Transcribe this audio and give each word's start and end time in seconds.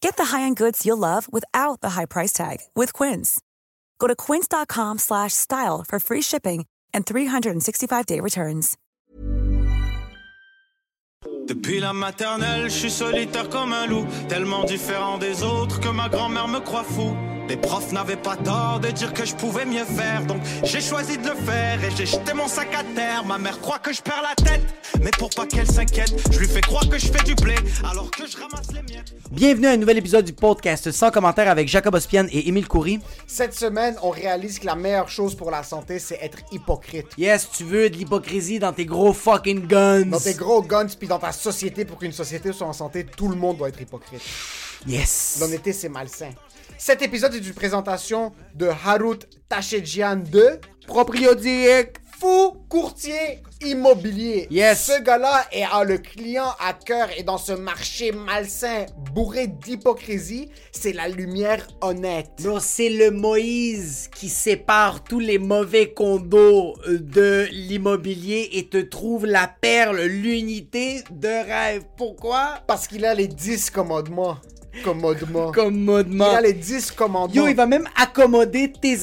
Get 0.00 0.16
the 0.16 0.36
high-end 0.36 0.56
goods 0.56 0.84
you'll 0.84 0.98
love 0.98 1.28
without 1.32 1.80
the 1.80 1.90
high 1.90 2.06
price 2.06 2.32
tag 2.32 2.58
with 2.74 2.92
Quince. 2.92 3.40
Go 3.98 4.08
to 4.08 4.16
quince.com 4.16 4.98
slash 4.98 5.32
style 5.32 5.84
for 5.86 6.00
free 6.00 6.22
shipping 6.22 6.66
and 6.92 7.06
365-day 7.06 8.18
returns. 8.20 8.76
Depuis 11.46 11.80
la 11.80 11.92
maternelle, 11.92 12.64
je 12.64 12.78
suis 12.78 12.90
solitaire 12.90 13.48
comme 13.50 13.72
un 13.72 13.86
loup, 13.86 14.06
tellement 14.28 14.64
différent 14.64 15.18
des 15.18 15.42
autres 15.42 15.80
que 15.80 15.88
ma 15.88 16.08
grand-mère 16.08 16.48
me 16.48 16.60
croit 16.60 16.84
fou. 16.84 17.14
Les 17.50 17.56
profs 17.56 17.90
n'avaient 17.90 18.14
pas 18.14 18.36
tort 18.36 18.78
de 18.78 18.92
dire 18.92 19.12
que 19.12 19.24
je 19.24 19.34
pouvais 19.34 19.64
mieux 19.64 19.84
faire, 19.84 20.24
donc 20.24 20.40
j'ai 20.62 20.80
choisi 20.80 21.18
de 21.18 21.30
le 21.30 21.34
faire 21.34 21.82
et 21.82 21.90
j'ai 21.96 22.06
jeté 22.06 22.32
mon 22.32 22.46
sac 22.46 22.68
à 22.72 22.84
terre. 22.94 23.24
Ma 23.24 23.38
mère 23.38 23.60
croit 23.60 23.80
que 23.80 23.92
je 23.92 24.00
perds 24.00 24.22
la 24.22 24.36
tête, 24.36 24.62
mais 25.00 25.10
pour 25.18 25.30
pas 25.30 25.46
qu'elle 25.46 25.66
s'inquiète, 25.66 26.14
je 26.30 26.38
lui 26.38 26.46
fais 26.46 26.60
croire 26.60 26.88
que 26.88 26.96
je 26.96 27.06
fais 27.10 27.24
du 27.24 27.34
blé 27.34 27.56
alors 27.82 28.08
que 28.08 28.24
je 28.24 28.36
ramasse 28.36 28.70
les 28.72 28.82
miettes. 28.82 29.16
Bienvenue 29.32 29.66
à 29.66 29.70
un 29.70 29.76
nouvel 29.78 29.98
épisode 29.98 30.24
du 30.24 30.32
podcast 30.32 30.92
sans 30.92 31.10
commentaire 31.10 31.48
avec 31.48 31.66
Jacob 31.66 31.92
Ospian 31.92 32.26
et 32.30 32.46
Émile 32.46 32.68
Coury. 32.68 33.00
Cette 33.26 33.54
semaine, 33.54 33.96
on 34.00 34.10
réalise 34.10 34.60
que 34.60 34.66
la 34.66 34.76
meilleure 34.76 35.08
chose 35.08 35.34
pour 35.34 35.50
la 35.50 35.64
santé, 35.64 35.98
c'est 35.98 36.20
être 36.22 36.38
hypocrite. 36.52 37.08
Yes, 37.18 37.48
tu 37.50 37.64
veux 37.64 37.90
de 37.90 37.96
l'hypocrisie 37.96 38.60
dans 38.60 38.72
tes 38.72 38.86
gros 38.86 39.12
fucking 39.12 39.66
guns. 39.66 40.06
Dans 40.06 40.20
tes 40.20 40.34
gros 40.34 40.62
guns, 40.62 40.86
puis 40.96 41.08
dans 41.08 41.18
ta 41.18 41.32
société, 41.32 41.84
pour 41.84 41.98
qu'une 41.98 42.12
société 42.12 42.52
soit 42.52 42.68
en 42.68 42.72
santé, 42.72 43.04
tout 43.04 43.26
le 43.26 43.34
monde 43.34 43.56
doit 43.56 43.70
être 43.70 43.80
hypocrite. 43.80 44.22
Yes. 44.86 45.38
L'honnêteté, 45.40 45.72
c'est 45.72 45.88
malsain. 45.88 46.30
Cet 46.82 47.02
épisode 47.02 47.34
est 47.34 47.46
une 47.46 47.52
présentation 47.52 48.32
de 48.54 48.66
Harut 48.66 49.18
Tachedjian 49.50 50.16
de 50.16 50.58
Propriodirect 50.86 52.00
Fou 52.18 52.56
Courtier 52.70 53.42
Immobilier. 53.60 54.48
Yes. 54.50 54.86
Ce 54.86 55.02
gars-là 55.02 55.44
est 55.52 55.64
a 55.64 55.84
le 55.84 55.98
client 55.98 56.48
à 56.58 56.72
cœur 56.72 57.08
et 57.18 57.22
dans 57.22 57.36
ce 57.36 57.52
marché 57.52 58.12
malsain, 58.12 58.86
bourré 59.12 59.48
d'hypocrisie, 59.48 60.48
c'est 60.72 60.94
la 60.94 61.08
lumière 61.08 61.68
honnête. 61.82 62.30
Bro, 62.42 62.60
c'est 62.60 62.88
le 62.88 63.10
Moïse 63.10 64.08
qui 64.14 64.30
sépare 64.30 65.04
tous 65.04 65.20
les 65.20 65.38
mauvais 65.38 65.92
condos 65.92 66.76
euh, 66.88 66.98
de 66.98 67.46
l'immobilier 67.52 68.48
et 68.54 68.68
te 68.68 68.78
trouve 68.78 69.26
la 69.26 69.48
perle, 69.48 70.00
l'unité 70.00 71.04
de 71.10 71.28
rêve. 71.28 71.82
Pourquoi? 71.98 72.60
Parce 72.66 72.88
qu'il 72.88 73.04
a 73.04 73.12
les 73.12 73.28
10 73.28 73.68
commandements. 73.68 74.38
Commandements. 74.84 75.52
Commodement. 75.52 76.32
Il 76.32 76.36
a 76.36 76.40
les 76.40 76.52
10 76.52 76.92
commandements. 76.92 77.34
Yo, 77.34 77.48
il 77.48 77.56
va 77.56 77.66
même 77.66 77.88
accommoder 78.00 78.72
tes, 78.72 78.98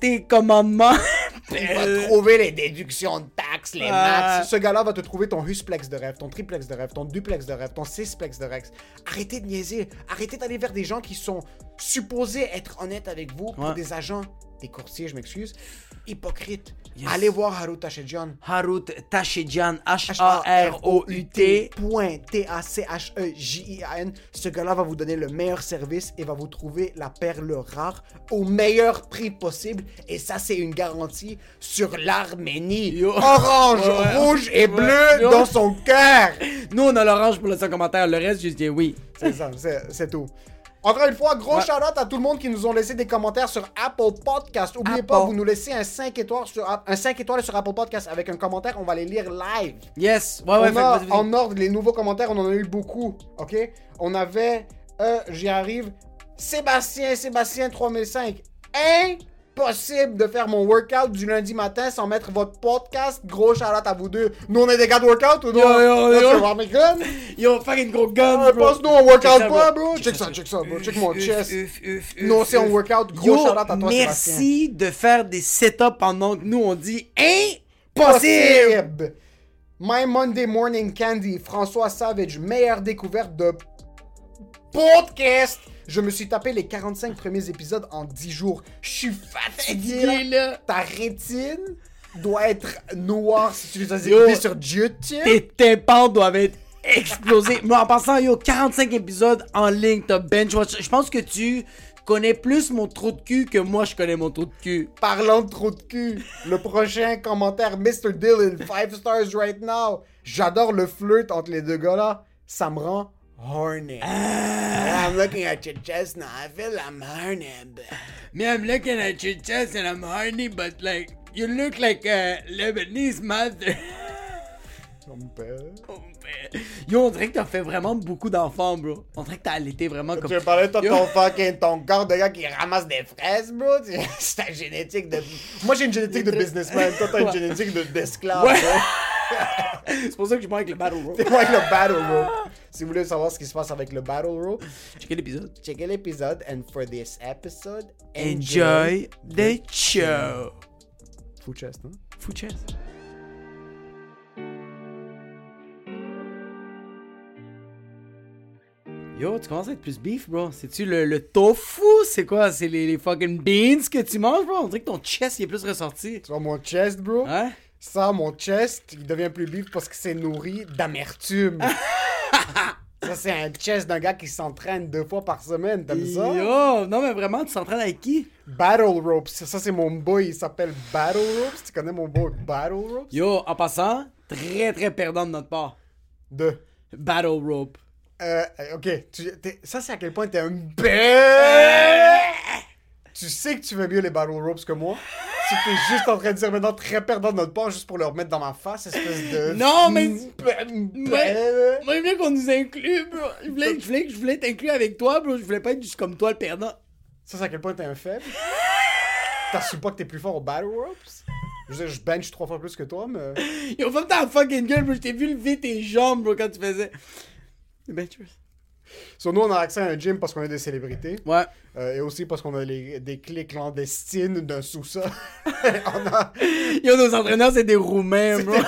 tes 0.00 0.22
commandements. 0.24 0.92
Il 1.52 1.66
va 1.74 2.02
trouver 2.06 2.38
les 2.38 2.52
déductions 2.52 3.18
de 3.18 3.26
taxes, 3.34 3.74
les 3.74 3.88
Ah. 3.90 4.38
maths. 4.38 4.48
Ce 4.48 4.54
gars-là 4.54 4.84
va 4.84 4.92
te 4.92 5.00
trouver 5.00 5.28
ton 5.28 5.44
husplex 5.44 5.88
de 5.88 5.96
rêve, 5.96 6.16
ton 6.16 6.28
triplex 6.28 6.68
de 6.68 6.74
rêve, 6.74 6.90
ton 6.94 7.04
duplex 7.04 7.44
de 7.44 7.52
rêve, 7.52 7.70
ton 7.74 7.82
sixplex 7.82 8.38
de 8.38 8.44
rêve. 8.44 8.62
Arrêtez 9.10 9.40
de 9.40 9.46
niaiser. 9.46 9.88
Arrêtez 10.08 10.36
d'aller 10.36 10.58
vers 10.58 10.72
des 10.72 10.84
gens 10.84 11.00
qui 11.00 11.16
sont 11.16 11.40
supposés 11.76 12.48
être 12.54 12.80
honnêtes 12.80 13.08
avec 13.08 13.32
vous 13.36 13.52
pour 13.52 13.64
Ouais. 13.70 13.74
des 13.74 13.92
agents, 13.92 14.20
des 14.60 14.68
courtiers, 14.68 15.08
je 15.08 15.14
m'excuse, 15.14 15.52
hypocrites. 16.06 16.74
Yes. 16.96 17.08
Allez 17.12 17.28
voir 17.28 17.60
Harut 17.62 17.78
Tachedjian. 17.78 18.30
Harut 18.46 18.84
Tachedjian, 19.10 19.76
H-A-R-O-U-T. 19.86 21.70
Point 21.76 22.18
T-A-C-H-E-J-I-A-N. 22.30 24.12
Ce 24.32 24.48
gars-là 24.48 24.74
va 24.74 24.82
vous 24.82 24.96
donner 24.96 25.14
le 25.16 25.28
meilleur 25.28 25.62
service 25.62 26.12
et 26.18 26.24
va 26.24 26.32
vous 26.34 26.48
trouver 26.48 26.92
la 26.96 27.08
perle 27.08 27.52
rare 27.74 28.02
au 28.30 28.44
meilleur 28.44 29.08
prix 29.08 29.30
possible. 29.30 29.84
Et 30.08 30.18
ça, 30.18 30.38
c'est 30.38 30.56
une 30.56 30.74
garantie 30.74 31.38
sur 31.60 31.96
l'Arménie. 31.96 33.02
Orange, 33.04 33.80
Ouais, 33.86 34.16
rouge 34.16 34.50
et 34.52 34.62
Ouais. 34.62 34.66
bleu 34.66 35.22
Yo. 35.22 35.30
dans 35.30 35.46
son 35.46 35.74
cœur. 35.84 36.30
Nous, 36.72 36.82
on 36.82 36.96
a 36.96 37.04
l'orange 37.04 37.38
pour 37.38 37.48
le 37.48 37.56
son 37.56 37.68
commentaire. 37.68 38.06
Le 38.08 38.16
reste, 38.18 38.42
je 38.42 38.48
dis 38.48 38.68
oui. 38.68 38.94
C'est 39.18 39.32
ça, 39.32 39.50
c'est 39.90 40.10
tout. 40.10 40.26
Encore 40.82 41.06
une 41.06 41.14
fois, 41.14 41.34
gros 41.34 41.56
Ouais. 41.56 41.60
shout-out 41.60 41.96
à 41.96 42.06
tout 42.06 42.16
le 42.16 42.22
monde 42.22 42.38
qui 42.38 42.48
nous 42.48 42.64
ont 42.66 42.72
laissé 42.72 42.94
des 42.94 43.06
commentaires 43.06 43.48
sur 43.50 43.68
Apple 43.84 44.18
Podcast. 44.24 44.74
Oubliez 44.76 45.00
Apple. 45.00 45.06
pas, 45.06 45.20
vous 45.26 45.34
nous 45.34 45.44
laissez 45.44 45.72
un 45.72 45.84
5 45.84 46.18
étoiles 46.18 46.46
sur, 46.46 46.66
un 46.86 46.96
5 46.96 47.20
étoiles 47.20 47.42
sur 47.42 47.54
Apple 47.54 47.74
Podcast 47.74 48.08
avec 48.10 48.28
un 48.30 48.36
commentaire, 48.36 48.76
on 48.80 48.84
va 48.84 48.94
les 48.94 49.04
lire 49.04 49.30
live. 49.30 49.74
Yes. 49.98 50.42
Ouais, 50.46 50.58
ouais, 50.58 50.70
on 50.70 50.72
fait- 50.72 51.10
a 51.10 51.14
en 51.14 51.32
ordre 51.34 51.54
les 51.54 51.68
nouveaux 51.68 51.92
commentaires, 51.92 52.30
on 52.30 52.38
en 52.38 52.48
a 52.48 52.54
eu 52.54 52.64
beaucoup, 52.64 53.14
ok? 53.38 53.54
On 53.98 54.14
avait, 54.14 54.66
euh, 55.02 55.18
j'y 55.28 55.48
arrive, 55.50 55.92
Sébastien, 56.38 57.14
Sébastien 57.14 57.68
3005. 57.68 58.42
Impossible 59.60 60.16
de 60.16 60.26
faire 60.26 60.48
mon 60.48 60.64
workout 60.64 61.12
du 61.12 61.26
lundi 61.26 61.52
matin 61.52 61.90
sans 61.90 62.06
mettre 62.06 62.30
votre 62.30 62.58
podcast. 62.60 63.20
Gros 63.26 63.54
shout 63.54 63.64
à 63.64 63.92
vous 63.94 64.08
deux. 64.08 64.32
Nous, 64.48 64.60
on 64.60 64.68
est 64.70 64.78
des 64.78 64.88
gars 64.88 64.98
de 64.98 65.04
workout 65.04 65.44
ou 65.44 65.52
non? 65.52 65.60
Yo, 65.60 66.12
yo, 66.14 66.20
yo. 66.32 66.38
voir 66.38 66.56
mes 66.56 66.66
guns? 66.66 66.96
Yo, 67.36 67.60
fucking 67.60 67.90
gros 67.90 68.08
gun, 68.08 68.40
Ah, 68.40 68.52
bro. 68.52 68.68
pense-nous, 68.68 68.88
on 68.88 69.04
workout 69.04 69.38
Check 69.38 69.48
pas, 69.48 69.72
bro. 69.72 69.94
Check 69.96 70.04
Check 70.04 70.16
ça, 70.16 70.32
check 70.32 70.46
ça, 70.46 70.58
bro. 70.66 70.80
Check 70.80 70.96
mon 70.96 71.12
chest. 71.14 71.52
uf, 71.52 71.80
uf, 71.82 72.12
uf, 72.16 72.22
Nous, 72.22 72.34
on 72.34 72.44
sait 72.44 72.56
en 72.56 72.66
uf. 72.66 72.72
workout. 72.72 73.12
Gros 73.14 73.26
Yo, 73.26 73.36
shout 73.36 73.48
à 73.58 73.64
toi, 73.66 73.76
Sébastien. 73.76 74.06
merci 74.06 74.68
de 74.70 74.86
faire 74.90 75.24
des 75.26 75.42
setups 75.42 75.96
pendant 75.98 76.36
que 76.36 76.44
nous, 76.44 76.62
on 76.62 76.74
dit 76.74 77.10
impossible. 77.18 77.62
Possible. 77.94 79.14
My 79.78 80.06
Monday 80.06 80.46
Morning 80.46 80.94
Candy, 80.94 81.38
François 81.38 81.90
Savage, 81.90 82.38
meilleure 82.38 82.80
découverte 82.80 83.36
de 83.36 83.52
podcast. 84.72 85.58
Je 85.90 86.00
me 86.00 86.10
suis 86.10 86.28
tapé 86.28 86.52
les 86.52 86.68
45 86.68 87.16
premiers 87.16 87.50
épisodes 87.50 87.84
en 87.90 88.04
10 88.04 88.30
jours. 88.30 88.62
Je 88.80 88.88
suis 88.88 89.12
fatigué, 89.12 90.22
là. 90.22 90.56
Ta 90.64 90.82
rétine 90.82 91.76
doit 92.14 92.48
être 92.48 92.78
noire 92.94 93.52
si 93.52 93.72
tu 93.72 93.80
les 93.80 93.92
as 93.92 94.06
écoutés 94.06 94.36
sur 94.36 94.52
YouTube. 94.52 95.24
Tes 95.24 95.48
tympans 95.48 96.06
doivent 96.06 96.36
être 96.36 96.56
explosés. 96.84 97.58
Mais 97.64 97.74
en 97.74 97.86
passant, 97.86 98.18
yo, 98.18 98.36
45 98.36 98.92
épisodes 98.92 99.44
en 99.52 99.68
ligne, 99.68 100.02
t'as 100.06 100.20
bench 100.20 100.54
watch. 100.54 100.80
Je 100.80 100.88
pense 100.88 101.10
que 101.10 101.18
tu 101.18 101.64
connais 102.06 102.34
plus 102.34 102.70
mon 102.70 102.86
trou 102.86 103.10
de 103.10 103.20
cul 103.22 103.46
que 103.46 103.58
moi, 103.58 103.84
je 103.84 103.96
connais 103.96 104.14
mon 104.14 104.30
trou 104.30 104.44
de 104.44 104.54
cul. 104.62 104.88
Parlant 105.00 105.42
de 105.42 105.50
trop 105.50 105.72
de 105.72 105.82
cul, 105.82 106.24
le 106.46 106.58
prochain 106.58 107.16
commentaire, 107.16 107.76
Mr. 107.76 108.12
Dylan, 108.14 108.58
5 108.64 108.94
stars 108.94 109.34
right 109.34 109.60
now. 109.60 110.04
J'adore 110.22 110.72
le 110.72 110.86
flirt 110.86 111.32
entre 111.32 111.50
les 111.50 111.62
deux 111.62 111.78
gars 111.78 111.96
là. 111.96 112.24
Ça 112.46 112.70
me 112.70 112.78
rend 112.78 113.10
horny. 113.40 114.00
I'm 114.02 115.16
looking 115.16 115.44
at 115.44 115.64
your 115.66 115.74
chest 115.82 116.16
now. 116.16 116.28
I 116.32 116.48
feel 116.48 116.78
I'm 116.78 117.00
horny. 117.00 117.50
Me, 118.32 118.46
I'm 118.46 118.64
looking 118.64 118.98
at 119.00 119.22
your 119.22 119.34
chest 119.34 119.74
and 119.74 119.86
I'm 119.88 120.02
horny, 120.02 120.48
but 120.48 120.80
like, 120.82 121.10
you 121.34 121.46
look 121.48 121.78
like 121.78 122.04
a 122.06 122.42
Lebanese 122.50 123.22
mother. 123.22 123.76
Yo, 126.88 127.06
on 127.06 127.10
dirait 127.10 127.28
que 127.28 127.32
t'as 127.34 127.44
fait 127.44 127.62
vraiment 127.62 127.96
beaucoup 127.96 128.30
d'enfants, 128.30 128.76
bro. 128.78 129.04
On 129.16 129.24
dirait 129.24 129.38
que 129.38 129.42
t'as 129.42 129.52
allaité 129.52 129.88
vraiment 129.88 130.14
comme. 130.14 130.28
Tu 130.28 130.34
veux 130.34 130.40
parler 130.40 130.68
de 130.68 130.78
Yo. 130.80 130.90
ton 130.96 131.06
fucking 131.06 131.58
ton 131.58 131.80
corps 131.80 132.06
de 132.06 132.14
gars 132.14 132.30
qui 132.30 132.46
ramasse 132.46 132.86
des 132.86 133.02
fraises, 133.04 133.50
bro? 133.52 133.66
C'est 134.20 134.36
ta 134.36 134.52
génétique 134.52 135.08
de. 135.08 135.20
Moi 135.64 135.74
j'ai 135.74 135.86
une 135.86 135.92
génétique 135.92 136.22
de 136.24 136.30
businessman, 136.30 136.92
toi 136.96 137.08
t'as 137.10 137.20
une 137.22 137.32
génétique 137.32 137.72
de- 137.72 137.82
d'esclave. 137.82 138.44
Ouais. 138.44 138.54
C'est 139.86 140.16
pour 140.16 140.26
ça 140.26 140.36
que 140.36 140.42
je 140.42 140.46
prends 140.46 140.56
avec 140.56 140.68
le 140.68 140.74
battle 140.76 140.96
rope. 141.04 141.14
C'est 141.16 141.28
moi 141.30 141.40
avec 141.40 141.50
le 141.50 141.70
battle 141.70 141.94
rope. 141.94 142.50
Si 142.70 142.82
vous 142.84 142.88
voulez 142.88 143.04
savoir 143.04 143.30
ce 143.30 143.38
qui 143.38 143.46
se 143.46 143.52
passe 143.52 143.70
avec 143.70 143.92
le 143.92 144.00
battle 144.00 144.26
rope, 144.28 144.64
Checkez 144.98 145.14
l'épisode. 145.16 145.52
checkez 145.62 145.86
l'épisode. 145.86 146.44
And 146.48 146.62
for 146.72 146.84
this 146.86 147.18
episode, 147.20 147.86
Enjoy 148.16 149.08
the 149.28 149.60
show. 149.70 150.52
Full 151.44 151.54
chest, 151.54 151.80
hein? 151.84 151.90
Fou 152.18 152.32
chess. 152.34 152.54
Yo, 159.18 159.38
tu 159.38 159.48
commences 159.48 159.68
à 159.68 159.72
être 159.72 159.80
plus 159.82 159.98
beef, 159.98 160.30
bro. 160.30 160.50
C'est-tu 160.50 160.86
le, 160.86 161.04
le 161.04 161.20
tofu? 161.20 161.82
C'est 162.06 162.24
quoi? 162.24 162.50
C'est 162.52 162.68
les, 162.68 162.86
les 162.86 162.96
fucking 162.96 163.38
beans 163.38 163.82
que 163.90 164.00
tu 164.00 164.18
manges, 164.18 164.46
bro? 164.46 164.60
On 164.62 164.68
dirait 164.68 164.80
que 164.80 164.86
ton 164.86 164.98
chest 165.02 165.38
il 165.38 165.42
est 165.42 165.46
plus 165.46 165.62
ressorti. 165.64 166.22
Tu 166.22 166.28
vois 166.28 166.40
mon 166.40 166.56
chest, 166.58 167.00
bro? 167.00 167.24
Hein? 167.28 167.50
Ça, 167.82 168.12
mon 168.12 168.32
chest, 168.32 168.92
il 168.92 169.06
devient 169.06 169.30
plus 169.30 169.46
bif 169.46 169.70
parce 169.70 169.88
que 169.88 169.96
c'est 169.96 170.12
nourri 170.14 170.66
d'amertume. 170.76 171.58
ça, 173.02 173.14
c'est 173.14 173.30
un 173.32 173.50
chest 173.52 173.88
d'un 173.88 173.98
gars 173.98 174.12
qui 174.12 174.28
s'entraîne 174.28 174.90
deux 174.90 175.04
fois 175.04 175.24
par 175.24 175.42
semaine. 175.42 175.86
T'aimes 175.86 176.04
ça? 176.06 176.26
Yo, 176.28 176.86
non, 176.86 177.00
mais 177.00 177.14
vraiment, 177.14 177.42
tu 177.42 177.52
s'entraînes 177.52 177.80
avec 177.80 178.00
qui? 178.02 178.28
Battle 178.46 178.82
Ropes. 179.02 179.28
Ça, 179.28 179.58
c'est 179.58 179.72
mon 179.72 179.90
boy. 179.90 180.26
Il 180.26 180.34
s'appelle 180.34 180.74
Battle 180.92 181.16
Ropes. 181.18 181.62
Tu 181.64 181.72
connais 181.72 181.92
mon 181.92 182.06
boy 182.06 182.32
Battle 182.46 182.74
Ropes? 182.74 183.08
Yo, 183.12 183.42
en 183.46 183.56
passant, 183.56 184.06
très 184.28 184.74
très 184.74 184.90
perdant 184.90 185.24
de 185.24 185.30
notre 185.30 185.48
part. 185.48 185.78
De? 186.30 186.58
Battle 186.92 187.28
Rope. 187.42 187.78
Euh, 188.20 188.44
ok. 188.74 188.88
Tu- 189.10 189.32
ça, 189.64 189.80
c'est 189.80 189.92
à 189.92 189.96
quel 189.96 190.12
point 190.12 190.26
t'es 190.28 190.40
un 190.40 190.50
bête. 190.50 192.20
Tu 193.20 193.28
sais 193.28 193.56
que 193.56 193.60
tu 193.60 193.74
veux 193.74 193.86
mieux 193.86 194.00
les 194.00 194.08
Battle 194.08 194.30
Ropes 194.30 194.64
que 194.64 194.72
moi? 194.72 194.96
Si 195.46 195.54
t'es 195.66 195.76
juste 195.90 196.08
en 196.08 196.16
train 196.16 196.32
de 196.32 196.38
dire 196.38 196.50
maintenant 196.50 196.72
très 196.72 197.04
perdant 197.04 197.32
de 197.32 197.36
notre 197.36 197.52
part 197.52 197.70
juste 197.70 197.86
pour 197.86 197.98
le 197.98 198.06
remettre 198.06 198.30
dans 198.30 198.38
ma 198.38 198.54
face, 198.54 198.86
espèce 198.86 199.30
de. 199.30 199.52
Non, 199.52 199.90
mais-. 199.90 200.08
Moi, 200.08 201.18
je 201.82 201.98
voulais 201.98 202.16
qu'on 202.16 202.30
nous 202.30 202.48
inclue, 202.48 203.04
bro. 203.10 203.20
Je 203.44 203.50
voulais, 203.50 203.78
je 203.78 203.84
voulais, 203.84 204.08
je 204.08 204.16
voulais 204.16 204.38
t'inclure 204.38 204.72
avec 204.72 204.96
toi, 204.96 205.20
bro. 205.20 205.36
Je 205.36 205.42
voulais 205.42 205.60
pas 205.60 205.72
être 205.72 205.82
juste 205.82 205.96
comme 205.96 206.16
toi, 206.16 206.30
le 206.30 206.38
perdant. 206.38 206.72
Ça, 207.26 207.36
c'est 207.36 207.44
à 207.44 207.48
quel 207.50 207.60
point 207.60 207.74
t'es 207.74 207.84
un 207.84 207.94
faible. 207.94 208.24
T'assumes 209.52 209.80
pas 209.80 209.90
que 209.90 209.96
t'es 209.96 210.06
plus 210.06 210.18
fort 210.18 210.36
au 210.36 210.40
Battle 210.40 210.68
Ropes? 210.68 210.96
Je 211.68 211.74
veux 211.74 211.84
dire, 211.84 211.94
je 211.94 212.00
bench 212.00 212.30
trois 212.30 212.46
fois 212.46 212.58
plus 212.58 212.74
que 212.74 212.84
toi, 212.84 213.06
mais. 213.06 213.34
Yo, 213.78 213.90
ferme 213.90 214.06
ta 214.06 214.26
fucking 214.26 214.66
gueule, 214.66 214.84
bro. 214.84 214.94
Je 214.94 215.00
t'ai 215.00 215.12
vu 215.12 215.34
lever 215.34 215.60
tes 215.60 215.82
jambes, 215.82 216.22
bro, 216.22 216.34
quand 216.34 216.48
tu 216.48 216.58
faisais. 216.58 216.90
Ben, 217.86 218.08
Sur 219.18 219.32
nous, 219.32 219.40
on 219.40 219.50
a 219.50 219.58
accès 219.58 219.80
à 219.80 219.86
un 219.86 219.98
gym 219.98 220.18
parce 220.18 220.32
qu'on 220.34 220.42
est 220.42 220.48
des 220.48 220.58
célébrités. 220.58 221.16
Ouais. 221.26 221.44
euh, 221.76 221.94
et 221.96 222.00
aussi 222.00 222.26
parce 222.26 222.42
qu'on 222.42 222.54
a 222.54 222.64
les- 222.64 223.00
des 223.00 223.18
clés 223.20 223.46
clandestines 223.46 224.40
d'un 224.40 224.62
sous-sol. 224.62 225.04
on 225.46 226.06
a. 226.08 226.32
Yo, 226.82 226.96
nos 226.96 227.14
entraîneurs, 227.14 227.52
c'est 227.52 227.64
des 227.64 227.76
Roumains, 227.76 228.40
bro. 228.42 228.54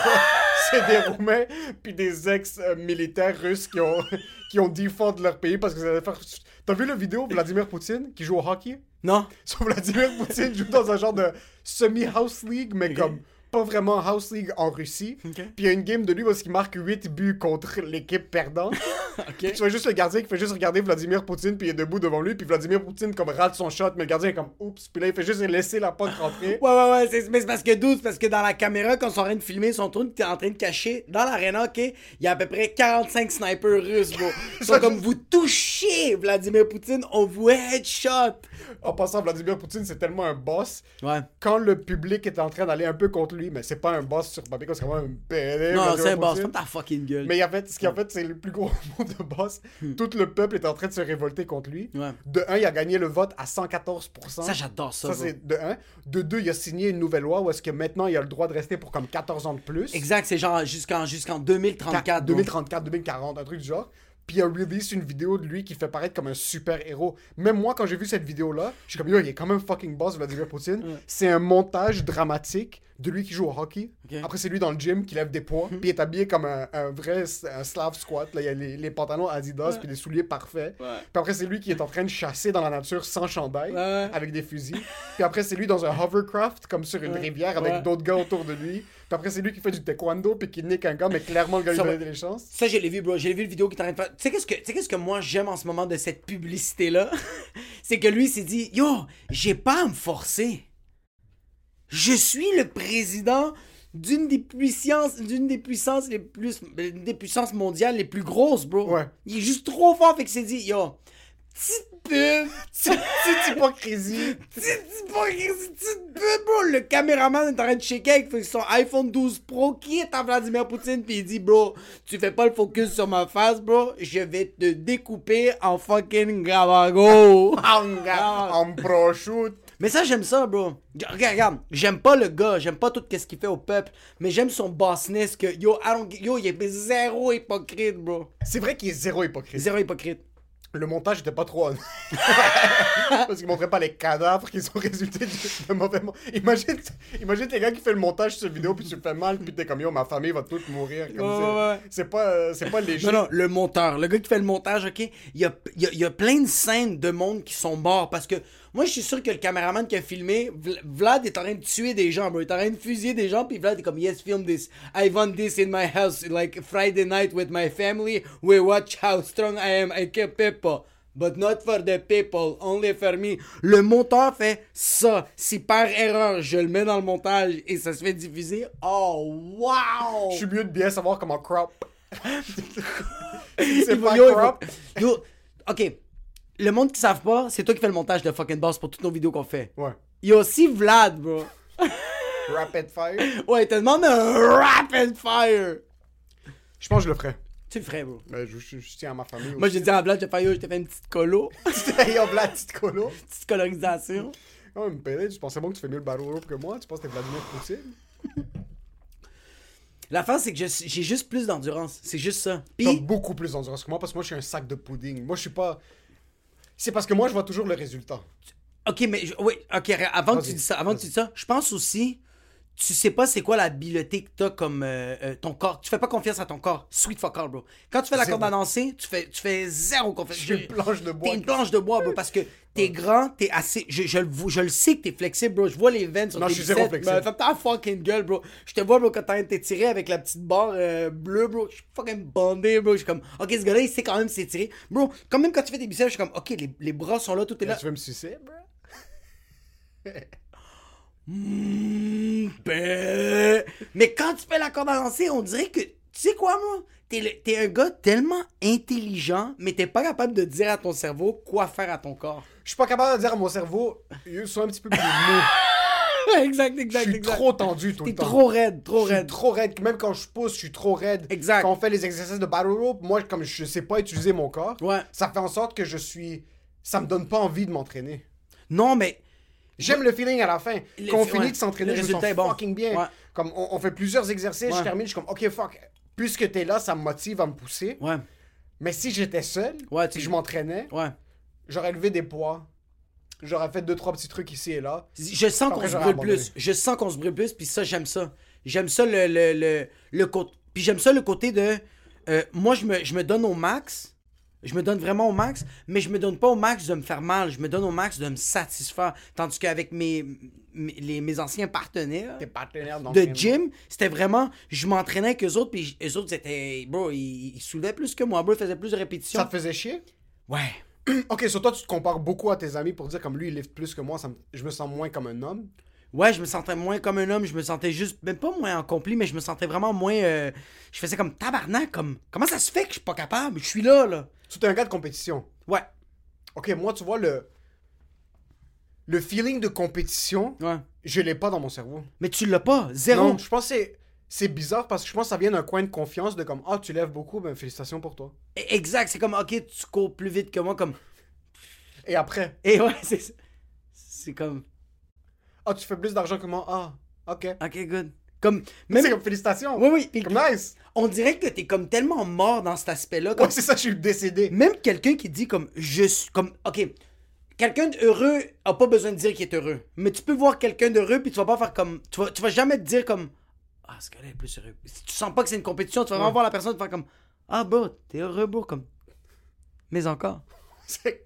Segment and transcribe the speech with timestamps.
[0.70, 1.44] C'est des Roumains
[1.82, 3.98] puis des ex-militaires russes qui ont,
[4.50, 6.19] qui ont défendu leur pays parce que ça faire.
[6.64, 8.80] T'as vu la vidéo Vladimir Poutine qui joue au hockey?
[9.02, 9.26] Non.
[9.44, 11.26] So, Vladimir Poutine joue dans un genre de
[11.64, 13.19] semi-house league, mais comme
[13.52, 15.19] pas vraiment house league en Russie.
[15.22, 18.31] Puis il y a une game de lui parce qu'il marque 8 buts contre l'équipe
[18.31, 18.75] perdante.
[19.19, 19.52] Ok.
[19.52, 22.00] Tu vois juste le gardien qui fait juste regarder Vladimir Poutine, puis il est debout
[22.00, 24.88] devant lui, puis Vladimir Poutine comme rate son shot, mais le gardien est comme oups,
[24.88, 26.58] puis là il fait juste laisser la pote rentrer.
[26.62, 28.96] Ouais, ouais, ouais, c'est, mais c'est parce que, dude, c'est parce que dans la caméra,
[28.96, 31.25] quand ils sont en train de filmer son tour, t'es en train de cacher, dans
[31.25, 34.28] l'aréna, ok, il y a à peu près 45 snipers russes, bro.
[34.60, 38.32] Ils sont comme, vous touchez Vladimir Poutine, on vous headshot.
[38.82, 40.82] En passant, Vladimir Poutine, c'est tellement un boss.
[41.02, 41.20] Ouais.
[41.38, 44.03] Quand le public est en train d'aller un peu contre lui, mais c'est pas un
[44.03, 45.73] boss sur papier, c'est vraiment un pédé.
[45.75, 47.27] Non, c'est un boss, ferme ta fucking gueule.
[47.27, 49.61] Mais en fait, ce qui en fait, c'est le plus gros mot de boss.
[49.97, 51.91] Tout le peuple est en train de se révolter contre lui.
[51.94, 52.00] Hmm.
[52.00, 52.12] Ouais.
[52.27, 54.09] De un, il a gagné le vote à 114%.
[54.29, 55.77] Ça, j'adore ça, c'est de un.
[56.06, 58.29] De deux, il a signé une nouvelle loi où est-ce que maintenant, il a le
[58.29, 59.94] droit de rester pour comme 14 ans de plus.
[59.94, 62.25] Exact, c'est genre jusqu'en, jusqu'en 2034.
[62.25, 62.35] bro.
[62.35, 63.91] 2034, 2040, un truc du genre.
[64.26, 67.16] Puis il a release une vidéo de lui qui fait paraître comme un super héros.
[67.36, 69.60] Même moi, quand j'ai vu cette vidéo-là, je suis comme, yo, il est quand même
[69.60, 70.82] fucking boss, Vladimir Poutine.
[71.06, 73.90] C'est un montage dramatique de lui qui joue au hockey.
[74.22, 75.66] Après, c'est lui dans le gym qui lève des poids.
[75.80, 78.32] Puis il est habillé comme un, un vrai un slave squat.
[78.32, 80.76] Là, il y a les, les pantalons Adidas, puis les souliers parfaits.
[80.78, 80.86] Ouais.
[81.12, 83.72] Puis après, c'est lui qui est en train de chasser dans la nature sans chandail,
[83.72, 84.08] Ouais.
[84.12, 84.80] avec des fusils.
[85.16, 87.20] Puis après, c'est lui dans un hovercraft, comme sur une Ouais.
[87.20, 88.84] rivière, avec d'autres gars autour de lui.
[89.12, 91.59] Puis après, c'est lui qui fait du taekwondo, puis qui nique un gars, mais clairement,
[91.59, 92.44] le gars lui donne des chances.
[92.50, 93.19] Ça, je l'ai vu, bro.
[93.19, 94.09] J'ai vu le vidéo qui est en train de faire.
[94.17, 96.25] Tu sais, qu'est-ce que, tu sais, qu'est-ce que moi j'aime en ce moment de cette
[96.25, 97.11] publicité-là?
[97.82, 98.87] c'est que lui s'est dit Yo,
[99.29, 100.64] j'ai pas à me forcer.
[101.88, 103.53] Je suis le président
[103.93, 108.65] d'une des puissances, d'une des puissances les plus, une des puissances mondiales les plus grosses,
[108.65, 108.94] bro.
[108.94, 109.05] Ouais.
[109.26, 110.97] Il est juste trop fort, fait que s'est dit Yo,
[111.54, 114.34] petite pub, Petite hypocrisie.
[114.54, 116.62] petite hypocrisie, petite pub, bro.
[116.70, 120.22] Le caméraman est en train de shaker avec son iPhone 12 Pro qui est à
[120.22, 121.75] Vladimir Poutine, puis il dit, bro,
[122.06, 126.43] tu fais pas le focus sur ma face, bro, je vais te découper en fucking
[126.43, 127.56] gabago.
[127.56, 127.96] En,
[128.52, 129.55] en prosciutto.
[129.81, 130.75] Mais ça, j'aime ça, bro.
[131.10, 133.90] Regarde, regarde, j'aime pas le gars, j'aime pas tout ce qu'il fait au peuple,
[134.20, 138.26] mais j'aime son bossness que, yo, I don't- yo, il est zéro hypocrite, bro.
[138.44, 139.58] C'est vrai qu'il est zéro hypocrite.
[139.60, 140.20] Zéro hypocrite.
[140.74, 141.80] Le montage était pas trop honnête.
[143.08, 146.00] Parce qu'il montrait pas les cadavres qui sont résultés du- de mauvais
[146.34, 146.78] Imagine,
[147.20, 149.52] imagine les gars qui fait le montage sur cette vidéo puis tu fais mal puis
[149.52, 151.08] t'es comme yo ma famille va toute mourir.
[151.16, 153.06] Comme c'est- ouais, pas, euh, c'est pas léger.
[153.06, 153.98] Non, non, le monteur.
[153.98, 155.00] Le gars qui fait le montage, ok?
[155.34, 157.55] Il y a, il y a- il y a plein de scènes de monde qui
[157.55, 158.36] sont morts parce que
[158.74, 161.55] moi, je suis sûr que le caméraman qui a filmé, Vl- Vlad est en train
[161.55, 162.41] de tuer des gens, bro.
[162.41, 164.69] Il est en train de fusiller des gens, puis Vlad est comme, yes, film this.
[164.94, 168.22] I want this in my house, like Friday night with my family.
[168.43, 169.93] We watch how strong I am.
[169.93, 170.84] I kill people.
[171.14, 173.36] But not for the people, only for me.
[173.60, 175.26] Le monteur fait ça.
[175.36, 178.64] Si par erreur, je le mets dans le montage et ça se fait diffuser.
[178.82, 180.31] Oh, wow!
[180.32, 181.84] Je suis mieux de bien savoir comment crop.
[183.58, 184.64] c'est pas crop.
[184.98, 185.22] yo,
[185.69, 185.93] ok.
[186.59, 188.91] Le monde qui savent pas, c'est toi qui fais le montage de fucking boss pour
[188.91, 189.73] toutes nos vidéos qu'on fait.
[189.77, 189.93] Ouais.
[190.23, 191.44] Yo, aussi Vlad, bro.
[192.49, 193.43] Rapid fire?
[193.49, 195.77] Ouais, il te demande un rapid fire.
[196.79, 197.37] Je pense que je le ferais.
[197.71, 198.21] Tu le ferais, bro.
[198.29, 199.55] Ben, je, je- je tiens à ma famille.
[199.56, 201.51] Moi, j'ai dit à Vlad, je te fais, yo, je te fais une petite colo.
[201.67, 203.09] Yo, la petite colo.
[203.31, 204.31] petite colorisation.
[204.75, 206.79] Oh, me pédé, tu pensais bon que tu fais mieux le battle rope que moi?
[206.79, 207.93] Tu penses que t'es Vladimir Poutine?
[210.11, 211.99] La fin, c'est que j'ai juste plus d'endurance.
[212.03, 212.59] C'est juste ça.
[212.59, 214.75] T'as Puis, beaucoup plus d'endurance que moi parce que moi, je suis un sac de
[214.75, 215.25] pudding.
[215.25, 215.81] Moi, je suis pas.
[216.82, 218.20] C'est parce que moi, je vois toujours le résultat.
[218.89, 221.31] ok, mais, je- oui, ok, avant que tu Vas-y, ça, avant que tu dis ça,
[221.34, 222.19] je pense aussi
[222.74, 225.81] tu sais pas c'est quoi l'habileté que t'as comme euh, euh, ton corps.
[225.82, 226.86] Tu fais pas confiance à ton corps.
[226.91, 227.65] Sweet fuck all, bro.
[227.91, 228.39] Quand tu fais la Zéro.
[228.39, 230.39] corde à danser, tu fais, tu fais zéro confiance.
[230.39, 231.29] Je suis une planche de bois.
[231.29, 232.41] T'es une planche de bois, bro, parce que
[232.74, 233.84] t'es grand, t'es assez.
[233.88, 235.69] Je, je, le vois- je le sais que t'es flexible, bro.
[235.69, 237.22] Je vois les veines sur Non, tes je suis zéro flexible.
[237.22, 238.43] Fais ta fucking gueule, bro.
[238.67, 241.69] Je te vois, bro, quand t'es t'étirer avec la petite barre euh, bleue, bro.
[241.69, 242.93] Je suis fucking bandé, bro.
[242.93, 244.70] Je suis comme, ok, ce gars-là, il sait quand même s'étirer.
[244.91, 247.19] Bro, quand même quand tu fais tes biceps, je suis comme, ok, les, les bras
[247.19, 247.76] sont là, tout est là.
[247.76, 248.55] Tu veux me sucer, bro?
[251.29, 253.64] Mm, ben.
[253.94, 255.81] Mais quand tu fais la corde à danser, on dirait que.
[255.81, 255.93] Tu
[256.29, 256.84] sais quoi, moi?
[257.08, 261.67] T'es un gars tellement intelligent, mais t'es pas capable de dire à ton cerveau quoi
[261.67, 262.43] faire à ton corps.
[262.64, 264.02] Je suis pas capable de dire à mon cerveau,
[264.46, 265.40] sois un petit peu plus mou.
[266.42, 267.34] exact, Je exact, suis exact.
[267.34, 268.24] trop tendu tout le temps.
[268.24, 269.26] trop raide, trop Je suis raide.
[269.26, 269.81] trop raide.
[269.81, 271.26] Même quand je pousse, je suis trop raide.
[271.31, 271.62] Exact.
[271.62, 274.48] Quand on fait les exercices de battle rope, moi, comme je sais pas utiliser mon
[274.48, 275.00] corps, Ouais.
[275.12, 276.44] ça fait en sorte que je suis.
[276.82, 278.24] Ça me donne pas envie de m'entraîner.
[278.70, 279.19] Non, mais.
[279.78, 280.76] J'aime le feeling à la fin.
[281.10, 281.31] Quand on ouais.
[281.31, 282.48] finit de s'entraîner, je me sens bon.
[282.50, 283.08] fucking bien.
[283.34, 285.81] Comme on, on fait plusieurs exercices, je termine, je suis comme, ok, fuck.
[286.14, 287.96] Puisque t'es là, ça me motive à me pousser.
[288.00, 288.16] Ouais,
[288.81, 291.08] Mais si j'étais seul, Ouais, tu- je m'entraînais, ouais.
[291.72, 292.69] J'aurais levé des poids.
[293.43, 295.08] J'aurais fait deux, trois petits trucs ici et là.
[295.19, 296.52] Je sens qu'on se brûle plus.
[296.55, 298.32] Je sens qu'on se brûle plus, puis ça, j'aime ça.
[298.64, 300.52] J'aime ça le, le, le, le côté.
[300.72, 301.76] Puis j'aime ça le côté de.
[302.29, 304.14] euh, moi, je me, je me donne au max.
[304.62, 307.02] Je me donne vraiment au max, mais je me donne pas au max de me
[307.02, 307.50] faire mal.
[307.50, 309.12] Je me donne au max de me satisfaire.
[309.34, 310.24] Tandis qu'avec mes,
[310.72, 312.38] mes, les- mes anciens partenaires
[313.12, 314.50] de gym, c'était vraiment.
[314.69, 316.86] Je m'entraînais avec eux autres, puis eux autres, c'était.
[316.88, 318.52] Bro, ils, ils soulevaient plus que moi, bro.
[318.52, 319.41] Ils faisaient plus de répétitions.
[319.41, 320.00] Ça te faisait chier?
[320.48, 320.60] Ouais.
[321.29, 323.55] Ok, sur toi, tu te compares beaucoup à tes amis pour dire comme lui, il
[323.55, 325.69] lift plus que moi, ça me- je me sens moins comme un homme?
[326.13, 328.79] Ouais, je me sentais moins comme un homme, je me sentais juste, même pas moins
[328.79, 330.13] accompli, mais je me sentais vraiment moins.
[330.15, 330.51] euh,
[330.93, 332.19] je faisais comme tabarnak, comme.
[332.31, 333.59] Comment ça se fait que je suis pas capable?
[333.61, 334.29] Je suis là, là.
[334.49, 335.44] Tu es un gars de compétition.
[335.67, 335.81] Ouais.
[336.55, 337.49] Ok, moi, tu vois, le.
[339.06, 340.77] Le feeling de compétition, Ouais.
[341.05, 342.05] je l'ai pas dans mon cerveau.
[342.21, 343.31] Mais tu l'as pas, zéro.
[343.31, 343.75] Non, je pense que
[344.34, 344.48] c'est.
[344.48, 346.79] Bizarre parce que je pense que ça vient d'un coin de confiance de comme Ah,
[346.79, 348.32] tu lèves beaucoup, ben félicitations pour toi.
[348.58, 350.94] E- Exact, c'est comme, ok, tu cours plus vite que moi, comme.
[352.06, 353.32] Et après, Et ouais, c'est ça.
[353.93, 354.65] C'est comme.
[355.65, 356.65] Ah, tu fais plus d'argent que moi.
[356.69, 356.93] Ah,
[357.32, 357.46] ok.
[357.62, 358.10] Ok, good.
[358.41, 358.62] Comme.
[358.89, 359.03] Même.
[359.03, 359.77] c'est comme félicitations.
[359.79, 360.22] Oui, oui.
[360.22, 360.74] Comme nice.
[360.94, 363.34] on dirait que t'es comme tellement mort dans cet aspect-là.
[363.34, 363.46] Comme...
[363.46, 364.51] Ouais, c'est ça, je suis décédé.
[364.51, 366.89] Même quelqu'un qui dit comme je suis comme ok
[367.56, 370.91] quelqu'un d'heureux a pas besoin de dire qu'il est heureux mais tu peux voir quelqu'un
[370.91, 373.29] d'heureux puis tu vas pas faire comme tu vas, tu vas jamais te dire comme
[373.89, 376.10] ah ce gars-là est plus heureux si tu sens pas que c'est une compétition tu
[376.10, 376.32] vas vraiment Ouais.
[376.32, 377.05] voir la personne et faire comme
[377.48, 378.84] ah bro t'es heureux bro comme
[379.91, 380.41] mais encore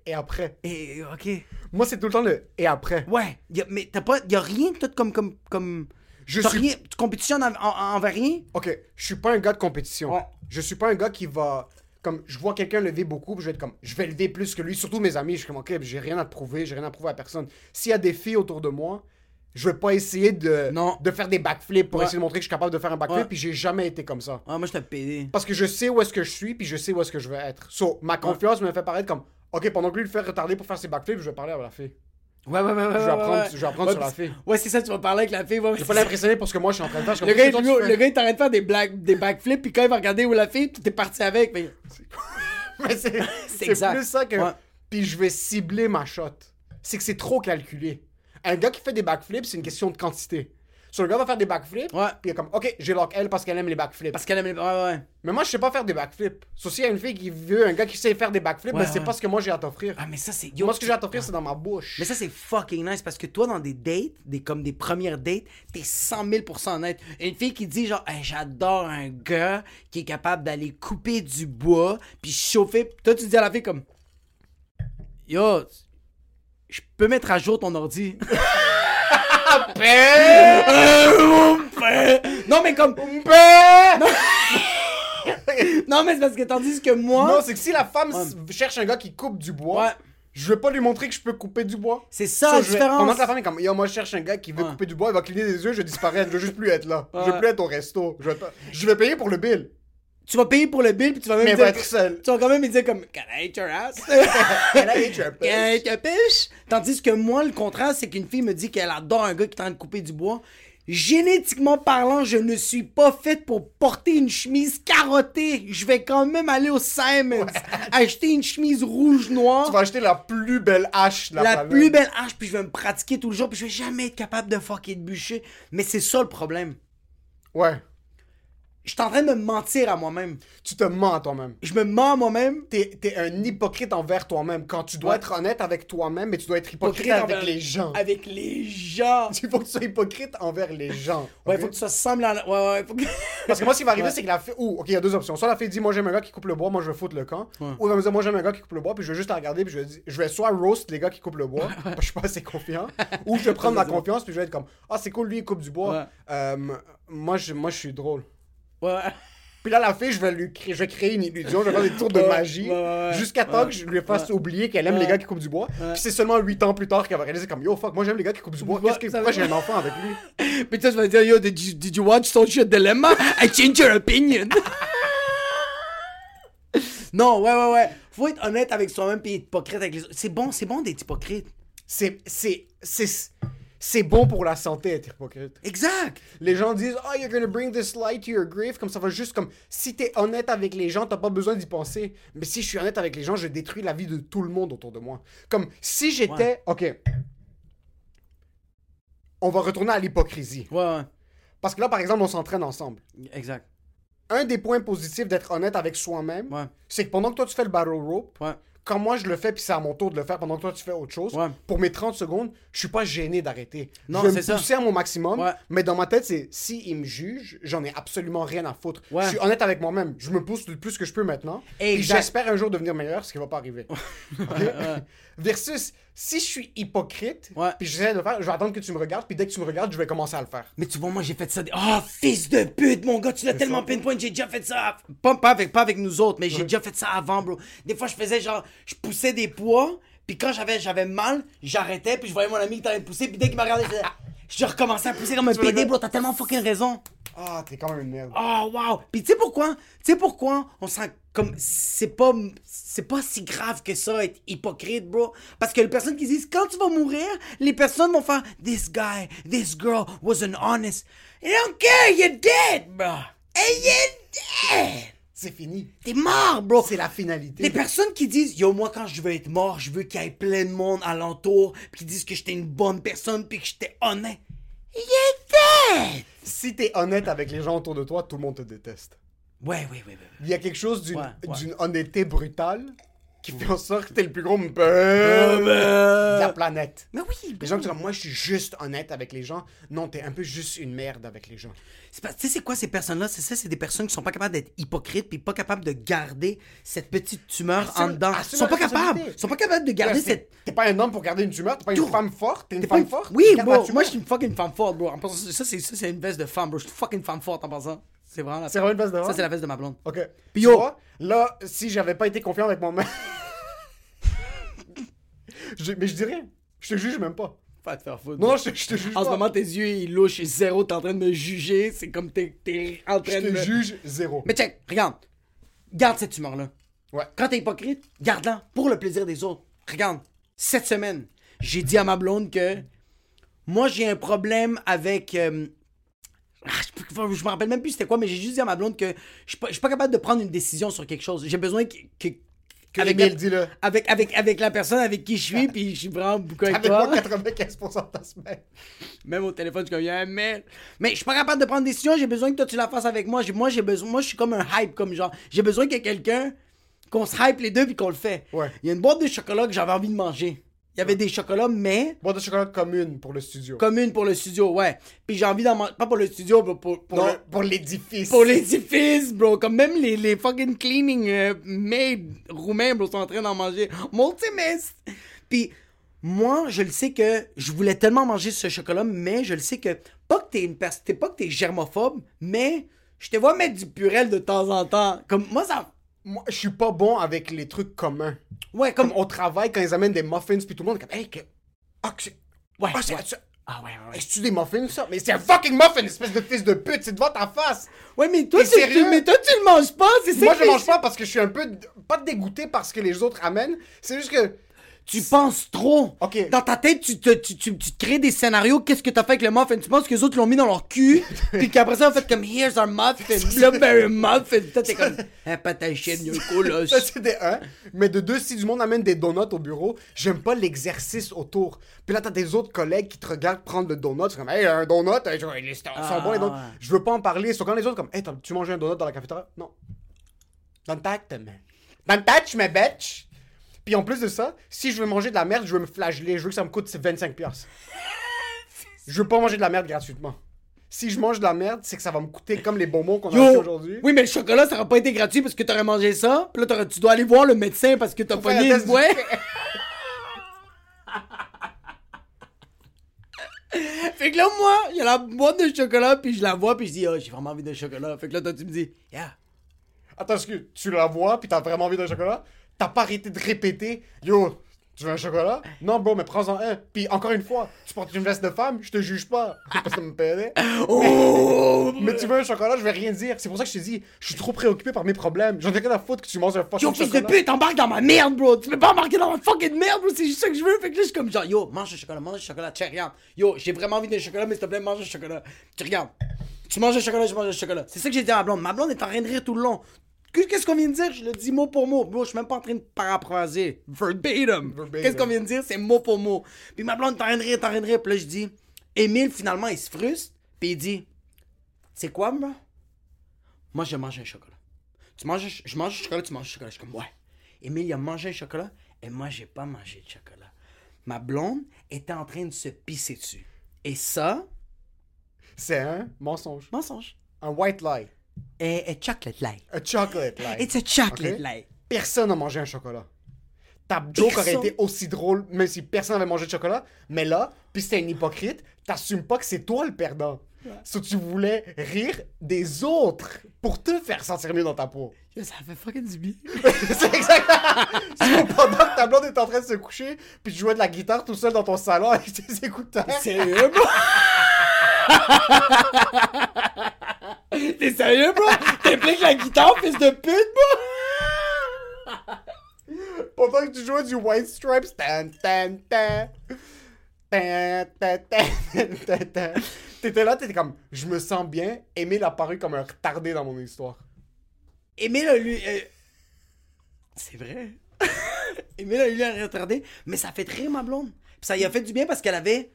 [0.06, 0.58] Et après.
[0.62, 1.28] et ok
[1.72, 3.04] Moi, c'est tout le temps le et après.
[3.08, 5.86] ouais y a- mais t'as pas y a rien tout comme comme comme
[6.24, 8.40] Je suis- rien tu compétitionnes en- en- envers rien?
[8.54, 10.12] Ok, je suis pas un gars de compétition.
[10.14, 10.24] Ouais.
[10.48, 11.68] Je suis pas un gars qui va.
[12.02, 13.74] Comme je vois quelqu'un lever beaucoup, puis je vais être comme.
[13.82, 14.76] Je vais lever plus que lui.
[14.76, 15.32] Surtout mes amis.
[15.34, 17.48] Je suis comme, ok, j'ai rien à te prouver, j'ai rien à prouver à personne.
[17.72, 19.04] S'il y a des filles autour de moi,
[19.56, 20.96] je vais pas essayer de, Non.
[21.00, 22.06] de faire des backflips pour Ouais.
[22.06, 23.28] essayer de montrer que je suis capable de faire un backflip, Ouais.
[23.28, 24.42] puis j'ai jamais été comme ça.
[24.46, 26.66] ah moi je t'ai pédé Parce que je sais où est-ce que je suis, puis
[26.66, 27.66] je sais où est-ce que je veux être.
[27.70, 29.22] So, ma confiance me fait paraître comme.
[29.52, 31.58] Ok, pendant que lui le fait retarder pour faire ses backflips, je vais parler à
[31.58, 31.92] la fille.
[32.46, 33.48] ouais ouais ouais ouais Je vais ouais, apprendre, ouais.
[33.52, 34.32] je vais apprendre Ouais, sur la fille.
[34.46, 36.46] ouais c'est ça tu vas parler avec la fille ouais, Je vais pas l'impressionner pour
[36.46, 37.26] ce que moi je suis en train de faire.
[37.26, 39.88] Le gars, le, le il t'arrête de faire des, blagues, des backflips, puis quand il
[39.88, 41.52] va regarder où la fille, t'es parti avec.
[41.54, 41.70] mais-
[42.80, 43.10] Mais c'est
[43.90, 44.36] plus ça que.
[44.36, 44.50] Ouais.
[44.90, 46.28] Puis je vais cibler ma shot.
[46.82, 48.02] C'est que c'est trop calculé.
[48.46, 50.52] Un gars qui fait des backflips, c'est une question de quantité.
[50.92, 52.06] So, le gars va faire des backflips, Ouais.
[52.22, 54.12] puis il est comme, ok, j'ai lock elle parce qu'elle aime les backflips.
[54.12, 54.52] Parce qu'elle aime les.
[54.52, 55.02] Ouais, ouais.
[55.24, 56.44] Mais moi, je sais pas faire des backflips.
[56.54, 58.72] So, s'il y a une fille qui veut un gars qui sait faire des backflips,
[58.72, 59.04] Ouais, mais c'est ouais.
[59.04, 59.94] pas ce que moi j'ai à t'offrir.
[59.98, 60.52] Ah, mais ça, c'est.
[60.58, 61.96] Moi, ce que j'ai à t'offrir, c'est dans ma bouche.
[61.98, 65.18] Mais ça, c'est fucking nice parce que toi, dans des dates, des, comme des premières
[65.18, 67.00] dates, t'es 100 000 honnête.
[67.20, 71.46] Une fille qui dit, genre, Hey, j'adore un gars qui est capable d'aller couper du
[71.46, 72.88] bois, puis chauffer.
[73.04, 73.82] Toi, tu dis à la fille, comme,
[75.28, 75.64] Yo,
[76.68, 78.16] je peux mettre à jour ton ordi.
[82.48, 82.94] non, mais comme.
[85.88, 87.26] Non, mais c'est parce que tandis que moi.
[87.28, 88.12] Non, c'est que si la femme
[88.50, 89.90] cherche un gars qui coupe du bois, Ouais.
[90.32, 92.04] je vais pas lui montrer que je peux couper du bois.
[92.10, 92.98] C'est ça, So, la vais- différence.
[92.98, 94.70] Pendant que la femme est comme, yo, moi je cherche un gars qui veut Ouais.
[94.70, 96.68] couper du bois, il va cligner des yeux, je vais disparaître, je veux juste plus
[96.68, 97.08] être là.
[97.14, 98.16] Je veux plus être au resto.
[98.20, 98.36] Je vais,
[98.72, 99.70] je vais payer pour le bill.
[100.26, 101.64] Tu vas payer pour le bill, puis tu vas même Mais elle dire.
[101.66, 102.20] va être seule.
[102.22, 103.94] Tu vas quand même me dire comme Can I eat your ass?
[104.72, 105.48] Can I eat your puss?
[105.48, 106.50] Can I eat your puss?
[106.68, 109.52] Tandis que moi, le contraire, c'est qu'une fille me dit qu'elle adore un gars qui
[109.56, 110.42] est en train de couper du bois.
[110.88, 115.66] Génétiquement parlant, je ne suis pas faite pour porter une chemise carottée.
[115.68, 117.46] Je vais quand même aller au Simons,
[117.90, 121.90] acheter une chemise rouge-noire, Tu vas acheter la plus belle hache de la, la plus
[121.90, 124.14] belle hache, puis je vais me pratiquer tout le jour, puis je vais jamais être
[124.14, 125.42] capable de fucker de bûcher.
[125.72, 126.74] Mais c'est ça le problème.
[127.52, 127.74] Ouais.
[128.86, 130.38] Je suis en train de me mentir à moi-même.
[130.64, 131.54] Tu te mens à toi-même.
[131.62, 132.64] Je me mens à moi-même.
[132.70, 134.66] T'es es un hypocrite envers toi-même.
[134.66, 135.16] Quand tu dois Ouais.
[135.16, 137.92] être honnête avec toi-même, mais tu dois être hypocrite, Hypocrite avec les gens.
[137.92, 139.28] Avec les gens.
[139.42, 141.28] Il faut que tu sois hypocrite envers les gens.
[141.44, 141.60] Ouais, ok?
[141.60, 142.32] faut que tu sois semblant.
[142.46, 143.04] Ouais, ouais, faut que.
[143.46, 144.12] Parce que moi, ce qui va arriver, Ouais.
[144.14, 144.54] c'est que la fille.
[144.56, 145.36] Ou, ok, il y a deux options.
[145.36, 146.96] Soit la fille dit, moi j'aime un gars qui coupe le bois, moi je vais
[146.96, 147.48] foutre le camp.
[147.60, 147.68] Ouais.
[147.78, 149.12] Ou elle va me dire, moi j'aime un gars qui coupe le bois, puis je
[149.12, 151.20] vais juste la regarder, puis je vais, dire- je vais soit roast les gars qui
[151.20, 152.86] coupent le bois, parce que je suis pas assez confiant.
[153.26, 155.38] ou je vais prendre ma confiance, puis je vais être comme, ah, c'est cool, lui
[155.38, 156.06] il coupe du bois.
[156.30, 156.56] Euh,
[157.08, 158.22] moi, je, moi je suis drôle.
[158.82, 159.00] Ouais.
[159.66, 161.72] Puis là, la fille, je vais lui créer, je vais créer une illusion, je vais
[161.72, 162.70] faire des tours de magie,
[163.18, 165.66] jusqu'à temps que je lui fasse oublier qu'elle aime les gars qui coupent du bois.
[165.66, 168.16] Puis c'est seulement 8 ans plus tard qu'elle va réaliser comme, yo, fuck, moi j'aime
[168.16, 168.80] les gars qui coupent du bois.
[168.80, 170.64] Qu'est-ce que, pourquoi j'ai un enfant avec lui?
[170.70, 173.08] Puis tu vas dire, yo, did you, did you watch Social Dilemma?
[173.42, 174.48] I changed your opinion.
[177.12, 177.90] non, ouais, ouais, ouais.
[178.12, 180.14] Faut être honnête avec soi-même puis hypocrite avec les autres.
[180.14, 181.48] C'est bon, c'est bon d'être hypocrite.
[181.88, 183.32] C'est, c'est, c'est,
[183.78, 185.58] c'est bon pour la santé être hypocrite.
[185.62, 186.20] Exact.
[186.40, 188.78] Les gens disent Oh, you're gonna bring this light to your grave.
[188.78, 189.48] Comme ça va juste comme.
[189.68, 192.14] Si t'es honnête avec les gens, t'as pas besoin d'y penser.
[192.34, 194.48] Mais si je suis honnête avec les gens, je détruis la vie de tout le
[194.48, 195.22] monde autour de moi.
[195.48, 196.34] Comme si j'étais.
[196.34, 196.62] Ouais.
[196.66, 197.00] Ok.
[199.40, 200.66] On va retourner à l'hypocrisie.
[200.70, 201.02] Ouais, ouais.
[201.60, 203.00] Parce que là, par exemple, on s'entraîne ensemble.
[203.32, 203.66] Exact.
[204.30, 206.64] Un des points positifs d'être honnête avec soi-même, Ouais.
[206.88, 208.54] c'est que pendant que toi tu fais le battle rope, Ouais.
[208.86, 210.62] Quand moi je le fais, puis c'est à mon tour de le faire pendant que
[210.62, 211.48] toi tu fais autre chose, Ouais.
[211.66, 213.90] pour mes 30 secondes, je suis pas gêné d'arrêter.
[214.08, 214.54] Non, je vais c'est me ça.
[214.56, 215.50] pousser à mon maximum, Ouais.
[215.68, 219.02] mais dans ma tête, c'est si il me juge, j'en ai absolument rien à foutre.
[219.10, 219.24] Ouais.
[219.24, 220.14] Je suis honnête avec moi-même.
[220.18, 221.62] Je me pousse le plus que je peux maintenant.
[221.80, 223.86] Et j'espère un jour devenir meilleur, ce qui va pas arriver.
[225.38, 227.70] Versus, si je suis hypocrite, Ouais.
[227.78, 229.52] puis j'essaie de le faire, je vais attendre que tu me regardes, puis dès que
[229.52, 230.64] tu me regardes, je vais commencer à le faire.
[230.78, 231.62] Mais tu vois, moi, j'ai fait ça.
[231.62, 233.86] des- Oh, fils de pute, mon gars, tu l'as tellement ça.
[233.86, 234.96] pinpoint, j'ai déjà fait ça.
[235.20, 237.58] Pas, pas, avec, pas avec nous autres, mais j'ai déjà fait ça avant, bro.
[237.84, 242.16] Des fois, je faisais genre, je poussais des poids, puis quand j'avais, j'avais mal, j'arrêtais,
[242.16, 243.96] puis je voyais mon ami qui de pousser, puis dès qu'il m'a regardé, je
[244.58, 245.98] je recommençais à pousser comme un PD, bro.
[245.98, 247.00] T'as tellement fucking raison.
[247.38, 248.32] Ah, t'es quand même une merde.
[248.34, 249.00] Oh, wow.
[249.12, 249.76] Puis tu sais pourquoi?
[250.02, 251.54] Tu sais pourquoi on sent comme.
[251.58, 252.32] C'est pas.
[252.64, 255.34] C'est pas si grave que ça, être hypocrite, bro?
[255.58, 257.26] Parce que les personnes qui disent quand tu vas mourir,
[257.60, 261.06] les personnes vont faire This guy, this girl wasn't honest.
[261.42, 263.06] They don't care, you're dead, bro.
[263.06, 265.12] And you're dead.
[265.34, 265.88] C'est fini.
[266.02, 266.82] T'es mort, bro.
[266.88, 267.62] C'est la finalité.
[267.62, 270.24] Les personnes qui disent Yo, moi, quand je veux être mort, je veux qu'il y
[270.24, 273.66] ait plein de monde alentour, puis qui disent que j'étais une bonne personne, puis que
[273.66, 274.38] j'étais honnête.
[274.96, 276.24] You're dead.
[276.42, 279.18] Si t'es honnête avec les gens autour de toi, tout le monde te déteste.
[279.64, 280.18] Ouais, ouais, ouais, ouais.
[280.40, 281.56] Il y a quelque chose d'une Ouais, ouais.
[281.56, 282.86] d'une honnêteté brutale
[283.46, 287.08] qui fait en sorte que t'es le plus gros de la planète.
[287.12, 289.64] Mais oui, Les gens qui comme moi, je suis juste honnête avec les gens.
[289.90, 291.72] Non, t'es un peu juste une merde avec les gens.
[292.10, 293.28] C'est pas- Tu sais, c'est quoi ces personnes-là?
[293.28, 295.92] C'est ça, c'est des personnes qui sont pas capables d'être hypocrites puis pas capables de
[295.92, 298.32] garder cette petite tumeur Assume- en dedans.
[298.32, 298.94] assume Ils sont la pas capables.
[298.96, 299.32] responsabilité.
[299.36, 300.50] Ils sont pas capables de garder T'es- cette.
[300.64, 302.08] T'es pas un homme pour garder une tumeur, t'es pas une Tout.
[302.08, 303.32] femme forte, t'es une femme pas- forte.
[303.34, 303.74] Oui, la bro.
[303.78, 303.92] tumeur.
[303.92, 305.08] Moi, je suis une fucking femme forte, bro.
[305.10, 306.78] En passant, ça, c'est ça, c'est une veste de femme, bro.
[306.78, 308.02] Je suis fucking femme forte en passant.
[308.36, 308.68] C'est vraiment la.
[308.68, 309.94] C'est vraiment une veste de Ça, c'est la veste de ma blonde.
[310.04, 310.18] Ok.
[310.52, 313.06] Puis Tu yo- vois, là, si j'avais pas été confiant avec moi-même.
[315.78, 316.44] Je- mais je dirais,
[316.80, 317.58] je te juge même pas.
[317.82, 318.38] Pas te faire foutre.
[318.40, 319.24] Non, je, je te juge En pas.
[319.24, 320.84] ce moment, tes yeux, ils louchent zéro.
[320.84, 321.92] T'es en train de me juger.
[321.92, 323.56] C'est comme t'es t'es en je train te de me.
[323.62, 324.42] juge zéro.
[324.46, 325.14] Mais check, regarde.
[325.94, 326.70] Garde cette tumeur-là.
[327.12, 327.24] Ouais.
[327.36, 329.62] Quand t'es hypocrite, garde-la pour le plaisir des autres.
[329.90, 330.18] Regarde,
[330.56, 331.26] cette semaine,
[331.60, 332.76] j'ai dit à ma blonde que
[333.66, 335.34] moi, j'ai un problème avec.
[335.34, 335.68] euh,
[336.66, 338.96] je, je me rappelle même plus c'était quoi, mais j'ai juste dit à ma blonde
[338.96, 339.06] que
[339.46, 341.44] je suis pas, je suis pas capable de prendre une décision sur quelque chose.
[341.46, 341.96] J'ai besoin que.
[342.18, 342.28] que
[342.92, 343.66] Que avec, la, dis-le.
[343.82, 346.76] avec, avec, avec la personne avec qui je suis, puis je suis vraiment beaucoup avec
[346.76, 347.06] Avec toi.
[347.06, 348.60] moi, 95% de ta semaine.
[349.26, 350.62] Même au téléphone, je suis comme, yeah, man.
[350.98, 352.88] Mais je suis pas capable de prendre des décisions, j'ai besoin que toi tu la
[352.88, 353.42] fasses avec moi.
[353.52, 355.98] Moi, j'ai besoin, moi, je suis comme un hype, comme genre, j'ai besoin qu'il y
[355.98, 356.54] ait quelqu'un,
[357.10, 358.46] qu'on se hype les deux puis qu'on le fait.
[358.52, 358.70] Ouais.
[358.82, 360.62] Il y a une boîte de chocolat que j'avais envie de manger.
[360.96, 363.76] Il y avait des chocolats, mais Boîte de chocolat commune pour le studio.
[363.76, 364.96] commune pour le studio, ouais.
[365.26, 367.62] Puis j'ai envie d'en manger, pas pour le studio, mais pour, pour, non, le- pour
[367.62, 368.28] l'édifice.
[368.30, 369.58] pour l'édifice, bro.
[369.58, 373.90] Comme même les, les fucking cleaning euh, maids roumains, bro, sont en train d'en manger.
[374.12, 374.94] Multimist!
[375.48, 375.70] Puis
[376.22, 379.78] moi, je le sais que je voulais tellement manger ce chocolat, mais je le sais
[379.78, 382.86] que, pas que t'es une personne, pas que t'es germophobe, mais
[383.18, 385.20] je te vois mettre du purel de temps en temps.
[385.28, 385.92] Comme moi, ça.
[386.28, 388.36] Moi, je suis pas bon avec les trucs communs.
[388.74, 389.10] Ouais, comme.
[389.10, 391.30] Comme au travail, quand ils amènent des muffins, puis tout le monde est comme, hey,
[391.30, 391.38] que...
[392.02, 392.36] ah, que c'est...
[392.80, 393.14] Ouais, ah, c'est...
[393.14, 393.20] ouais.
[393.68, 394.18] Ah ouais, ouais, ouais.
[394.18, 395.06] Est-ce-tu des muffins, ça?
[395.10, 397.86] Mais c'est un fucking muffin, espèce de fils de pute, c'est devant ta face!
[398.16, 400.58] Ouais, mais toi, tu, tu- mais toi, tu le manges pas, c'est ça Moi, que
[400.60, 401.70] je les- mange pas parce que je suis un peu...
[402.08, 404.56] Pas dégoûté par ce que les autres amènent, c'est juste que...
[405.06, 406.16] Tu penses trop.
[406.50, 408.80] Dans ta tête, tu te, tu, tu, tu te crées des scénarios.
[408.80, 409.78] Qu'est-ce que t'as fait avec le muffin?
[409.78, 411.22] Tu penses que les autres l'ont mis dans leur cul?
[411.52, 413.38] puis qu'après ça, on fait comme, here's our muffin.
[413.54, 414.62] Blueberry muffin.
[414.72, 415.16] Toi, t'es comme,
[415.46, 416.90] hein, pas ta chienne, y'a un colosse.
[416.90, 417.60] Ça, c'est de un.
[417.94, 421.78] Mais de deux, si du monde amène des donuts au bureau, j'aime pas l'exercice autour.
[422.04, 424.28] Puis là, t'as des autres collègues qui te regardent prendre le donut.
[424.30, 425.46] C'est comme, hey, un donut, ils sont
[425.94, 426.52] Ah, bons les donuts.
[426.52, 426.58] ouais.
[426.80, 427.52] Je veux pas en parler.
[427.52, 429.46] Sauf quand les autres, comme, hey, tu manges un donut dans la cafétéria?
[429.56, 429.70] Non.
[430.88, 431.60] Don't touch, man.
[432.08, 433.25] Don't touch, my bitch.
[433.86, 435.86] Puis en plus de ça, si je veux manger de la merde, je veux me
[435.86, 436.36] flageller.
[436.38, 437.32] Je veux que ça me coûte 25$.
[437.34, 437.68] piastres.
[439.06, 440.34] Je veux pas manger de la merde gratuitement.
[440.90, 443.20] Si je mange de la merde, c'est que ça va me coûter comme les bonbons
[443.20, 443.60] qu'on a Yo!
[443.60, 444.00] aujourd'hui.
[444.02, 446.50] Oui, mais le chocolat, ça aurait pas été gratuit parce que t'aurais mangé ça.
[446.52, 449.14] Puis là, tu dois aller voir le médecin parce que t'as pogné un une ouais.
[454.16, 456.76] Fait que là, moi, il y a la boîte de chocolat, puis je la vois,
[456.76, 458.18] puis je dis, oh, j'ai vraiment envie de chocolat.
[458.18, 459.36] Fait que là, toi, tu me dis, yeah.
[460.16, 462.42] Attends, est-ce que tu la vois puis t'as vraiment envie d'un chocolat?
[462.78, 464.60] T'as pas arrêté de répéter Yo,
[464.94, 465.60] tu veux un chocolat?
[465.82, 466.76] Non, bro, mais prends-en un.
[466.92, 469.56] Puis encore une fois, tu portes une veste de femme, je te juge pas.
[469.72, 470.52] C'est pas ça me paierait.
[470.88, 471.92] Oh!
[472.00, 473.36] Mais tu veux un chocolat, je vais rien dire.
[473.38, 475.60] C'est pour ça que je te dis, je suis trop préoccupé par mes problèmes.
[475.60, 477.38] J'en ai rien à foutre que tu manges un fucking Yo, fils de chocolat.
[477.38, 478.56] pute, embarque dans ma merde, bro.
[478.56, 480.10] Tu peux pas embarquer dans ma fucking merde, bro.
[480.14, 480.78] C'est juste ça que je veux.
[480.80, 482.70] Fait que là, je suis comme genre, yo, mange le chocolat, mange le chocolat.
[482.72, 483.12] Tiens, regarde.
[483.36, 485.42] Yo, j'ai vraiment envie de chocolat, mais s'il te plaît, mange le chocolat.
[485.76, 486.08] Tu regardes.
[486.68, 487.84] Tu manges le chocolat, je mange le chocolat.
[487.86, 488.60] C'est ça que j'ai dit à ma blonde.
[488.60, 489.80] Ma blonde est en train de rire tout le long.
[490.36, 491.12] Qu'est- Qu'est-ce qu'on vient de dire?
[491.12, 492.04] Je le dis mot pour mot.
[492.04, 493.82] Bro, je suis même pas en train de paraphraser.
[493.88, 494.72] Verbatim.
[494.74, 495.02] Verbatim.
[495.02, 495.62] Qu'est-ce qu'on vient de dire?
[495.64, 496.44] C'est mot pour mot.
[496.74, 498.02] Puis ma blonde est en train de rire, est en train de rire.
[498.02, 498.48] Puis là, je dis,
[498.94, 500.34] Émile, finalement, il se frustre.
[500.60, 501.06] Puis il dit,
[501.94, 502.50] c'est quoi, bro?
[503.74, 504.56] Moi, je mange un chocolat.
[505.16, 506.70] Tu manges, un je mange un chocolat, tu manges un chocolat.
[506.70, 507.10] Je suis comme, ouais.
[507.62, 508.70] Émile, il a mangé un chocolat
[509.02, 510.52] et moi, j'ai pas mangé de chocolat.
[511.06, 513.46] Ma blonde était en train de se pisser dessus.
[513.84, 514.46] Et ça,
[515.56, 516.68] C'est un mensonge.
[516.70, 517.16] mensonge.
[517.40, 518.08] Un white lie.
[518.58, 519.62] Et, et chocolate lie.
[519.72, 520.56] Un chocolate lie.
[520.62, 521.38] It's a chocolate Ok.
[521.40, 521.66] lie.
[521.88, 523.04] Personne n'a mangé un chocolat.
[523.86, 526.84] Ta joke aurait été aussi drôle, même si personne n'avait mangé de chocolat.
[527.08, 530.40] Mais là, puis c'était un hypocrite, t'assumes pas que c'est toi le perdant.
[530.82, 535.14] So, tu voulais rire des autres pour te faire sentir mieux dans ta peau.
[535.36, 536.32] Ça fait fucking du bien.
[536.88, 537.84] c'est exactement.
[538.16, 540.80] C'est pendant que ta blonde est en train de se coucher, puis tu jouais de
[540.80, 543.06] la guitare tout seul dans ton salon avec tes écouteurs.
[543.20, 543.70] Sérieux?
[547.78, 548.44] T'es sérieux, bro?
[548.82, 550.80] T'impliques la guitare, fils de pute, bro?
[553.36, 554.96] Pendant que tu jouais du White Stripes.
[554.96, 556.28] Tan, tan, tan.
[557.30, 558.46] Tan, tan, tan,
[559.06, 559.52] tan, tan.
[560.00, 561.80] T'étais là, t'étais comme, je me sens bien.
[561.96, 563.98] Emile a paru comme un retardé dans mon histoire.
[564.96, 565.60] Emile a lui.
[565.66, 565.80] euh,
[567.16, 567.70] C'est vrai.
[568.78, 571.10] Emile a eu l'air retardé, mais ça fait rire ma blonde.
[571.40, 572.70] Puis ça y a fait du bien parce qu'elle avait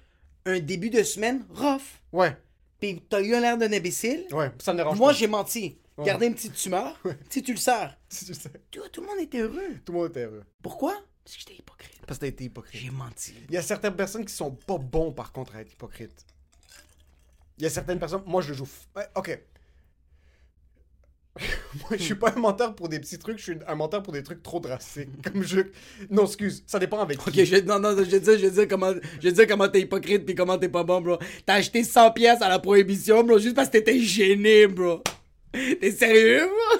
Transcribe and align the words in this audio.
un 0.45 0.59
début 0.59 0.89
de 0.89 1.03
semaine 1.03 1.45
rough. 1.49 1.81
Ouais, 2.11 2.35
Puis 2.81 3.01
t'as 3.07 3.21
eu 3.21 3.29
l'air 3.29 3.57
d'un 3.57 3.71
imbécile. 3.71 4.25
ouais, 4.31 4.51
ça 4.59 4.73
me 4.73 4.77
dérange 4.77 4.97
Moi, 4.97 5.11
pas. 5.11 5.17
j'ai 5.17 5.27
menti. 5.27 5.77
Gardé 6.03 6.25
une 6.25 6.33
petite 6.33 6.55
tumeur. 6.55 6.99
Si 7.29 7.43
tu 7.43 7.51
le 7.53 7.57
sers. 7.59 7.95
Si 8.09 8.25
tu 8.25 8.33
Tu 8.71 8.79
vois, 8.79 8.89
tout 8.89 9.01
le 9.01 9.07
monde 9.07 9.19
était 9.19 9.39
heureux. 9.39 9.75
tout 9.85 9.93
le 9.93 9.99
monde 9.99 10.09
était 10.09 10.23
heureux. 10.25 10.43
Pourquoi? 10.63 10.93
Parce 11.23 11.35
que 11.35 11.39
j'étais 11.41 11.53
hypocrite. 11.59 12.01
Parce 12.07 12.17
que 12.17 12.21
t'as 12.21 12.27
été 12.29 12.45
hypocrite. 12.45 12.81
J'ai 12.81 12.89
menti. 12.89 13.35
Il 13.49 13.53
y 13.53 13.57
a 13.57 13.61
certaines 13.61 13.95
personnes 13.95 14.25
qui 14.25 14.33
sont 14.33 14.51
pas 14.51 14.79
bons, 14.79 15.11
par 15.11 15.31
contre, 15.31 15.55
à 15.55 15.61
être 15.61 15.71
hypocrites. 15.71 16.25
Il 17.59 17.63
y 17.63 17.67
a 17.67 17.69
certaines 17.69 17.99
personnes... 17.99 18.23
Moi, 18.25 18.41
je 18.41 18.49
le 18.49 18.53
joue... 18.55 18.67
Ouais, 18.95 19.07
ok. 19.15 19.39
Moi, 21.79 21.91
je 21.91 22.03
suis 22.03 22.15
pas 22.15 22.33
un 22.35 22.39
menteur 22.39 22.75
pour 22.75 22.89
des 22.89 22.99
petits 22.99 23.17
trucs, 23.17 23.37
je 23.37 23.43
suis 23.43 23.53
un 23.67 23.75
menteur 23.75 24.03
pour 24.03 24.11
des 24.13 24.21
trucs 24.21 24.43
trop 24.43 24.59
drastiques. 24.59 25.09
Comme 25.31 25.43
je... 25.43 25.61
Non, 26.09 26.25
excuse, 26.25 26.63
ça 26.67 26.77
dépend 26.77 26.99
avec 26.99 27.19
Ok, 27.25 27.31
qui. 27.33 27.45
je, 27.45 27.55
non, 27.57 27.79
non, 27.79 27.91
je 27.97 28.03
vais 28.03 28.19
dire, 28.19 28.37
je 28.37 28.45
vais 28.47 28.51
dire 28.51 28.67
comment, 28.67 28.91
je 29.19 29.29
vais 29.29 29.31
dire 29.31 29.47
comment 29.47 29.67
t'es 29.69 29.81
hypocrite 29.81 30.25
puis 30.25 30.35
comment 30.35 30.57
t'es 30.57 30.67
pas 30.69 30.83
bon, 30.83 30.99
bro. 31.01 31.17
T'as 31.45 31.55
acheté 31.55 31.83
100 31.83 32.11
pièces 32.11 32.41
à 32.41 32.49
la 32.49 32.59
prohibition, 32.59 33.23
bro, 33.23 33.39
juste 33.39 33.55
parce 33.55 33.69
que 33.69 33.77
t'étais 33.77 33.99
gêné, 33.99 34.67
bro. 34.67 35.01
T'es 35.53 35.91
sérieux, 35.91 36.47
bro? 36.47 36.79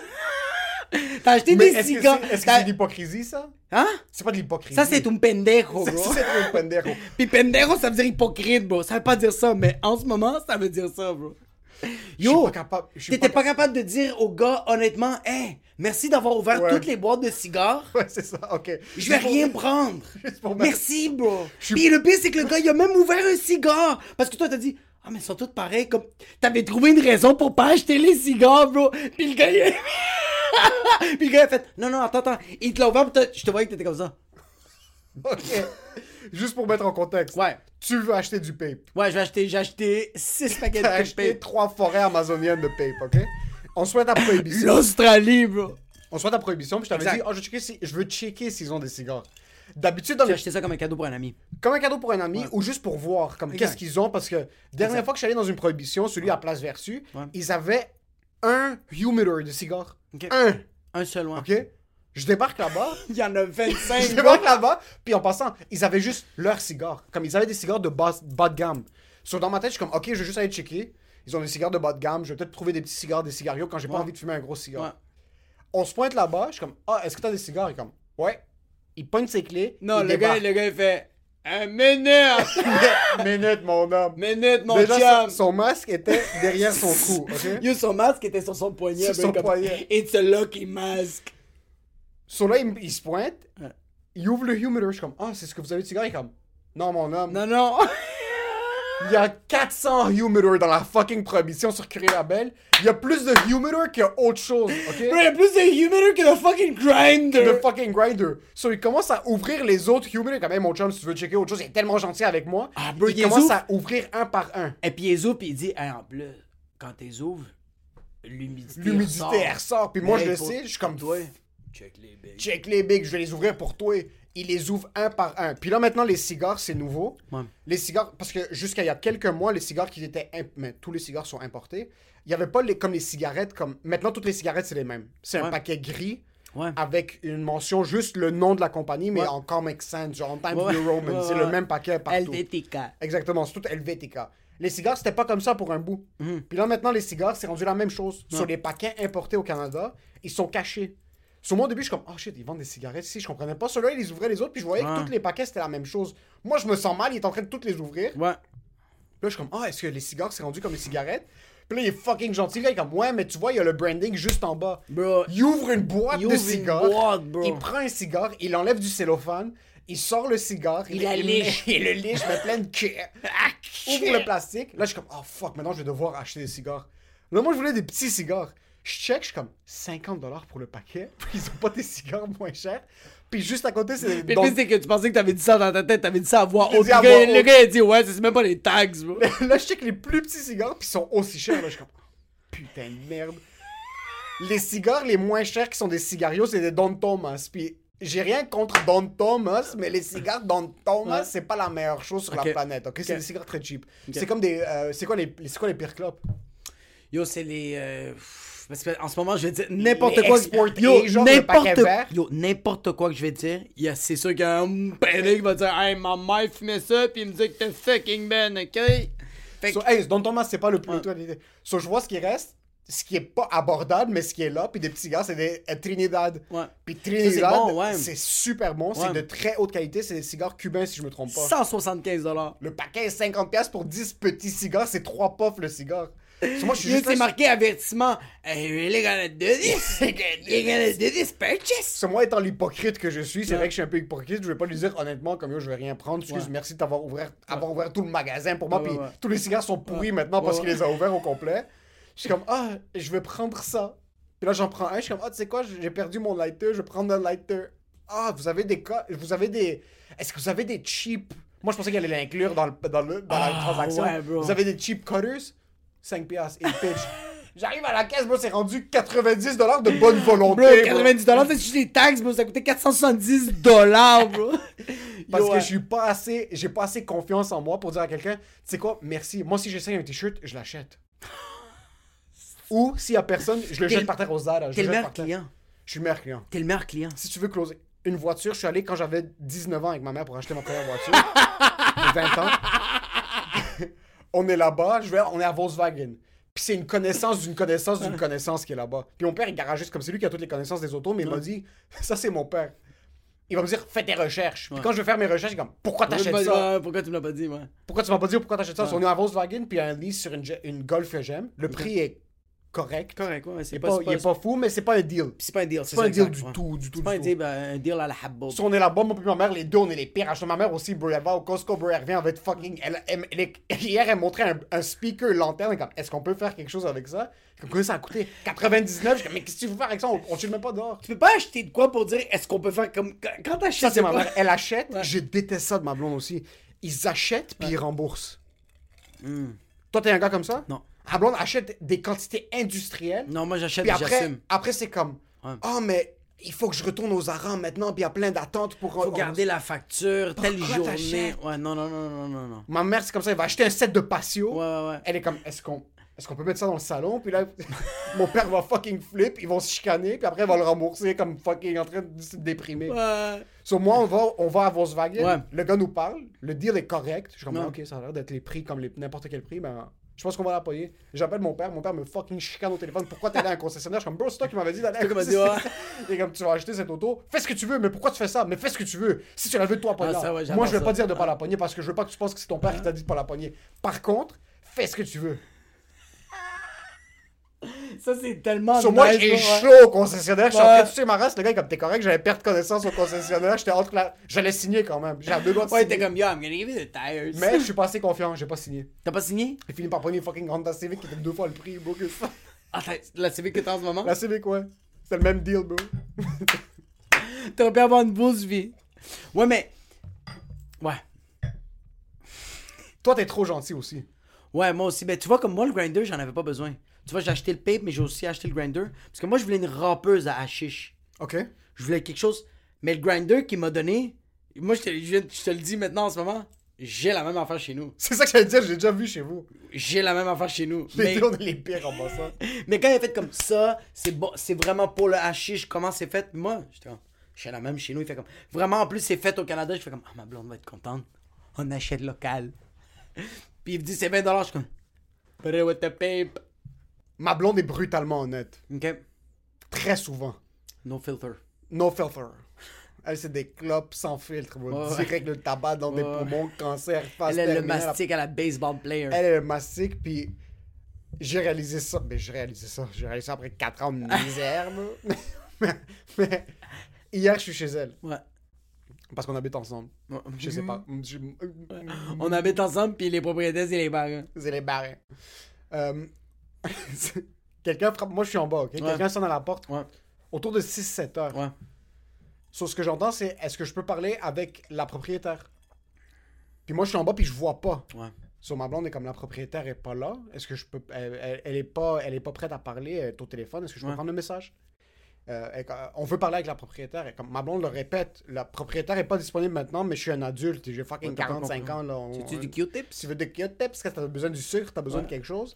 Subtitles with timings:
[1.23, 2.19] T'as acheté Mais des cigares.
[2.29, 3.49] est-ce que c'est de l'hypocrisie, ça?
[3.71, 3.87] Hein?
[4.11, 4.75] C'est pas de l'hypocrisie.
[4.75, 6.13] Ça, c'est un pendejo, Ça, bro.
[6.13, 6.89] c'est un pendejo.
[7.17, 8.83] Puis pendejo, ça veut dire hypocrite, bro.
[8.83, 11.33] Ça veut pas dire ça, mais en ce moment, ça veut dire ça, bro.
[12.19, 16.69] Yo, pas t'étais pas capable de dire au gars, honnêtement, hey, merci d'avoir ouvert Ouais.
[16.71, 17.83] toutes les boîtes de cigares.
[17.95, 18.71] Ouais, c'est ça, ok.
[18.97, 19.99] Je vais rien prendre.
[20.41, 21.47] Pour Merci, bro.
[21.59, 23.99] suis- Puis le pire, c'est que le gars, il a même ouvert un cigare.
[24.17, 25.89] Parce que toi, t'as dit, ah, mais ils sont tous pareils.
[25.89, 26.03] Comme,
[26.39, 28.91] t'avais trouvé une raison pour pas acheter les cigares, bro.
[29.17, 29.73] Puis le gars, il.
[31.17, 32.37] Puis le gars, il a fait, non, non, attends, attends.
[32.59, 34.15] Il te l'a ouvert, je te voyais que t'étais comme ça.
[35.23, 35.39] Ok.
[36.31, 37.35] Juste pour mettre en contexte.
[37.35, 37.57] Ouais.
[37.79, 38.79] Tu veux acheter du pape.
[38.95, 41.39] Ouais, je vais acheter, j'ai acheté 6 paquets de acheté pape.
[41.39, 43.21] trois forêts amazoniennes de pape, ok?
[43.75, 44.67] On souhaite la prohibition.
[44.67, 45.75] L'Australie, bro.
[46.11, 48.03] On souhaite la prohibition, puis je t'avais dit, oh, je, vais checker si- je veux
[48.03, 49.23] checker s'ils ont des cigares.
[49.75, 50.33] D'habitude, dans J'ai les...
[50.33, 51.33] acheté ça comme un cadeau pour un ami.
[51.61, 54.27] comme un cadeau pour un ami ou juste pour voir comme qu'est-ce qu'ils ont parce
[54.27, 54.35] que
[54.73, 55.05] dernière Exact.
[55.05, 56.73] fois que je suis allé dans une prohibition, celui à Place Ouais.
[57.33, 57.89] ils avaient
[58.43, 59.95] un humidor de cigares.
[60.31, 60.55] Un,
[60.93, 61.39] Un seul, ouais.
[61.39, 61.65] ok?
[62.13, 65.83] Je débarque là-bas, Il y en a 25, je débarque là-bas, puis en passant, ils
[65.85, 67.03] avaient juste leurs cigares.
[67.11, 68.83] Comme ils avaient des cigares de bas, bas de gamme.
[69.23, 70.93] So, dans ma tête, je suis comme, ok, je vais juste aller checker.
[71.27, 73.23] Ils ont des cigares de bas de gamme, je vais peut-être trouver des petits cigares,
[73.23, 74.83] des cigarios quand j'ai pas envie de fumer un gros cigare.
[74.83, 74.89] Ouais.
[75.73, 77.69] On se pointe là-bas, je suis comme, ah, est-ce que t'as des cigares?
[77.69, 78.41] Il est comme, ouais.
[78.97, 79.77] Il pointe ses clés.
[79.81, 81.11] Non, il le gars, le gars, il fait,
[81.43, 82.65] un minute,
[83.25, 84.13] Minute, mon homme.
[84.15, 87.63] minute, mon Déjà, son masque était derrière son cou, ok?
[87.63, 89.05] Yo, son masque était sur son poignet.
[89.05, 89.87] Sur ben, son comme, poignet.
[89.89, 91.33] It's a lucky mask.
[92.31, 93.33] So là, il, il se pointe.
[93.59, 93.67] Ouais.
[94.15, 96.05] Il ouvre le humidor, je suis comme, ah, c'est ce que vous avez de cigare?
[96.05, 96.31] Il est comme,
[96.77, 97.33] non, mon homme.
[97.33, 97.77] Non, non.
[99.05, 102.53] Il y a 400 humidors dans la fucking prohibition sur Curie Label.
[102.79, 104.95] Il y a plus de humidor que autre chose, ok?
[104.99, 107.43] Il y a plus de humidor que de fucking grinder.
[107.43, 108.35] de fucking grinder.
[108.55, 110.39] So, il commence à ouvrir les autres humidors.
[110.39, 112.45] Quand même, mon chum, si tu veux checker autre chose, il est tellement gentil avec
[112.45, 112.69] moi.
[112.77, 113.51] Ah, bro, il il commence ouvre.
[113.53, 114.73] à ouvrir un par un.
[114.83, 116.23] Et puis il ouvre, puis il dit, Hey, en plus,
[116.79, 117.45] quand t'es ouvres,
[118.23, 119.91] l'humidité L'humidité, ressort.
[119.91, 121.17] Puis moi, je le sais, je suis comme, toi,
[121.73, 122.37] check les bigs.
[122.37, 123.95] check les bigs, je vais les ouvrir pour toi.
[124.33, 125.55] Il les ouvre un par un.
[125.55, 127.17] Puis là, maintenant, les cigares, c'est nouveau.
[127.33, 127.41] Ouais.
[127.67, 130.29] Les cigares, parce que jusqu'à il y a quelques mois, les cigares qui étaient.
[130.33, 131.89] imp- Mais tous les cigares sont importés.
[132.25, 133.75] Il n'y avait pas les, comme les cigarettes, comme.
[133.83, 135.07] Maintenant, toutes les cigarettes, c'est les mêmes.
[135.21, 135.51] C'est un Ouais.
[135.51, 136.21] paquet gris.
[136.55, 136.69] Ouais.
[136.75, 139.27] Avec une mention, juste le nom de la compagnie, mais Ouais.
[139.27, 141.19] en Comic Sans, genre en Times Ouais, New Roman.
[141.19, 141.39] ouais, c'est ouais.
[141.39, 142.31] le même paquet partout.
[142.31, 142.77] LVTK.
[143.01, 144.17] Exactement, c'est tout LVTK.
[144.59, 146.05] Les cigares, c'était pas comme ça pour un bout.
[146.19, 146.41] Mhm.
[146.43, 148.25] Puis là, maintenant, les cigares, c'est rendu la même chose.
[148.29, 150.95] Sur les paquets importés au Canada, ils sont cachés.
[151.41, 153.19] Sur moi, au début, je suis comme, oh shit, ils vendent des cigarettes ici.
[153.19, 153.67] Je comprenais pas.
[153.67, 154.99] Ceux-là, ils les ouvraient les autres, puis je voyais Ouais.
[154.99, 156.15] que tous les paquets, c'était la même chose.
[156.43, 158.11] Moi, je me sens mal, il est en train de toutes les ouvrir.
[158.15, 158.27] Ouais.
[158.29, 158.37] Là,
[159.23, 161.27] je suis comme, ah, est-ce que les cigares, c'est rendu comme les cigarettes?
[161.67, 162.59] Puis là, il est fucking gentil.
[162.59, 164.81] Il est comme, ouais, mais tu vois, il y a le branding juste en bas.
[164.89, 166.85] Bro, Il ouvre une boîte Il de une cigares.
[166.89, 167.43] boîte, bro.
[167.43, 169.53] Il prend un cigare, il enlève du cellophane,
[169.87, 171.63] il sort le cigare, Il la liche.
[171.67, 172.91] il le liche, met plein de queue.
[173.87, 174.73] Ouvre le plastique.
[174.73, 176.87] Là, je suis comme, oh fuck, maintenant je vais devoir acheter des cigares.
[177.31, 178.53] Là, moi, je voulais des petits cigares.
[178.83, 181.09] Je check, je suis comme 50$ pour le paquet.
[181.19, 182.81] Puis ils ont pas des cigares moins chers.
[183.29, 184.23] Puis juste à côté, c'est.
[184.23, 186.27] Mais donc- c'est que tu pensais que t'avais dit ça dans ta tête, t'avais dit
[186.27, 186.85] ça à voix haute.
[186.87, 189.17] Le gars, il a dit, ouais, c'est même pas les tags, bro.
[189.41, 191.55] là, je check les plus petits cigares, puis ils sont aussi chers.
[191.61, 191.87] Là, je suis comme,
[192.49, 193.35] putain de merde.
[194.49, 197.47] Les cigares les moins chers qui sont des cigarios, c'est des Don Thomas.
[197.51, 201.25] Puis j'ai rien contre Don Thomas, mais les cigares Don Thomas, Ouais.
[201.25, 202.87] c'est pas la meilleure chose sur la planète.
[202.87, 203.85] Ok, c'est des cigares très cheap.
[204.11, 204.59] C'est comme des.
[204.59, 206.19] euh, c'est quoi les, c'est quoi les pires clopes?
[207.13, 207.73] Yo, c'est les.
[207.75, 208.13] euh,
[208.71, 210.37] parce que en ce moment, je vais dire n'importe quoi.
[210.37, 211.79] exportés, Yo, n'importe.
[212.13, 214.61] Yo, n'importe quoi que je vais dire, il y a- c'est sûr qu'il y a
[214.61, 217.57] un père qui va dire Hey, ma mère fumait ça, puis il me dit que
[217.57, 218.79] t'es fucking ben, ok?
[219.61, 220.91] Fait que- So, hey, Don Thomas, c'est pas le plus.
[220.93, 221.37] Ouais.
[221.63, 222.55] So, je vois ce qui reste.
[222.89, 225.35] Ce qui est pas abordable, mais ce qui est là, puis des petits gars, c'est
[225.35, 226.41] des euh, Trinidad.
[226.49, 226.63] Ouais.
[226.83, 227.93] Puis c'est Trinidad, bon, ouais.
[227.93, 231.09] c'est super bon, c'est de très haute qualité, c'est des cigares cubains si je me
[231.09, 231.47] trompe pas.
[231.47, 232.57] 175 dollars.
[232.59, 236.09] Le paquet est 50$ pour 10 petits cigares, c'est 3 puffs le cigare.
[236.63, 238.17] Moi, je suis juste C'est marqué avertissement.
[238.43, 239.99] Hey, you're gonna do this?
[240.01, 242.03] You're gonna do this purchase?
[242.09, 244.41] Moi, étant l'hypocrite que je suis, c'est vrai que je suis un peu hypocrite.
[244.43, 246.23] Je vais pas lui dire honnêtement, comme yo, je vais rien prendre.
[246.23, 248.81] Excuse, merci d'avoir ouvert, avoir ouvert tout le magasin pour moi.
[248.83, 251.65] Puis tous les cigares sont pourris maintenant parce qu'il les a ouverts au complet.
[252.15, 253.97] Je suis comme, ah, je vais prendre ça.
[254.39, 254.95] Puis là, j'en prends un.
[254.97, 257.19] Je suis comme, ah, tu sais quoi, j'ai perdu mon lighter, je vais prendre un
[257.19, 257.65] lighter.
[258.09, 259.81] Ah, vous avez des cas, vous avez des.
[260.17, 261.33] Est-ce que vous avez des cheap.
[261.63, 264.03] Moi, je pensais qu'elle allait l'inclure dans, le, dans, le, dans la Ah, transaction.
[264.03, 264.41] ouais, bro.
[264.41, 265.53] vous avez des cheap cutters?
[266.01, 266.99] 5 piastres, et pitch.
[267.55, 270.61] J'arrive à la caisse, moi, c'est rendu 90$ dollars de bonne volonté.
[270.61, 270.83] Bro, bro.
[270.85, 272.31] 90 dollars, c'est juste les taxes, bro?
[272.31, 274.51] Ça coûtait 470 dollars, bro.
[275.31, 275.59] Parce Yo, que ouais.
[275.59, 278.41] je suis pas assez, j'ai pas assez confiance en moi pour dire à quelqu'un, tu
[278.65, 279.43] sais quoi, merci.
[279.43, 280.97] Moi, si j'essaye un t-shirt, je l'achète.
[282.69, 285.03] Ou s'il y a personne, je le jette par terre aux je T'es le meilleur
[285.03, 285.25] par terre.
[285.25, 285.45] client.
[285.85, 286.43] Je suis le meilleur client.
[286.49, 287.09] T'es le meilleur client.
[287.15, 290.13] Si tu veux closer une voiture, je suis allé quand j'avais 19 ans avec ma
[290.13, 291.13] mère pour acheter ma première voiture.
[291.97, 292.49] J'ai 20 ans.
[294.33, 296.13] On est là-bas, je vais, on est à Volkswagen.
[296.53, 299.07] Puis c'est une connaissance d'une connaissance d'une connaissance qui est là-bas.
[299.17, 301.13] Puis mon père est garagiste comme c'est lui qui a toutes les connaissances des autos,
[301.13, 301.63] mais il m'a dit,
[302.01, 302.73] ça c'est mon père.
[303.49, 304.69] Il va me dire, fais tes recherches.
[304.69, 306.79] Puis quand je vais faire mes recherches, il comme, pourquoi t'achètes ça?
[306.81, 307.67] Pourquoi tu me l'as pas dit, ouais?
[307.85, 308.89] Pourquoi tu m'as pas dit pourquoi t'achètes ça?
[308.93, 311.49] On est à Volkswagen, puis il y a un lease sur une, une Golf j'aime.
[311.57, 312.21] Le prix est
[312.71, 313.13] correct.
[313.15, 313.53] Correct, ouais.
[313.59, 315.31] Il C'est est pas, il est pas fou, mais c'est pas un deal.
[315.37, 315.81] c'est pas un deal.
[315.83, 317.93] C'est pas un deal du tout, du tout, C'est pas un deal, ben, un deal
[317.93, 318.49] à la habbo.
[318.49, 320.29] Si on est là-bas, moi et ma mère, les deux, on est les pires.
[320.29, 322.79] Acheter ma mère aussi, bro, elle va au Costco, bro, elle revient, être fucking...
[323.81, 327.31] Hier, elle montrait un, speaker lanterne, comme, est-ce qu'on peut faire quelque chose avec ça?
[327.69, 328.27] Comme, ça a coûté?
[328.45, 330.07] 99, je comme, mais qu'est-ce que tu veux faire avec ça?
[330.07, 330.99] On, on chill même pas dehors.
[331.01, 333.13] Tu peux pas acheter de quoi pour dire est-ce qu'on peut faire comme.
[333.45, 333.81] Quand- t'achètes.
[333.81, 334.31] Ça, c'est ma mère.
[334.35, 336.43] Elle achète, je déteste ça de ma blonde aussi.
[336.81, 338.39] Ils achètent, puis ils remboursent.
[339.21, 339.51] Hmm.
[339.91, 340.65] Toi, t'es un gars comme ça?
[340.67, 340.81] Non.
[341.11, 343.25] Ma blonde achète des quantités industrielles.
[343.29, 344.39] Non, moi j'achète Puis après, j'assume.
[344.49, 345.53] après c'est comme, Ouais.
[345.65, 348.31] oh, mais il faut que je retourne aux Aram maintenant, puis il y a plein
[348.31, 348.93] d'attentes pour...
[348.93, 350.91] Faut garder la facture, telle Pourquoi journée.
[350.91, 351.43] t'achètes?
[351.43, 352.63] Ouais, non, non, non, non, non, non.
[352.67, 354.53] Ma mère, c'est comme ça, elle va acheter un set de patio.
[354.53, 354.97] Ouais, ouais, ouais.
[355.05, 355.83] Elle est comme, est-ce qu'on
[356.17, 357.19] est qu'on peut mettre ça dans le salon?
[357.19, 357.45] Puis là,
[358.17, 361.15] mon père va fucking flip, ils vont se chicaner, puis après, il va le rembourser
[361.15, 362.91] comme fucking en train de se déprimer.
[362.91, 363.43] Ouais.
[363.63, 365.37] So, moi, on va, on va à Volkswagen, Ouais.
[365.51, 367.31] le gars nous parle, le deal est correct.
[367.33, 369.59] Je suis comme, ok, ça a l'air d'être les prix comme les- n'importe quel prix,
[369.59, 369.89] ben...
[370.17, 370.93] Je pense qu'on va la payer.
[371.13, 373.05] J'appelle mon père, mon père me fucking chicane au téléphone.
[373.07, 373.99] Pourquoi t'es allé à un concessionnaire?
[373.99, 375.67] Je suis comme, bro, c'est toi qui m'avais dit d'aller à un concessionnaire.
[376.09, 377.23] Est comme, tu vas acheter cette auto.
[377.29, 378.45] Fais ce que tu veux, mais pourquoi tu fais ça?
[378.45, 379.23] Mais fais ce que tu veux.
[379.35, 381.23] Si tu la veux, toi, pas Ah, j'adore Moi, je vais pas dire de pas
[381.23, 381.27] Ah.
[381.27, 382.81] la pogner parce que je veux pas que tu penses que c'est ton père qui
[382.81, 383.53] t'a dit de pas la pogner.
[383.81, 385.37] Par contre, fais ce que tu veux.
[388.03, 388.81] Ça, c'est tellement.
[388.81, 390.47] Sur moi, j'ai chaud au concessionnaire.
[390.47, 391.37] Je suis en train de tuer ma race.
[391.37, 393.57] Le gars, comme, t'es correct, j'avais perdu connaissance au concessionnaire.
[393.59, 394.15] J'étais entre la.
[394.27, 395.17] J'allais signer quand même.
[395.19, 397.31] J'avais deux doigts de Ouais, t'es comme, yo, I'm gonna give you the tires.
[397.35, 398.89] Mais je suis pas assez confiant, j'ai pas signé.
[399.03, 399.57] T'as pas signé?
[399.67, 401.93] J'ai fini par prendre une fucking Honda Civic qui était deux fois le prix, bro,
[401.93, 402.29] que ça.
[402.73, 402.81] Ah,
[403.15, 404.03] la Civic que t'as en ce moment?
[404.03, 404.61] La Civic, ouais.
[405.07, 405.75] C'est le même deal, bro.
[407.55, 408.71] T'aurais pu avoir une bourse vie.
[409.35, 409.71] Ouais, mais.
[410.81, 410.93] Ouais.
[413.03, 414.05] Toi, t'es trop gentil aussi.
[414.53, 415.05] Ouais, moi aussi.
[415.05, 416.73] Ben, tu vois, comme moi, le grinder, j'en avais pas besoin.
[417.11, 418.85] Tu vois, j'ai acheté le pape, mais j'ai aussi acheté le grinder.
[419.07, 420.95] Parce que moi, je voulais une rampeuse à hashish.
[421.19, 421.35] Ok?
[421.75, 422.45] Je voulais quelque chose.
[422.81, 424.15] Mais le grinder qu'il m'a donné,
[424.55, 426.45] moi, je te, je te le dis maintenant en ce moment,
[426.79, 427.93] j'ai la même affaire chez nous.
[427.97, 429.45] C'est ça que j'allais dire, j'ai déjà vu chez vous.
[429.73, 430.87] J'ai la même affaire chez nous.
[430.95, 432.31] Les Mais, on est les pires en passant.
[432.67, 435.91] mais quand il a fait comme ça, c'est bon, c'est vraiment pour le hashish, comment
[435.91, 436.33] c'est fait?
[436.33, 436.99] Moi, j'étais comme,
[437.35, 437.99] j'ai la même chez nous.
[437.99, 439.75] Il fait comme, vraiment, en plus, c'est fait au Canada.
[439.75, 441.03] Je fais comme, ah, ma blonde va être contente.
[441.57, 442.53] On achète local.
[443.65, 444.39] Puis il me dit, c'est 20$.
[444.39, 444.65] Je suis comme,
[445.43, 446.39] put it with the pape.
[447.21, 448.59] Ma blonde est brutalement honnête.
[448.73, 448.95] Ok.
[449.69, 450.35] Très souvent.
[450.83, 451.33] No filter.
[451.69, 452.25] No filter.
[453.05, 454.71] Elle, c'est des clopes sans filtre, bro.
[454.71, 455.03] Ouais, ouais.
[455.05, 456.17] Direct le tabac dans des Ouais.
[456.19, 459.09] poumons, cancer, face Elle est le mastic à la baseball player.
[459.11, 460.35] Elle est le mastic, puis
[461.19, 461.99] j'ai réalisé ça.
[461.99, 462.87] Ben, j'ai réalisé ça.
[462.91, 464.71] J'ai réalisé ça après 4 ans de misère,
[465.61, 465.75] mais,
[466.17, 466.45] mais
[467.13, 467.95] hier, je suis chez elle.
[468.01, 468.17] Ouais.
[469.15, 469.89] Parce qu'on habite ensemble.
[470.09, 470.17] Ouais.
[470.39, 470.83] Je sais pas.
[471.03, 471.17] Je-
[472.19, 474.23] On habite ensemble, puis les propriétaires, c'est les barres.
[474.35, 474.95] C'est les barres.
[475.73, 476.05] Euh,
[477.63, 478.09] Quelqu'un frappe.
[478.09, 478.71] Moi, je suis en bas, ok?
[478.71, 479.67] Quelqu'un sonne à la porte.
[479.69, 479.83] Ouais.
[480.31, 481.35] Autour de 6-7 heures.
[481.37, 481.49] Ouais.
[482.51, 485.43] Sur ce que j'entends, c'est est-ce que je peux parler avec la propriétaire?
[486.65, 487.85] Puis moi, je suis en bas, puis je vois pas.
[487.95, 488.07] Ouais.
[488.39, 490.13] Sur ma blonde, est comme la propriétaire est pas là.
[490.33, 490.81] Est-ce que je peux.
[490.91, 493.63] Elle, elle- elle est pas, elle est pas prête à parler, elle est au téléphone.
[493.65, 494.55] Est-ce que je peux prendre le message?
[495.29, 497.07] Euh, elle- on veut parler avec la propriétaire.
[497.07, 500.11] Et comme ma blonde le répète, la propriétaire est pas disponible maintenant, mais je suis
[500.11, 501.73] un adulte j'ai fucking Ouais, t'as pas 45 compris.
[501.73, 501.83] ans.
[501.83, 502.87] Là, On- C'est-tu on- du Q-tips?
[502.89, 505.05] si tu veux des Q-tips, que tu as besoin du sucre, tu as besoin Ouais.
[505.05, 505.55] de quelque chose?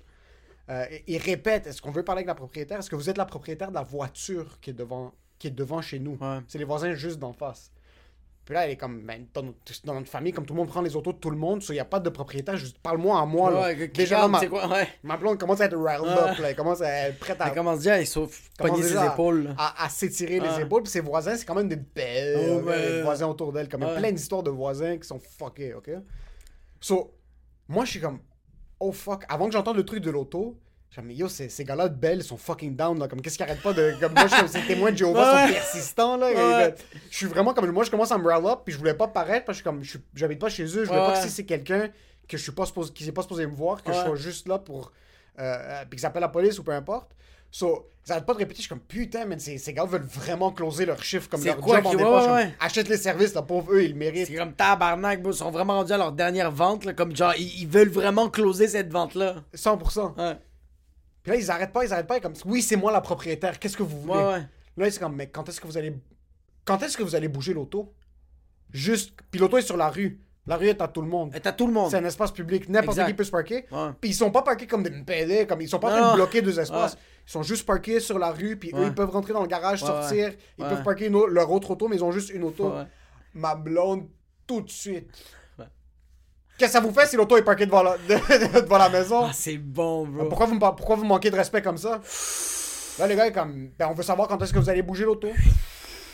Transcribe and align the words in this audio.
Euh, 0.70 0.86
et- 0.90 1.04
il 1.08 1.18
répète, 1.18 1.68
est-ce 1.68 1.82
qu'on 1.82 1.92
veut 1.92 2.04
parler 2.04 2.20
avec 2.20 2.28
la 2.28 2.36
propriétaire? 2.36 2.80
Est-ce 2.80 2.90
que 2.90 2.96
vous 2.96 3.10
êtes 3.10 3.18
la 3.18 3.26
propriétaire 3.26 3.70
de 3.70 3.76
la 3.76 3.84
voiture 3.84 4.60
qui 4.62 4.72
est 4.72 4.74
devant, 4.74 5.14
qui 5.38 5.48
est 5.48 5.52
devant 5.52 5.82
chez 5.82 6.00
nous? 6.00 6.18
Ouais. 6.20 6.40
C'est 6.48 6.58
les 6.58 6.64
voisins 6.66 6.94
juste 6.94 7.20
d'en 7.20 7.34
face. 7.34 7.72
Puis 8.46 8.54
là, 8.54 8.66
elle 8.66 8.72
est 8.72 8.76
comme, 8.78 9.02
ben, 9.02 9.26
dans, 9.34 9.42
notre, 9.42 9.86
dans 9.86 9.96
notre 9.96 10.08
famille, 10.10 10.32
comme 10.32 10.46
tout 10.46 10.54
le 10.54 10.60
monde 10.60 10.68
prend 10.70 10.82
les 10.82 10.96
autos 10.96 11.14
de 11.14 11.18
tout 11.18 11.32
le 11.32 11.38
monde, 11.38 11.64
il 11.68 11.72
n'y 11.72 11.80
a 11.80 11.86
pas 11.86 12.00
de 12.00 12.10
propriétaire, 12.12 12.56
juste 12.58 12.78
parle-moi 12.78 13.20
à 13.20 13.26
moi. 13.26 13.50
là. 13.50 13.62
Ouais, 13.62 13.76
que- 13.76 13.86
Déjà, 13.98 14.18
là, 14.18 14.22
regarde, 14.28 14.32
ma, 14.34 14.40
c'est 14.40 14.48
quoi? 14.50 14.68
Ouais. 14.68 14.88
ma 15.02 15.18
blonde 15.18 15.40
commence 15.40 15.62
à 15.62 15.66
être 15.66 15.76
riled 15.76 16.02
Ouais. 16.02 16.30
up, 16.32 16.38
là, 16.38 16.50
elle 16.52 16.56
commence 16.56 16.80
à 16.82 17.08
être 17.10 17.18
prête 17.18 17.42
à, 17.42 17.48
Elle 17.48 17.56
commence 17.56 17.80
déjà, 17.80 18.04
commence 18.04 18.30
pogner 18.60 18.84
ses 18.84 18.98
à- 18.98 19.14
épaules. 19.14 19.44
là. 19.46 19.56
à, 19.58 19.86
à 19.86 19.90
s'étirer 19.90 20.40
les 20.40 20.62
épaules. 20.62 20.84
Puis 20.84 20.92
ses 20.92 21.00
voisins, 21.02 21.36
c'est 21.36 21.46
quand 21.46 21.56
même 21.56 21.68
des 21.70 21.76
belles 21.76 22.38
Oh, 22.40 22.70
euh, 22.70 22.98
ben. 23.00 23.04
voisins 23.04 23.28
autour 23.28 23.52
d'elle. 23.52 23.68
Comme 23.68 23.82
plein 23.82 24.12
d'histoires 24.12 24.44
de 24.44 24.52
voisins 24.52 24.96
qui 24.98 25.08
sont 25.08 25.20
fuckés, 25.20 25.74
ok? 25.74 25.90
So, 26.80 27.16
moi, 27.68 27.84
je 27.86 27.92
suis 27.92 28.00
comme, 28.00 28.20
oh 28.80 28.92
fuck. 28.92 29.24
Avant 29.30 29.46
que 29.48 29.54
j'entende 29.54 29.78
le 29.78 29.86
truc 29.86 30.00
de 30.02 30.10
l'auto, 30.12 30.58
mais 31.04 31.14
yo, 31.14 31.28
ces, 31.28 31.50
ces 31.50 31.66
gars-là 31.66 31.90
de 31.90 31.96
belles, 31.96 32.20
ils 32.20 32.24
sont 32.24 32.38
fucking 32.38 32.76
down, 32.76 32.98
là. 32.98 33.08
Comme, 33.10 33.22
qu'est-ce 33.22 33.36
qu'ils 33.38 33.44
arrêtent 33.46 33.62
pas 33.62 33.74
de. 33.74 33.94
Comme, 34.00 34.14
moi, 34.14 34.24
je 34.28 34.28
suis 34.30 34.38
comme, 34.40 34.48
ces 34.48 34.66
témoins 34.66 34.92
de 34.94 34.98
Jéhovah 34.98 35.34
Ouais. 35.36 35.48
sont 35.48 35.54
persistants, 35.54 36.16
là. 36.18 36.32
Et, 36.32 36.36
ben, 36.36 36.76
je 37.12 37.16
suis 37.18 37.26
vraiment 37.26 37.54
comme, 37.54 37.70
moi, 37.72 37.84
je 37.84 37.92
commence 37.92 38.12
à 38.14 38.18
me 38.18 38.26
rile 38.34 38.46
up, 38.46 38.60
puis 38.64 38.74
je 38.74 38.78
voulais 38.80 38.94
pas 38.94 39.08
paraître, 39.10 39.46
parce 39.46 39.60
que 39.60 39.64
comme, 39.66 39.84
je 39.84 39.98
j'habite 40.14 40.40
pas 40.40 40.48
chez 40.50 40.64
eux, 40.64 40.86
je 40.86 40.90
voulais 40.90 41.00
Ouais. 41.02 41.06
pas 41.06 41.12
que 41.14 41.20
si 41.20 41.30
c'est 41.30 41.46
quelqu'un 41.46 41.90
que 42.30 42.38
je 42.38 42.44
suis 42.44 42.54
pas 42.54 42.66
supposé, 42.66 42.94
qui 42.94 43.04
s'est 43.04 43.12
pas 43.12 43.24
supposé 43.24 43.46
me 43.46 43.54
voir, 43.54 43.84
que 43.84 43.92
je 43.92 43.98
sois 44.00 44.16
juste 44.16 44.48
là 44.48 44.58
pour. 44.58 44.92
euh, 45.38 45.42
euh, 45.44 45.84
puis 45.90 45.98
qu'ils 45.98 46.06
appellent 46.06 46.22
la 46.22 46.30
police 46.30 46.58
ou 46.60 46.64
peu 46.64 46.72
importe. 46.72 47.12
So, 47.58 47.88
ils 48.06 48.12
arrêtent 48.12 48.26
pas 48.26 48.34
de 48.34 48.40
répéter, 48.40 48.58
je 48.58 48.62
suis 48.64 48.70
comme 48.70 48.82
putain, 48.82 49.24
mais 49.24 49.40
ces, 49.40 49.58
ces 49.58 49.74
gars 49.74 49.86
veulent 49.86 50.02
vraiment 50.02 50.52
closer 50.52 50.86
leur 50.86 51.02
chiffre 51.02 51.30
comme 51.30 51.42
leur 51.42 51.56
quoi 51.56 51.78
job 51.78 51.86
en 51.86 52.26
ouais, 52.26 52.34
ouais. 52.34 52.54
Achète 52.60 52.90
les 52.90 52.98
services, 52.98 53.34
là, 53.34 53.44
pauvre 53.44 53.76
eux, 53.76 53.84
ils 53.86 53.92
le 53.92 53.96
méritent. 53.96 54.28
C'est 54.28 54.36
comme 54.36 54.52
tabarnak, 54.52 55.22
bro. 55.22 55.32
Ils 55.32 55.38
sont 55.38 55.52
vraiment 55.52 55.76
rendus 55.76 55.94
à 55.94 55.98
leur 55.98 56.12
dernière 56.12 56.52
vente, 56.52 56.84
là. 56.84 56.92
Comme 56.92 57.16
genre, 57.16 57.34
ils, 57.38 57.62
ils 57.62 57.68
veulent 57.68 57.88
vraiment 57.88 58.30
closer 58.30 58.68
cette 58.68 58.92
vente-là. 58.92 59.46
100%. 59.56 60.18
Ouais. 60.18 60.38
Puis 61.24 61.32
là, 61.32 61.38
ils 61.38 61.50
arrêtent 61.50 61.72
pas, 61.72 61.86
ils 61.86 61.94
arrêtent 61.94 62.08
pas. 62.08 62.20
Comme, 62.20 62.34
oui, 62.44 62.62
c'est 62.62 62.76
moi 62.76 62.92
la 62.92 63.00
propriétaire, 63.00 63.58
qu'est-ce 63.58 63.78
que 63.78 63.84
vous 63.84 64.02
voulez? 64.02 64.42
Là, 64.76 64.92
c'est 64.92 65.00
comme, 65.00 65.16
mais 65.16 65.30
quand 65.30 65.48
est-ce 65.48 65.62
que 65.62 65.68
vous 65.68 65.78
allez. 65.78 65.96
Quand 66.66 66.84
est-ce 66.84 66.98
que 66.98 67.04
vous 67.04 67.16
allez 67.16 67.30
bouger 67.30 67.54
l'auto? 67.54 67.94
Juste. 68.74 69.14
Puis 69.32 69.40
l'auto 69.40 69.58
est 69.58 69.62
sur 69.62 69.78
la 69.78 69.88
rue. 69.88 70.20
La 70.48 70.58
rue 70.58 70.68
est 70.68 70.82
à 70.82 70.88
tout 70.88 71.02
le 71.02 71.08
monde. 71.08 71.36
Et 71.36 71.40
t'as 71.40 71.54
tout 71.54 71.66
le 71.66 71.74
monde. 71.74 71.90
C'est 71.90 71.98
un 71.98 72.06
espace 72.06 72.32
public. 72.32 72.70
N'importe 72.70 73.04
qui 73.06 73.14
peut 73.14 73.24
se 73.24 73.32
parquer. 73.32 73.66
Ouais. 73.72 73.90
Puis 74.00 74.12
ils 74.12 74.14
sont 74.14 74.30
pas 74.30 74.44
parqués 74.44 74.68
comme 74.68 74.84
des 74.84 74.92
MPD, 74.92 75.48
comme 75.48 75.62
ils 75.62 75.68
sont 75.68 75.80
pas 75.80 75.88
en 75.88 75.98
train 75.98 76.12
de 76.12 76.16
bloquer 76.16 76.42
deux 76.42 76.60
espaces. 76.60 76.94
Ouais. 76.94 77.00
Ils 77.28 77.32
sont 77.32 77.42
juste 77.42 77.66
parqués 77.66 78.00
sur 78.00 78.20
la 78.20 78.32
rue, 78.32 78.56
puis 78.56 78.72
eux, 78.76 78.86
ils 78.86 78.94
peuvent 78.94 79.10
rentrer 79.10 79.34
dans 79.34 79.42
le 79.42 79.48
garage, 79.48 79.80
sortir. 79.80 80.34
Ils 80.58 80.66
peuvent 80.66 80.84
parquer 80.84 81.08
une 81.08 81.26
leur 81.26 81.52
autre 81.52 81.72
auto, 81.72 81.88
mais 81.88 81.96
ils 81.96 82.04
ont 82.04 82.12
juste 82.12 82.30
une 82.30 82.44
auto. 82.44 82.72
Ma 83.34 83.56
blonde, 83.56 84.08
tout 84.46 84.62
de 84.62 84.70
suite. 84.70 85.10
Qu'est-ce 86.58 86.72
que 86.72 86.80
ça 86.80 86.80
vous 86.80 86.94
fait 86.94 87.06
si 87.06 87.18
l'auto 87.18 87.36
est 87.36 87.42
parquée 87.42 87.66
devant 87.66 87.84
la, 87.84 87.98
devant 88.08 88.78
la 88.78 88.88
maison? 88.88 89.26
Ah, 89.26 89.32
c'est 89.34 89.58
bon, 89.58 90.08
bro. 90.08 90.30
Pourquoi 90.30 90.46
vous, 90.46 90.58
pourquoi 90.58 90.96
vous 90.96 91.04
manquez 91.04 91.30
de 91.30 91.36
respect 91.36 91.62
comme 91.62 91.78
ça? 91.78 92.00
Là, 92.98 93.08
les 93.08 93.16
gars, 93.18 93.28
est 93.28 93.34
comme, 93.34 93.72
ben, 93.78 93.90
on 93.90 93.94
veut 93.94 94.04
savoir 94.04 94.30
quand 94.30 94.42
est-ce 94.42 94.54
que 94.54 94.60
vous 94.60 94.70
allez 94.70 94.82
bouger 94.82 95.04
l'auto. 95.04 95.28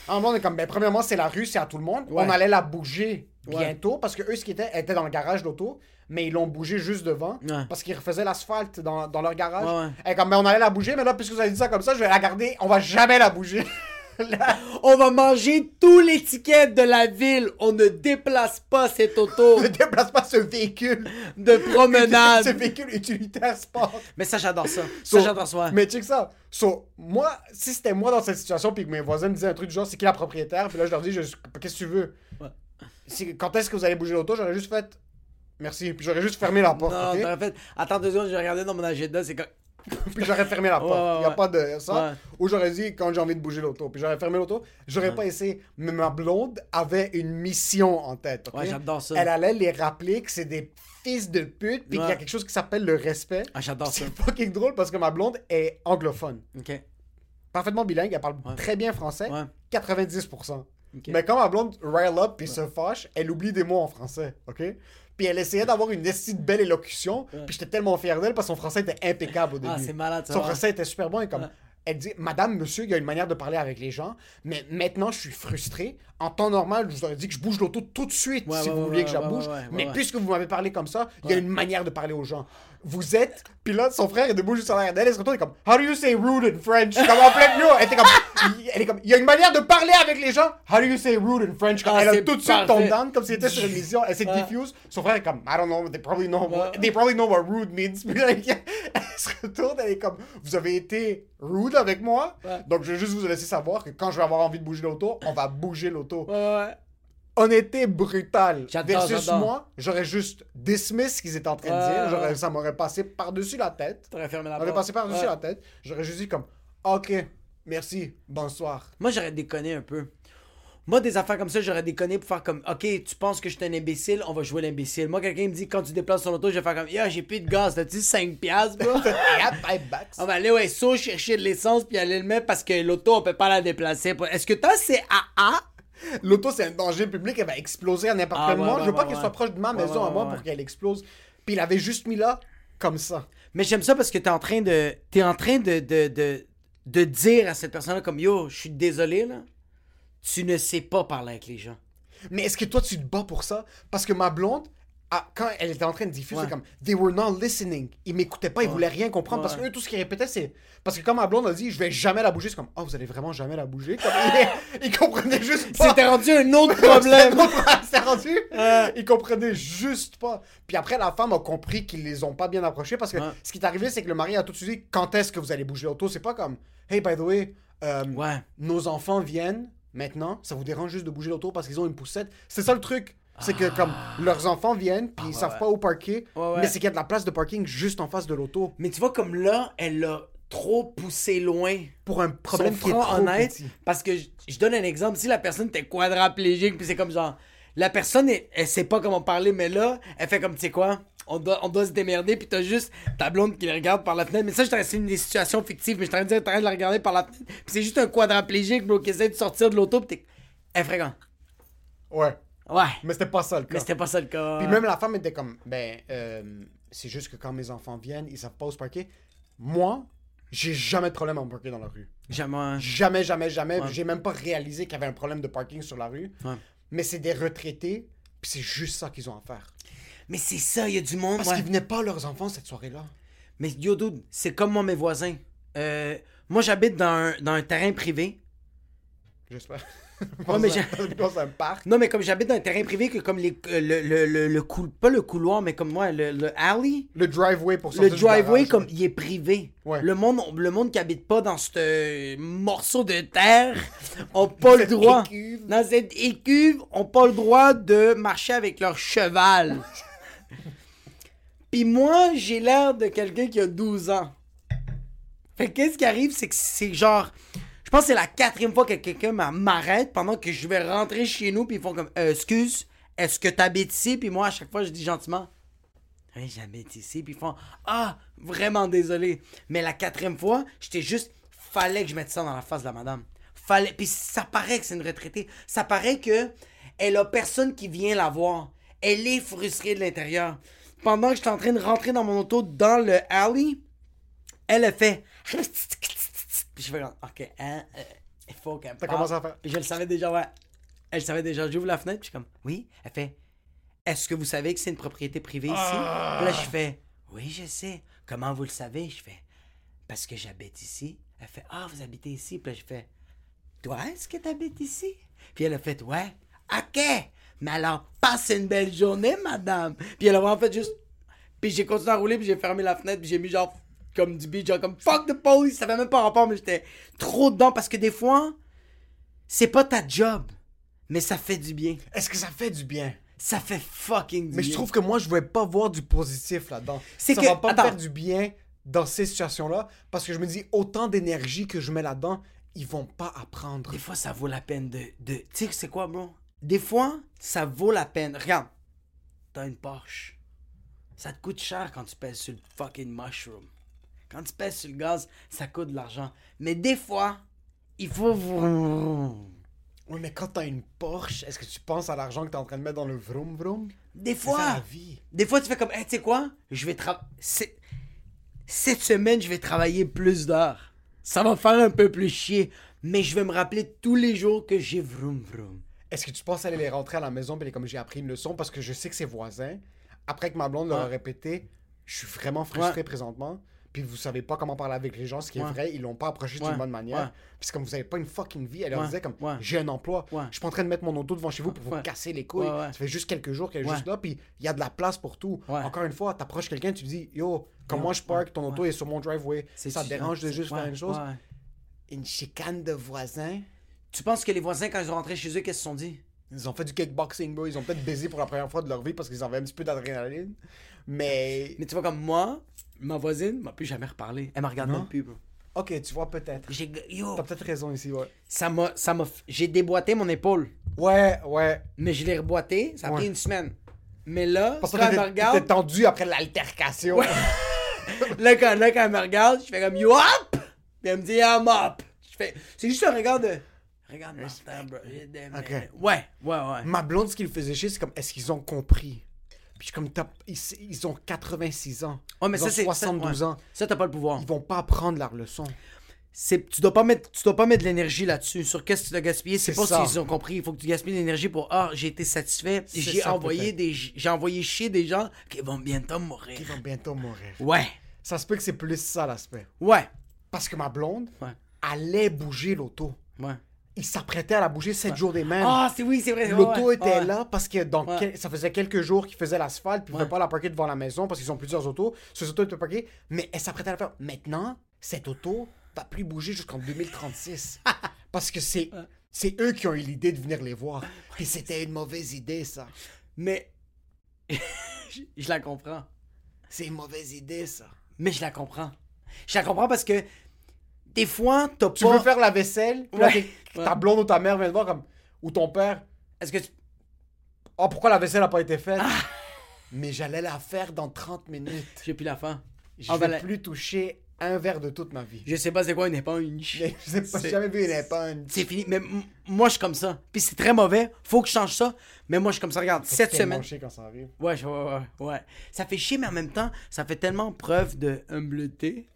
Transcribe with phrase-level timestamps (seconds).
[0.08, 2.06] En on est comme, ben, premièrement, c'est la rue, c'est à tout le monde.
[2.10, 3.58] On allait la bouger Ouais.
[3.58, 6.45] bientôt parce que eux, ce qui était, étaient dans le garage d'auto, mais ils l'ont
[6.47, 7.65] bougé juste devant Ouais.
[7.69, 9.65] parce qu'ils refaisaient l'asphalte dans, dans leur garage.
[10.06, 10.12] Ouais.
[10.12, 11.82] Et comme, ben, on allait la bouger, mais là, puisque vous avez dit ça comme
[11.82, 12.56] ça, je vais la garder.
[12.60, 13.65] On va jamais la bouger.
[14.19, 17.49] Là, On va manger tous les tickets de la ville.
[17.60, 21.10] On ne déplace pas cette auto ne déplace pas ce véhicule.
[21.38, 22.45] de ce promenade.
[22.49, 23.99] véhicule utilitaire sport.
[24.17, 24.82] Mais ça, j'adore ça.
[25.04, 25.71] So, Ça, j'adore ça.
[25.73, 26.30] Mais check ça.
[26.51, 29.54] So, moi, si c'était moi dans cette situation, puis que mes voisins me disaient un
[29.56, 31.21] truc du genre, c'est qui la propriétaire, puis là, je leur dis, je-
[31.60, 32.13] qu'est-ce que tu veux?
[33.08, 34.98] Si- Quand est-ce que vous allez bouger l'auto J'aurais juste fait,
[35.60, 37.22] merci, puis j'aurais juste fermé la porte, Non, ok?
[37.22, 37.56] t'aurais fait.
[37.76, 39.48] Attends deux secondes, j'ai regardé dans mon agenda, c'est comme.
[40.16, 40.92] Puis j'aurais fermé la porte.
[40.94, 41.36] Ouais, ouais, Il y a ouais.
[41.36, 41.94] pas de ça.
[42.12, 42.16] Ouais.
[42.38, 44.62] Ou j'aurais dit quand j'ai envie de bouger l'auto, puis j'aurais fermé l'auto.
[44.88, 45.16] J'aurais Ouais.
[45.16, 45.64] pas essayé.
[45.76, 49.16] Mais ma blonde avait une mission en tête, Ouais, j'adore ça.
[49.18, 50.72] Elle allait les rappeler que c'est des
[51.04, 52.18] fils de pute, puis qu'il y a Ouais.
[52.18, 53.42] quelque chose qui s'appelle le respect.
[53.56, 54.06] Ah, j'adore ça.
[54.06, 56.42] C'est fucking drôle parce que ma blonde est anglophone.
[56.60, 56.80] Ok.
[57.52, 58.56] parfaitement bilingue, elle parle Ouais.
[58.56, 59.44] très bien français, Ouais.
[59.72, 60.66] 90%.
[61.08, 64.36] Mais quand ma blonde rile up puis se fâche, elle oublie des mots en français,
[64.47, 64.63] ok?
[65.17, 68.54] Puis elle essayait d'avoir une de belle élocution, puis j'étais tellement fier d'elle parce que
[68.54, 69.73] son français était impeccable au début.
[69.75, 70.34] Ah, c'est malade, ça.
[70.34, 70.45] Son ouais.
[70.45, 71.43] français était super bon et comme...
[71.43, 71.49] Ouais.
[71.84, 74.63] Elle dit Madame, monsieur, il y a une manière de parler avec les gens, mais
[74.69, 75.97] maintenant je suis frustré.
[76.19, 78.69] En temps normal, je vous aurais dit que je bouge l'auto tout de suite si
[78.69, 79.45] vous vouliez que je la bouge.
[79.71, 82.23] mais puisque vous m'avez parlé comme ça, il y a une manière de parler aux
[82.23, 82.45] gens.
[82.84, 83.44] Vous êtes.
[83.63, 85.08] Puis là, son frère est debout juste en arrière d'elle.
[85.08, 86.96] Elle se retourne et est comme How do you say rude in French?
[86.96, 87.67] Comme en plein milieu.
[87.80, 88.08] Elle était comme.
[88.74, 89.00] Elle est comme.
[89.04, 90.50] Il y a une manière de parler avec les gens.
[90.72, 91.84] How do you say rude in French?
[91.84, 93.74] Comme Ah, Elle a tout de suite tombé down comme si elle était sur une
[93.74, 94.02] mission.
[94.08, 94.41] Elle s'est Ouais.
[94.41, 94.74] diffuse.
[94.89, 95.88] Son frère est comme I don't know.
[95.90, 96.48] They probably know.
[96.50, 96.71] Ouais.
[96.82, 98.02] They probably know what rude means.
[98.06, 98.44] Puis là, elle
[99.17, 99.77] se retourne.
[99.84, 102.38] Elle est comme Vous avez été rude avec moi?
[102.44, 102.62] Ouais.
[102.67, 104.82] Donc je vais juste vous laisser savoir que quand je vais avoir envie de bouger
[104.82, 106.69] l'auto, on va bouger l'auto ouais.
[107.42, 108.67] Honnêteté brutale.
[108.85, 112.21] Versus moi, j'aurais juste dismiss ce qu'ils étaient en train de dire.
[112.21, 112.35] ouais.
[112.35, 114.08] Ça m'aurait passé par-dessus la tête.
[114.10, 114.73] T'aurais fermé la porte.
[114.73, 115.25] passé par-dessus Ouais.
[115.25, 115.62] la tête.
[115.83, 116.46] J'aurais juste dit comme,
[116.83, 117.13] ok,
[117.65, 118.89] merci, bonsoir.
[119.00, 120.08] Moi, j'aurais déconné un peu.
[120.87, 123.56] Moi, des affaires comme ça, j'aurais déconné pour faire comme, OK, tu penses que je
[123.56, 125.08] suis un imbécile, on va jouer l'imbécile.
[125.08, 127.21] Moi, quelqu'un me dit, quand tu déplaces ton auto, je vais faire comme, yo, j'ai
[127.21, 128.89] plus de gaz, t'as-tu 5 piastres, bro?
[130.17, 133.15] On va aller au SO chercher de l'essence puis aller le mettre parce que l'auto,
[133.15, 134.15] on peut pas la déplacer.
[134.31, 135.62] Est-ce que t'as CAA?
[136.23, 138.77] L'auto, c'est un danger public, elle va exploser à n'importe Ah, quel ouais, moment.
[138.77, 141.04] ouais, je veux pas qu'elle soit proche de ma maison à moi pour qu'elle explose.
[141.45, 142.39] Puis il avait juste mis là,
[142.79, 143.27] comme ça.
[143.54, 144.93] Mais j'aime ça parce que t'es en train de.
[145.12, 146.45] T'es en train de, de, de,
[146.85, 149.43] de dire à cette personne-là comme yo, je suis désolé là.
[150.23, 151.77] Tu ne sais pas parler avec les gens.
[152.29, 153.65] Mais est-ce que toi, tu te bats pour ça?
[153.89, 154.67] Parce que ma blonde,
[155.14, 156.48] ah, quand elle était en train de diffuser, Ouais.
[156.50, 157.90] comme They were not listening.
[158.06, 159.42] Ils m'écoutaient pas, ils voulaient rien comprendre.
[159.42, 159.68] Parce que Ouais.
[159.68, 160.54] eux, tout ce qu'ils répétaient, c'est.
[160.84, 162.84] Parce que quand ma blonde a dit, je vais jamais la bouger, c'est comme, oh,
[162.86, 163.98] vous allez vraiment jamais la bouger.
[163.98, 164.12] Comme,
[164.82, 165.90] ils, ils comprenaient juste pas.
[165.90, 167.38] C'était rendu un autre problème.
[167.90, 168.30] C'est rendu.
[168.96, 170.42] Ils comprenaient juste pas.
[170.66, 173.30] Puis après, la femme a compris qu'ils les ont pas bien approchés parce que Ouais.
[173.44, 175.32] ce qui est arrivé, c'est que le mari a tout de suite dit quand est-ce
[175.32, 176.08] que vous allez bouger l'auto.
[176.08, 176.56] C'est pas comme
[176.90, 177.54] Hey, by the way,
[177.84, 178.42] euh, Ouais.
[178.58, 181.96] nos enfants viennent maintenant, ça vous dérange juste de bouger l'auto parce qu'ils ont une
[181.96, 182.30] poussette?
[182.48, 183.18] C'est ça le truc.
[183.42, 186.25] C'est que comme leurs enfants viennent, puis ils savent pas où ouais.
[186.58, 188.73] mais c'est qu'il y a de la place de parking juste en face de l'auto.
[188.77, 191.77] Mais tu vois, comme là, elle l'a trop poussé loin.
[192.06, 193.65] Pour un problème qui est trop honnête, petit.
[193.83, 195.17] Parce que je, je donne un exemple.
[195.17, 197.37] Si la personne était quadraplégique, puis c'est comme genre.
[197.77, 200.71] La personne, elle, elle sait pas comment parler, mais là, elle fait comme, tu sais
[200.71, 204.04] quoi, on doit, on doit se démerder, puis t'as juste ta blonde qui le regarde
[204.04, 204.46] par la fenêtre.
[204.46, 206.71] Mais ça, je c'est une des situations fictives, mais je t'aurais dit, t'arrêtes de la
[206.71, 207.44] regarder par la fenêtre.
[207.48, 210.25] Puis c'est juste un quadraplégique, bro, qui essaie de sortir de l'auto, puis
[210.73, 210.83] t'es.
[210.83, 211.13] Ferait comme,
[212.12, 212.35] Ouais.
[212.72, 212.88] Ouais.
[213.04, 213.74] Mais c'était pas ça le cas.
[213.74, 214.60] Mais c'était pas ça le cas.
[214.60, 218.28] Puis même la femme était comme, ben, euh, c'est juste que quand mes enfants viennent,
[218.30, 219.10] ils savent pas où se parquer.
[219.60, 220.06] Moi,
[220.52, 222.10] j'ai jamais de problème à me parquer dans la rue.
[222.30, 222.80] Jamais.
[222.80, 223.82] Jamais, jamais, jamais.
[223.82, 223.88] Ouais.
[223.92, 226.32] J'ai même pas réalisé qu'il y avait un problème de parking sur la rue.
[226.44, 226.56] Ouais.
[226.92, 228.08] Mais c'est des retraités,
[228.42, 229.74] puis c'est juste ça qu'ils ont à faire.
[230.30, 231.38] Mais c'est ça, il y a du monde.
[231.38, 231.56] Parce ouais.
[231.56, 233.06] qu'ils venaient pas leurs enfants cette soirée-là.
[233.60, 235.36] Mais yo, dude, c'est comme moi, mes voisins.
[235.78, 236.17] Euh,
[236.50, 238.42] moi, j'habite dans un, dans un terrain privé.
[239.50, 239.86] J'espère.
[240.48, 241.86] Ouais, mais j'ai- dans un parc.
[241.86, 244.48] Non, mais comme j'habite dans un terrain privé, que comme les, euh, le, le, le,
[244.48, 247.96] le cou- pas le couloir, mais comme moi, le, le alley, Le driveway pour le
[247.98, 248.90] sortir du driveway, garage, comme ouais.
[248.92, 249.72] il est privé.
[249.86, 250.02] Ouais.
[250.02, 253.76] Le, monde, le monde qui habite pas dans ce morceau de terre
[254.34, 255.24] ont pas le droit.
[255.26, 255.65] écuve.
[255.67, 259.78] Dans cette écuve, ont pas le droit de marcher avec leur cheval.
[261.72, 264.32] Puis moi, j'ai l'air de quelqu'un qui a 12 ans.
[265.58, 267.32] Fait que qu'est-ce qui arrive, c'est que c'est genre.
[267.92, 270.81] Je pense que c'est la quatrième fois que quelqu'un m'a- m'arrête pendant que je vais
[270.81, 272.87] rentrer chez nous, puis ils font comme Euh, Excuse,
[273.17, 274.15] est-ce que t'habites ici?
[274.17, 275.50] Puis moi, à chaque fois, je dis gentiment
[276.37, 277.21] Oui, j'habite ici.
[277.21, 279.42] Puis ils font Ah, vraiment désolé.
[279.67, 281.33] Mais la quatrième fois, j'étais juste.
[281.50, 283.25] Fallait que je mette ça dans la face de la madame.
[283.56, 283.92] Fallait.
[283.92, 285.48] Puis ça paraît que c'est une retraitée.
[285.67, 286.50] Ça paraît que
[286.98, 288.71] elle a personne qui vient la voir.
[289.02, 290.58] Elle est frustrée de l'intérieur.
[291.04, 293.79] Pendant que j'étais en train de rentrer dans mon auto dans le alley,
[294.67, 295.25] elle a fait.
[296.82, 298.04] Puis je fais comme, ok, hein, euh,
[298.48, 299.56] il faut qu'elle T'as commencé à faire.
[299.58, 300.46] Puis je le savais déjà, ouais.
[301.12, 301.69] Elle savait déjà.
[301.69, 302.90] J'ouvre la fenêtre, puis je suis comme, oui.
[303.04, 303.38] Elle fait,
[304.04, 305.77] est-ce que vous savez que c'est une propriété privée ici?
[305.77, 306.38] Ah.
[306.40, 307.00] Puis là, je fais,
[307.34, 308.04] oui, je sais.
[308.25, 309.10] Comment vous le savez?
[309.10, 309.44] Je fais,
[310.08, 311.19] parce que j'habite ici.
[311.40, 312.58] Elle fait, ah, vous habitez ici?
[312.58, 313.08] Puis là, je fais,
[313.84, 315.15] toi, est-ce que tu habites ici?
[315.54, 316.34] Puis elle a fait, ouais.
[316.73, 317.00] OK.
[317.60, 319.94] Mais alors, passe une belle journée, madame.
[320.17, 320.94] Puis elle a vraiment fait juste.
[321.60, 323.71] Puis j'ai continué à rouler, puis j'ai fermé la fenêtre, puis j'ai mis genre
[324.16, 325.78] comme du beat, genre comme fuck the police.
[325.78, 326.84] Ça fait même pas rapport, mais j'étais
[327.18, 328.54] trop dedans parce que des fois,
[329.48, 330.52] c'est pas ta job,
[331.10, 331.98] mais ça fait du bien.
[332.14, 333.14] Est-ce que ça fait du bien?
[333.38, 334.70] Ça fait fucking du Mais bien.
[334.72, 337.02] je trouve que moi, je vais pas voir du positif là-dedans.
[337.18, 337.84] C'est ça que- va pas attends.
[337.84, 338.52] me faire du bien
[338.86, 342.42] dans ces situations-là parce que je me dis, autant d'énergie que je mets là-dedans,
[342.76, 343.92] ils vont pas apprendre.
[343.92, 345.00] Des fois, ça vaut la peine de.
[345.20, 345.34] de...
[345.36, 346.32] Tu sais, c'est quoi, bro?
[346.62, 348.38] Des fois, ça vaut la peine.
[348.38, 348.68] Regarde,
[349.54, 350.38] t'as une Porsche.
[351.18, 353.66] Ça te coûte cher quand tu pèses sur le fucking mushroom.
[354.32, 356.32] Quand tu pèses sur le gaz, ça coûte de l'argent.
[356.60, 357.38] Mais des fois,
[357.98, 358.34] il faut.
[360.08, 362.65] Oui, mais quand t'as une Porsche, est-ce que tu penses à l'argent que t'es en
[362.65, 363.88] train de mettre dans le vroom vroom?
[364.13, 365.21] Des C'est ça fois, la vie.
[365.32, 366.52] des fois, tu fais comme, hey, tu sais quoi?
[366.69, 367.23] Je vais travailler.
[368.67, 370.94] Cette semaine, je vais travailler plus d'heures.
[371.23, 372.71] ça va faire un peu plus chier.
[373.04, 375.82] Mais je vais me rappeler tous les jours que j'ai vroom vroom.
[376.12, 378.27] Est-ce que tu penses aller les rentrer à la maison, puis comme j'ai appris une
[378.27, 379.77] leçon, parce que je sais que ses voisins,
[380.27, 381.69] après que ma blonde leur a répété,
[382.06, 383.04] je suis vraiment frustré Ouais.
[383.04, 383.62] présentement,
[383.94, 386.15] puis vous savez pas comment parler avec les gens, ce qui est vrai, ils l'ont
[386.15, 386.75] pas approché d'une Ouais.
[386.77, 387.19] bonne manière.
[387.19, 387.27] Ouais.
[387.60, 390.25] Puis comme vous avez pas une fucking vie, elle leur disait comme j'ai un emploi,
[390.31, 392.33] je suis pas en train de mettre mon auto devant chez vous pour vous casser
[392.33, 392.67] les couilles.
[392.67, 394.89] Ça fait juste quelques jours qu'elle est juste là, puis il y a de la
[394.89, 395.62] place pour tout.
[395.67, 398.85] Encore une fois, t'approches quelqu'un, tu dis yo, comme Yo, moi je park, ton auto
[398.85, 401.19] est sur mon driveway, ça te dérange de juste faire une chose?
[402.10, 403.60] Une chicane de voisins?
[404.12, 405.96] Tu penses que les voisins, quand ils sont rentrés chez eux, qu'est-ce qu'ils se sont
[405.96, 406.19] dit?
[406.52, 407.65] Ils ont fait du kickboxing, bro.
[407.65, 409.62] Ils ont peut-être baisé pour la première fois de leur vie parce qu'ils avaient un
[409.63, 410.54] petit peu d'adrénaline.
[411.08, 411.75] Mais.
[411.79, 412.62] Mais tu vois, comme moi,
[413.02, 414.52] ma voisine m'a plus jamais reparlé.
[414.56, 414.99] Elle m'a regardé Non?
[414.99, 415.35] même plus, bro.
[415.73, 416.69] Ok, tu vois, peut-être.
[416.71, 416.91] J'ai...
[417.10, 417.35] Yo!
[417.35, 418.27] T'as peut-être raison ici, ouais.
[418.47, 418.91] Ça m'a...
[418.95, 419.25] Ça m'a...
[419.47, 420.69] J'ai déboîté mon épaule.
[420.97, 421.81] Ouais, ouais.
[421.97, 423.17] Mais je l'ai reboîté, ça a Ouais.
[423.17, 423.73] pris une semaine.
[424.25, 427.21] Mais là, Parce que quand elle me t'étais t'étais regarde, tendu après l'altercation.
[428.39, 430.52] là, quand, là, quand elle me regarde, je fais comme You up?
[430.52, 432.02] Puis elle me dit I'm up.
[432.29, 432.54] Je fais...
[432.77, 433.58] C'est juste un regard de...
[434.12, 434.97] Regarde Martin, bro.
[435.58, 435.71] Ok.
[436.02, 436.83] Ouais, ouais, ouais.
[436.83, 439.23] Ma blonde, ce qui le faisait chier, c'est comme, est-ce qu'ils ont compris?
[439.82, 440.58] Puis je suis comme, ils,
[440.92, 442.19] ils ont 86 ans.
[442.48, 442.84] Mais ils ça, ont c'est...
[442.84, 443.52] 72 ça, ouais.
[443.52, 443.58] ans.
[443.73, 444.40] Ça, t'as pas le pouvoir.
[444.40, 445.63] Ils vont pas apprendre leur leçon.
[446.69, 449.12] tu dois pas mettre tu dois pas mettre de l'énergie là-dessus sur qu'est-ce que tu
[449.13, 450.06] dois gaspiller c'est pas ça.
[450.06, 452.86] s'ils ont compris il faut que tu gaspilles de l'énergie pour ah j'ai été satisfait
[452.94, 457.15] j'ai envoyé des j'ai envoyé chier des gens qui vont bientôt mourir Ils vont bientôt
[457.15, 457.56] mourir.
[457.60, 457.88] ouais
[458.21, 459.65] Ça se peut que c'est plus ça l'aspect.
[459.82, 460.08] ouais
[460.52, 461.50] Parce que ma blonde ouais
[461.82, 463.15] allait bouger l'auto.
[463.40, 463.56] ouais
[463.98, 465.65] Il s'apprêtait à la bouger 7 jours des mêmes.
[465.67, 467.25] ah c'est oui c'est vrai L'auto ouais, était ouais.
[467.25, 470.19] là parce que dans quel- ça faisait quelques jours qu'ils faisaient l'asphalte puis ils ne
[470.23, 472.15] pouvaient pas la parquer devant la maison parce qu'ils ont plusieurs autos.
[472.33, 474.13] Ces autos étaient parquées, mais elle s'apprêtait à la faire.
[474.19, 477.81] Maintenant, cette auto va plus bouger jusqu'en 2036
[478.31, 478.89] parce que c'est
[479.29, 481.04] c'est eux qui ont eu l'idée de venir les voir.
[481.39, 482.87] Et c'était une mauvaise idée ça.
[483.35, 483.73] mais
[484.50, 486.04] je, je la comprends
[486.69, 487.85] C'est une mauvaise idée ça.
[488.17, 488.92] mais je la comprends
[489.48, 490.23] je la comprends parce que
[491.14, 493.46] des fois t'as Tu pas veux faire la vaisselle, puis là, Ouais.
[493.74, 495.04] t'es- ta blonde ou ta mère vient te voir comme
[495.42, 496.02] ou ton père.
[496.40, 496.70] est-ce que tu
[497.78, 499.00] Oh pourquoi la vaisselle n'a pas été faite?
[499.02, 499.10] Ah.
[499.92, 501.86] Mais j'allais la faire dans 30 minutes.
[502.06, 502.62] j'ai plus la faim
[503.00, 505.42] Je Ah, vais ben, la- plus toucher un verre de toute ma vie.
[505.46, 507.84] je sais pas c'est quoi une éponge Mais je sais pas, j'ai C'est- jamais vu
[507.86, 508.46] une éponge.
[508.50, 508.86] C'est fini.
[508.88, 510.20] Mais m- moi, je suis comme ça.
[510.32, 511.12] Puis c'est très mauvais.
[511.24, 511.94] Faut que je change ça.
[512.28, 512.80] Mais moi, je suis comme ça.
[512.80, 513.64] Regarde, cette tellement semaine.
[513.64, 514.30] chier quand ça arrive.
[514.40, 514.84] Ouais, je- ouais,
[515.20, 515.42] ouais, ouais.
[515.72, 519.08] Ça fait chier, mais en même temps, ça fait tellement preuve de humbleté.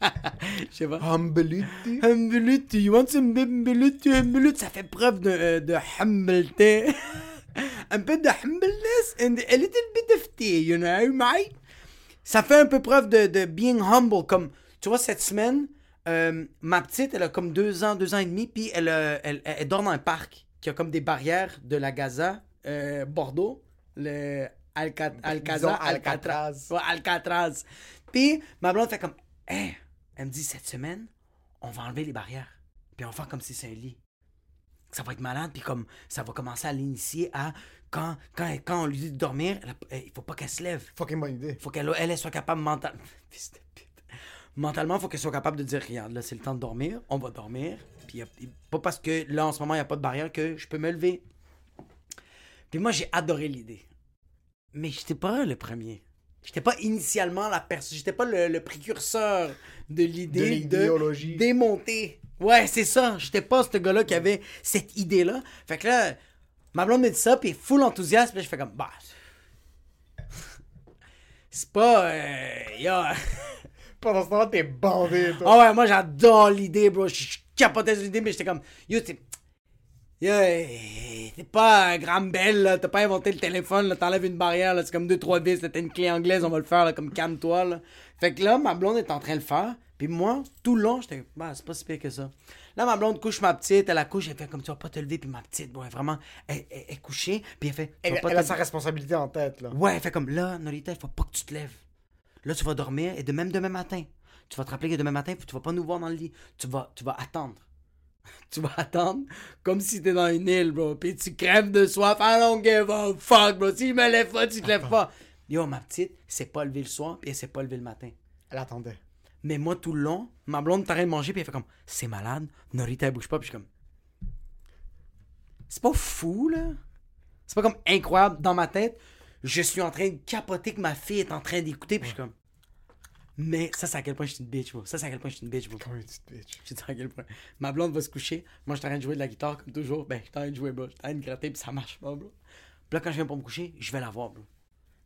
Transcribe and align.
Je 0.70 0.76
sais 0.76 0.88
pas. 0.88 0.98
Humbleity. 1.02 2.00
Humbleté. 2.02 2.80
You 2.80 2.94
want 2.94 3.06
some 3.08 3.36
humbleté? 3.36 4.12
Humbleté. 4.14 4.58
Ça 4.60 4.70
fait 4.70 4.82
preuve 4.82 5.20
de, 5.20 5.30
euh, 5.30 5.60
de 5.60 5.74
humbleté. 5.98 6.86
un 7.90 8.00
peu 8.00 8.16
de 8.18 8.28
humbleness 8.28 9.16
and 9.20 9.36
a 9.48 9.56
little 9.56 9.86
bit 9.94 10.14
of 10.16 10.34
tea, 10.36 10.62
you 10.62 10.76
know, 10.78 11.12
mate? 11.12 11.50
Ça 12.24 12.42
fait 12.42 12.60
un 12.60 12.66
peu 12.66 12.80
preuve 12.80 13.08
de, 13.08 13.26
de 13.26 13.44
being 13.44 13.80
humble. 13.80 14.24
Comme, 14.26 14.50
tu 14.80 14.88
vois, 14.88 14.98
cette 14.98 15.20
semaine, 15.20 15.66
euh, 16.08 16.44
ma 16.60 16.80
petite, 16.80 17.12
elle 17.14 17.24
a 17.24 17.28
comme 17.28 17.52
deux 17.52 17.82
ans, 17.84 17.94
deux 17.96 18.14
ans 18.14 18.18
et 18.18 18.24
demi, 18.26 18.46
puis 18.46 18.70
elle, 18.72 18.88
euh, 18.88 19.18
elle, 19.22 19.42
elle, 19.44 19.56
elle 19.58 19.68
dort 19.68 19.82
dans 19.82 19.90
un 19.90 19.98
parc 19.98 20.46
qui 20.60 20.70
a 20.70 20.72
comme 20.72 20.90
des 20.90 21.00
barrières 21.00 21.58
de 21.64 21.76
la 21.76 21.90
Gaza, 21.92 22.42
euh, 22.66 23.04
Bordeaux, 23.04 23.62
le 23.96 24.46
Alca- 24.76 25.12
Alcazar, 25.22 25.78
Disons 25.78 25.88
Alcatraz. 25.88 26.68
Ouais, 26.70 26.78
Alcatraz. 26.88 27.64
Puis 28.12 28.40
ma 28.60 28.72
blonde 28.72 28.88
fait 28.90 28.98
comme, 28.98 29.14
hey, 29.48 29.76
elle 30.20 30.26
me 30.26 30.30
dit, 30.30 30.44
cette 30.44 30.68
semaine, 30.68 31.06
on 31.62 31.70
va 31.70 31.84
enlever 31.84 32.04
les 32.04 32.12
barrières, 32.12 32.60
puis 32.94 33.06
on 33.06 33.08
va 33.08 33.14
faire 33.16 33.26
comme 33.28 33.40
si 33.40 33.54
c'est 33.54 33.68
un 33.68 33.74
lit. 33.74 33.96
Ça 34.92 35.02
va 35.02 35.12
être 35.14 35.20
malade, 35.20 35.50
puis 35.50 35.62
comme 35.62 35.86
ça 36.10 36.22
va 36.22 36.34
commencer 36.34 36.68
à 36.68 36.74
l'initier 36.74 37.30
à 37.32 37.54
quand, 37.90 38.18
quand, 38.34 38.82
on 38.82 38.86
lui 38.86 38.98
dit 38.98 39.12
de 39.12 39.16
dormir, 39.16 39.58
a- 39.90 39.96
il 39.96 40.12
faut 40.12 40.20
pas 40.20 40.34
qu'elle 40.34 40.50
se 40.50 40.62
lève 40.62 40.84
Fucking 40.94 41.18
bonne 41.18 41.36
idée. 41.36 41.56
faut 41.58 41.70
qu'elle 41.70 41.90
elle, 41.96 42.10
elle 42.10 42.18
soit 42.18 42.30
capable 42.30 42.60
mentalement. 42.60 43.00
Mentalement, 44.56 44.98
faut 44.98 45.08
qu'elle 45.08 45.20
soit 45.20 45.32
capable 45.32 45.56
de 45.56 45.62
dire 45.62 45.80
regarde, 45.88 46.12
là, 46.12 46.20
c'est 46.20 46.34
le 46.34 46.42
temps 46.42 46.54
de 46.54 46.60
dormir, 46.60 47.00
on 47.08 47.16
va 47.16 47.30
dormir. 47.30 47.78
Puis 48.06 48.22
pas 48.70 48.78
parce 48.80 48.98
que 48.98 49.24
là, 49.32 49.46
en 49.46 49.52
ce 49.52 49.60
moment, 49.60 49.72
il 49.72 49.78
n'y 49.78 49.82
a 49.82 49.86
pas 49.86 49.96
de 49.96 50.02
barrière 50.02 50.30
que 50.30 50.56
je 50.58 50.68
peux 50.68 50.76
me 50.76 50.90
lever. 50.90 51.24
Puis 52.70 52.78
moi, 52.78 52.92
j'ai 52.92 53.08
adoré 53.12 53.48
l'idée. 53.48 53.88
Mais 54.74 54.90
j'étais 54.90 55.14
pas 55.14 55.46
le 55.46 55.56
premier. 55.56 56.02
J'étais 56.42 56.60
pas 56.60 56.74
initialement 56.80 57.48
la 57.48 57.60
personne. 57.60 57.96
J'étais 57.98 58.12
pas 58.12 58.24
le, 58.24 58.48
le 58.48 58.60
précurseur 58.60 59.50
de 59.88 60.02
De 60.02 60.02
l'idée 60.04 60.40
de, 60.40 60.44
l'idéologie. 60.46 61.36
démonter. 61.36 62.20
Ouais, 62.40 62.66
c'est 62.66 62.84
ça. 62.84 63.16
J'étais 63.18 63.42
pas 63.42 63.62
ce 63.62 63.76
gars-là 63.76 64.04
qui 64.04 64.14
avait 64.14 64.40
cette 64.62 64.96
idée-là. 64.96 65.42
Fait 65.66 65.76
que 65.78 65.86
là, 65.86 66.14
ma 66.72 66.86
blonde 66.86 67.02
me 67.02 67.10
dit 67.10 67.18
ça, 67.18 67.36
puis 67.36 67.52
full 67.52 67.82
enthousiasme, 67.82 68.32
puis 68.34 68.42
je 68.42 68.48
fais 68.48 68.56
comme, 68.58 68.72
bah. 68.74 68.90
C'est 71.50 71.70
pas. 71.70 72.04
Euh. 72.10 72.54
Pendant 74.00 74.24
ce 74.24 74.30
temps-là, 74.30 74.46
t'es 74.46 74.62
bandé, 74.62 75.32
toi. 75.38 75.52
Ah 75.54 75.58
ouais, 75.58 75.74
moi 75.74 75.84
j'adore 75.84 76.50
l'idée, 76.50 76.88
bro. 76.88 77.06
Je 77.08 77.14
je 77.14 77.38
capotais 77.56 77.94
sur 77.94 78.04
l'idée, 78.04 78.22
mais 78.22 78.32
j'étais 78.32 78.44
comme, 78.46 78.62
yo, 78.88 79.00
t'es. 80.20 80.68
Eh, 80.70 81.32
t'es 81.36 81.44
pas 81.44 81.96
Graham 81.98 82.30
Bell, 82.30 82.62
là. 82.62 82.78
T'as 82.78 82.88
pas 82.88 83.00
inventé 83.04 83.32
le 83.32 83.38
téléphone, 83.38 83.86
là. 83.88 83.96
T'enlèves 83.96 84.24
une 84.24 84.36
barrière, 84.36 84.74
là. 84.74 84.84
C'est 84.84 84.92
comme 84.92 85.06
deux, 85.06 85.18
trois 85.18 85.40
vis. 85.40 85.60
T'as 85.60 85.78
une 85.80 85.90
clé 85.92 86.10
anglaise, 86.10 86.44
on 86.44 86.50
va 86.50 86.58
le 86.58 86.64
faire, 86.64 86.84
là. 86.84 86.92
Comme 86.92 87.12
calme-toi, 87.12 87.64
là. 87.64 87.80
Fait 88.18 88.34
que 88.34 88.42
là, 88.42 88.58
ma 88.58 88.74
blonde 88.74 88.98
est 88.98 89.10
en 89.10 89.18
train 89.20 89.32
de 89.34 89.40
le 89.40 89.44
faire. 89.44 89.74
Puis 89.98 90.08
moi, 90.08 90.42
tout 90.62 90.76
le 90.76 90.82
long, 90.82 91.00
j'étais, 91.02 91.24
bah, 91.36 91.52
c'est 91.54 91.64
pas 91.64 91.74
si 91.74 91.84
pire 91.84 91.98
que 91.98 92.08
ça. 92.08 92.30
Là, 92.76 92.86
ma 92.86 92.96
blonde 92.96 93.20
couche 93.20 93.42
ma 93.42 93.52
petite, 93.52 93.86
elle 93.88 93.94
la 93.96 94.06
couche, 94.06 94.28
elle 94.28 94.36
fait 94.36 94.48
comme 94.48 94.62
tu 94.62 94.70
vas 94.70 94.76
pas 94.76 94.88
te 94.88 94.98
lever, 94.98 95.18
puis 95.18 95.28
ma 95.28 95.42
petite, 95.42 95.70
bon, 95.72 95.82
elle, 95.84 95.90
vraiment, 95.90 96.16
elle, 96.46 96.64
elle- 96.70 96.84
elle 96.88 96.94
est 96.94 97.00
couchée, 97.02 97.42
puis 97.58 97.68
elle 97.68 97.74
fait, 97.74 97.94
Elle, 98.02 98.14
vas 98.14 98.20
pas 98.20 98.30
elle 98.30 98.38
a 98.38 98.42
sa 98.42 98.54
responsabilité 98.54 99.14
en 99.14 99.28
tête, 99.28 99.60
là. 99.60 99.68
Ouais, 99.74 99.94
elle 99.96 100.00
fait 100.00 100.10
comme 100.10 100.30
là, 100.30 100.56
Norita, 100.58 100.92
il 100.92 100.98
faut 100.98 101.08
pas 101.08 101.24
que 101.24 101.36
tu 101.36 101.44
te 101.44 101.52
lèves. 101.52 101.74
Là, 102.44 102.54
tu 102.54 102.64
vas 102.64 102.72
dormir 102.72 103.12
et 103.18 103.22
de 103.22 103.32
même 103.32 103.52
demain 103.52 103.68
matin, 103.68 104.02
tu 104.48 104.56
vas 104.56 104.64
te 104.64 104.70
rappeler 104.70 104.88
que 104.88 104.96
demain 104.96 105.10
matin, 105.10 105.34
tu 105.46 105.52
vas 105.54 105.60
pas 105.60 105.72
nous 105.72 105.84
voir 105.84 106.00
dans 106.00 106.08
le 106.08 106.14
lit. 106.14 106.32
Tu 106.56 106.66
vas, 106.66 106.90
tu 106.94 107.04
vas 107.04 107.16
attendre. 107.20 107.56
tu 108.50 108.60
vas 108.60 108.72
attendre 108.76 109.24
comme 109.62 109.80
si 109.80 110.02
t'es 110.02 110.12
dans 110.12 110.28
une 110.28 110.48
île, 110.48 110.72
bro. 110.72 110.94
Puis 110.94 111.16
tu 111.16 111.34
crèves 111.34 111.70
de 111.70 111.86
soif. 111.86 112.18
I 112.20 112.38
don't 112.38 112.62
give 112.62 112.90
a 112.90 113.14
fuck, 113.18 113.58
bro. 113.58 113.74
Si 113.74 113.88
je 113.88 113.94
me 113.94 114.10
lève 114.10 114.30
pas, 114.30 114.46
tu 114.46 114.60
te 114.60 114.66
lèves 114.66 114.88
pas. 114.88 115.10
Yo, 115.48 115.66
ma 115.66 115.80
petite, 115.80 116.12
c'est 116.28 116.52
pas 116.52 116.64
lever 116.64 116.82
le 116.82 116.88
soir, 116.88 117.18
puis 117.20 117.30
elle 117.30 117.36
s'est 117.36 117.48
pas 117.48 117.62
lever 117.62 117.76
le 117.76 117.82
matin. 117.82 118.10
Elle 118.50 118.58
attendait. 118.58 118.96
Mais 119.42 119.58
moi, 119.58 119.74
tout 119.74 119.92
le 119.92 120.02
long, 120.02 120.30
ma 120.46 120.60
blonde 120.60 120.86
t'arrête 120.86 121.06
de 121.06 121.10
manger, 121.10 121.32
puis 121.32 121.40
elle 121.40 121.46
fait 121.46 121.52
comme, 121.52 121.64
c'est 121.86 122.06
malade, 122.06 122.46
Norita, 122.72 123.06
elle 123.06 123.14
bouge 123.14 123.26
pas, 123.26 123.38
puis 123.38 123.46
je 123.46 123.50
suis 123.50 123.58
comme, 123.58 123.66
c'est 125.68 125.82
pas 125.82 125.92
fou, 125.92 126.50
là? 126.50 126.72
C'est 127.46 127.54
pas 127.54 127.62
comme 127.62 127.76
incroyable 127.86 128.40
dans 128.40 128.54
ma 128.54 128.66
tête. 128.66 129.00
Je 129.42 129.62
suis 129.62 129.80
en 129.80 129.90
train 129.90 130.10
de 130.10 130.18
capoter 130.26 130.74
que 130.74 130.80
ma 130.80 130.94
fille 130.94 131.20
est 131.20 131.32
en 131.32 131.40
train 131.40 131.62
d'écouter, 131.62 131.98
puis 131.98 132.10
je 132.10 132.14
suis 132.14 132.22
comme, 132.22 132.32
mais 133.38 133.70
ça, 133.76 133.86
c'est 133.86 133.96
à 133.96 134.02
quel 134.02 134.14
point 134.14 134.26
je 134.26 134.34
suis 134.34 134.44
une 134.44 134.50
bitch, 134.50 134.72
bro. 134.72 134.84
Ça, 134.84 134.98
c'est 134.98 135.06
à 135.06 135.10
quel 135.10 135.18
point 135.18 135.30
je 135.30 135.36
suis 135.36 135.44
une 135.44 135.50
bitch, 135.50 135.68
bro. 135.68 135.78
Comme 135.78 135.96
une 135.96 136.02
petite 136.04 136.22
bitch. 136.30 136.58
Je 136.64 136.74
sais 136.74 136.82
à 136.86 136.94
quel 136.94 137.08
point. 137.08 137.24
Ma 137.58 137.72
blonde 137.72 137.92
va 137.92 138.00
se 138.00 138.08
coucher. 138.08 138.44
Moi, 138.66 138.76
je 138.76 138.80
suis 138.80 138.86
en 138.86 138.90
train 138.90 138.98
de 138.98 139.02
jouer 139.02 139.14
de 139.14 139.20
la 139.20 139.28
guitare, 139.28 139.56
comme 139.58 139.72
toujours. 139.72 140.04
Ben, 140.06 140.18
je 140.18 140.24
suis 140.24 140.30
en 140.36 140.40
train 140.40 140.50
de 140.50 140.56
jouer, 140.56 140.72
bro. 140.72 140.86
Je 140.86 140.90
suis 140.90 140.98
en 140.98 141.02
train 141.02 141.14
de 141.14 141.20
gratter, 141.24 141.50
puis 141.50 141.58
ça 141.58 141.72
marche 141.72 141.98
pas, 141.98 142.14
bro. 142.14 142.32
Puis 142.88 142.96
là, 142.96 143.00
quand 143.00 143.10
je 143.10 143.16
viens 143.16 143.26
pour 143.26 143.36
me 143.36 143.42
coucher, 143.42 143.74
je 143.78 143.92
vais 143.92 144.00
la 144.00 144.10
voir, 144.10 144.30
bro. 144.30 144.42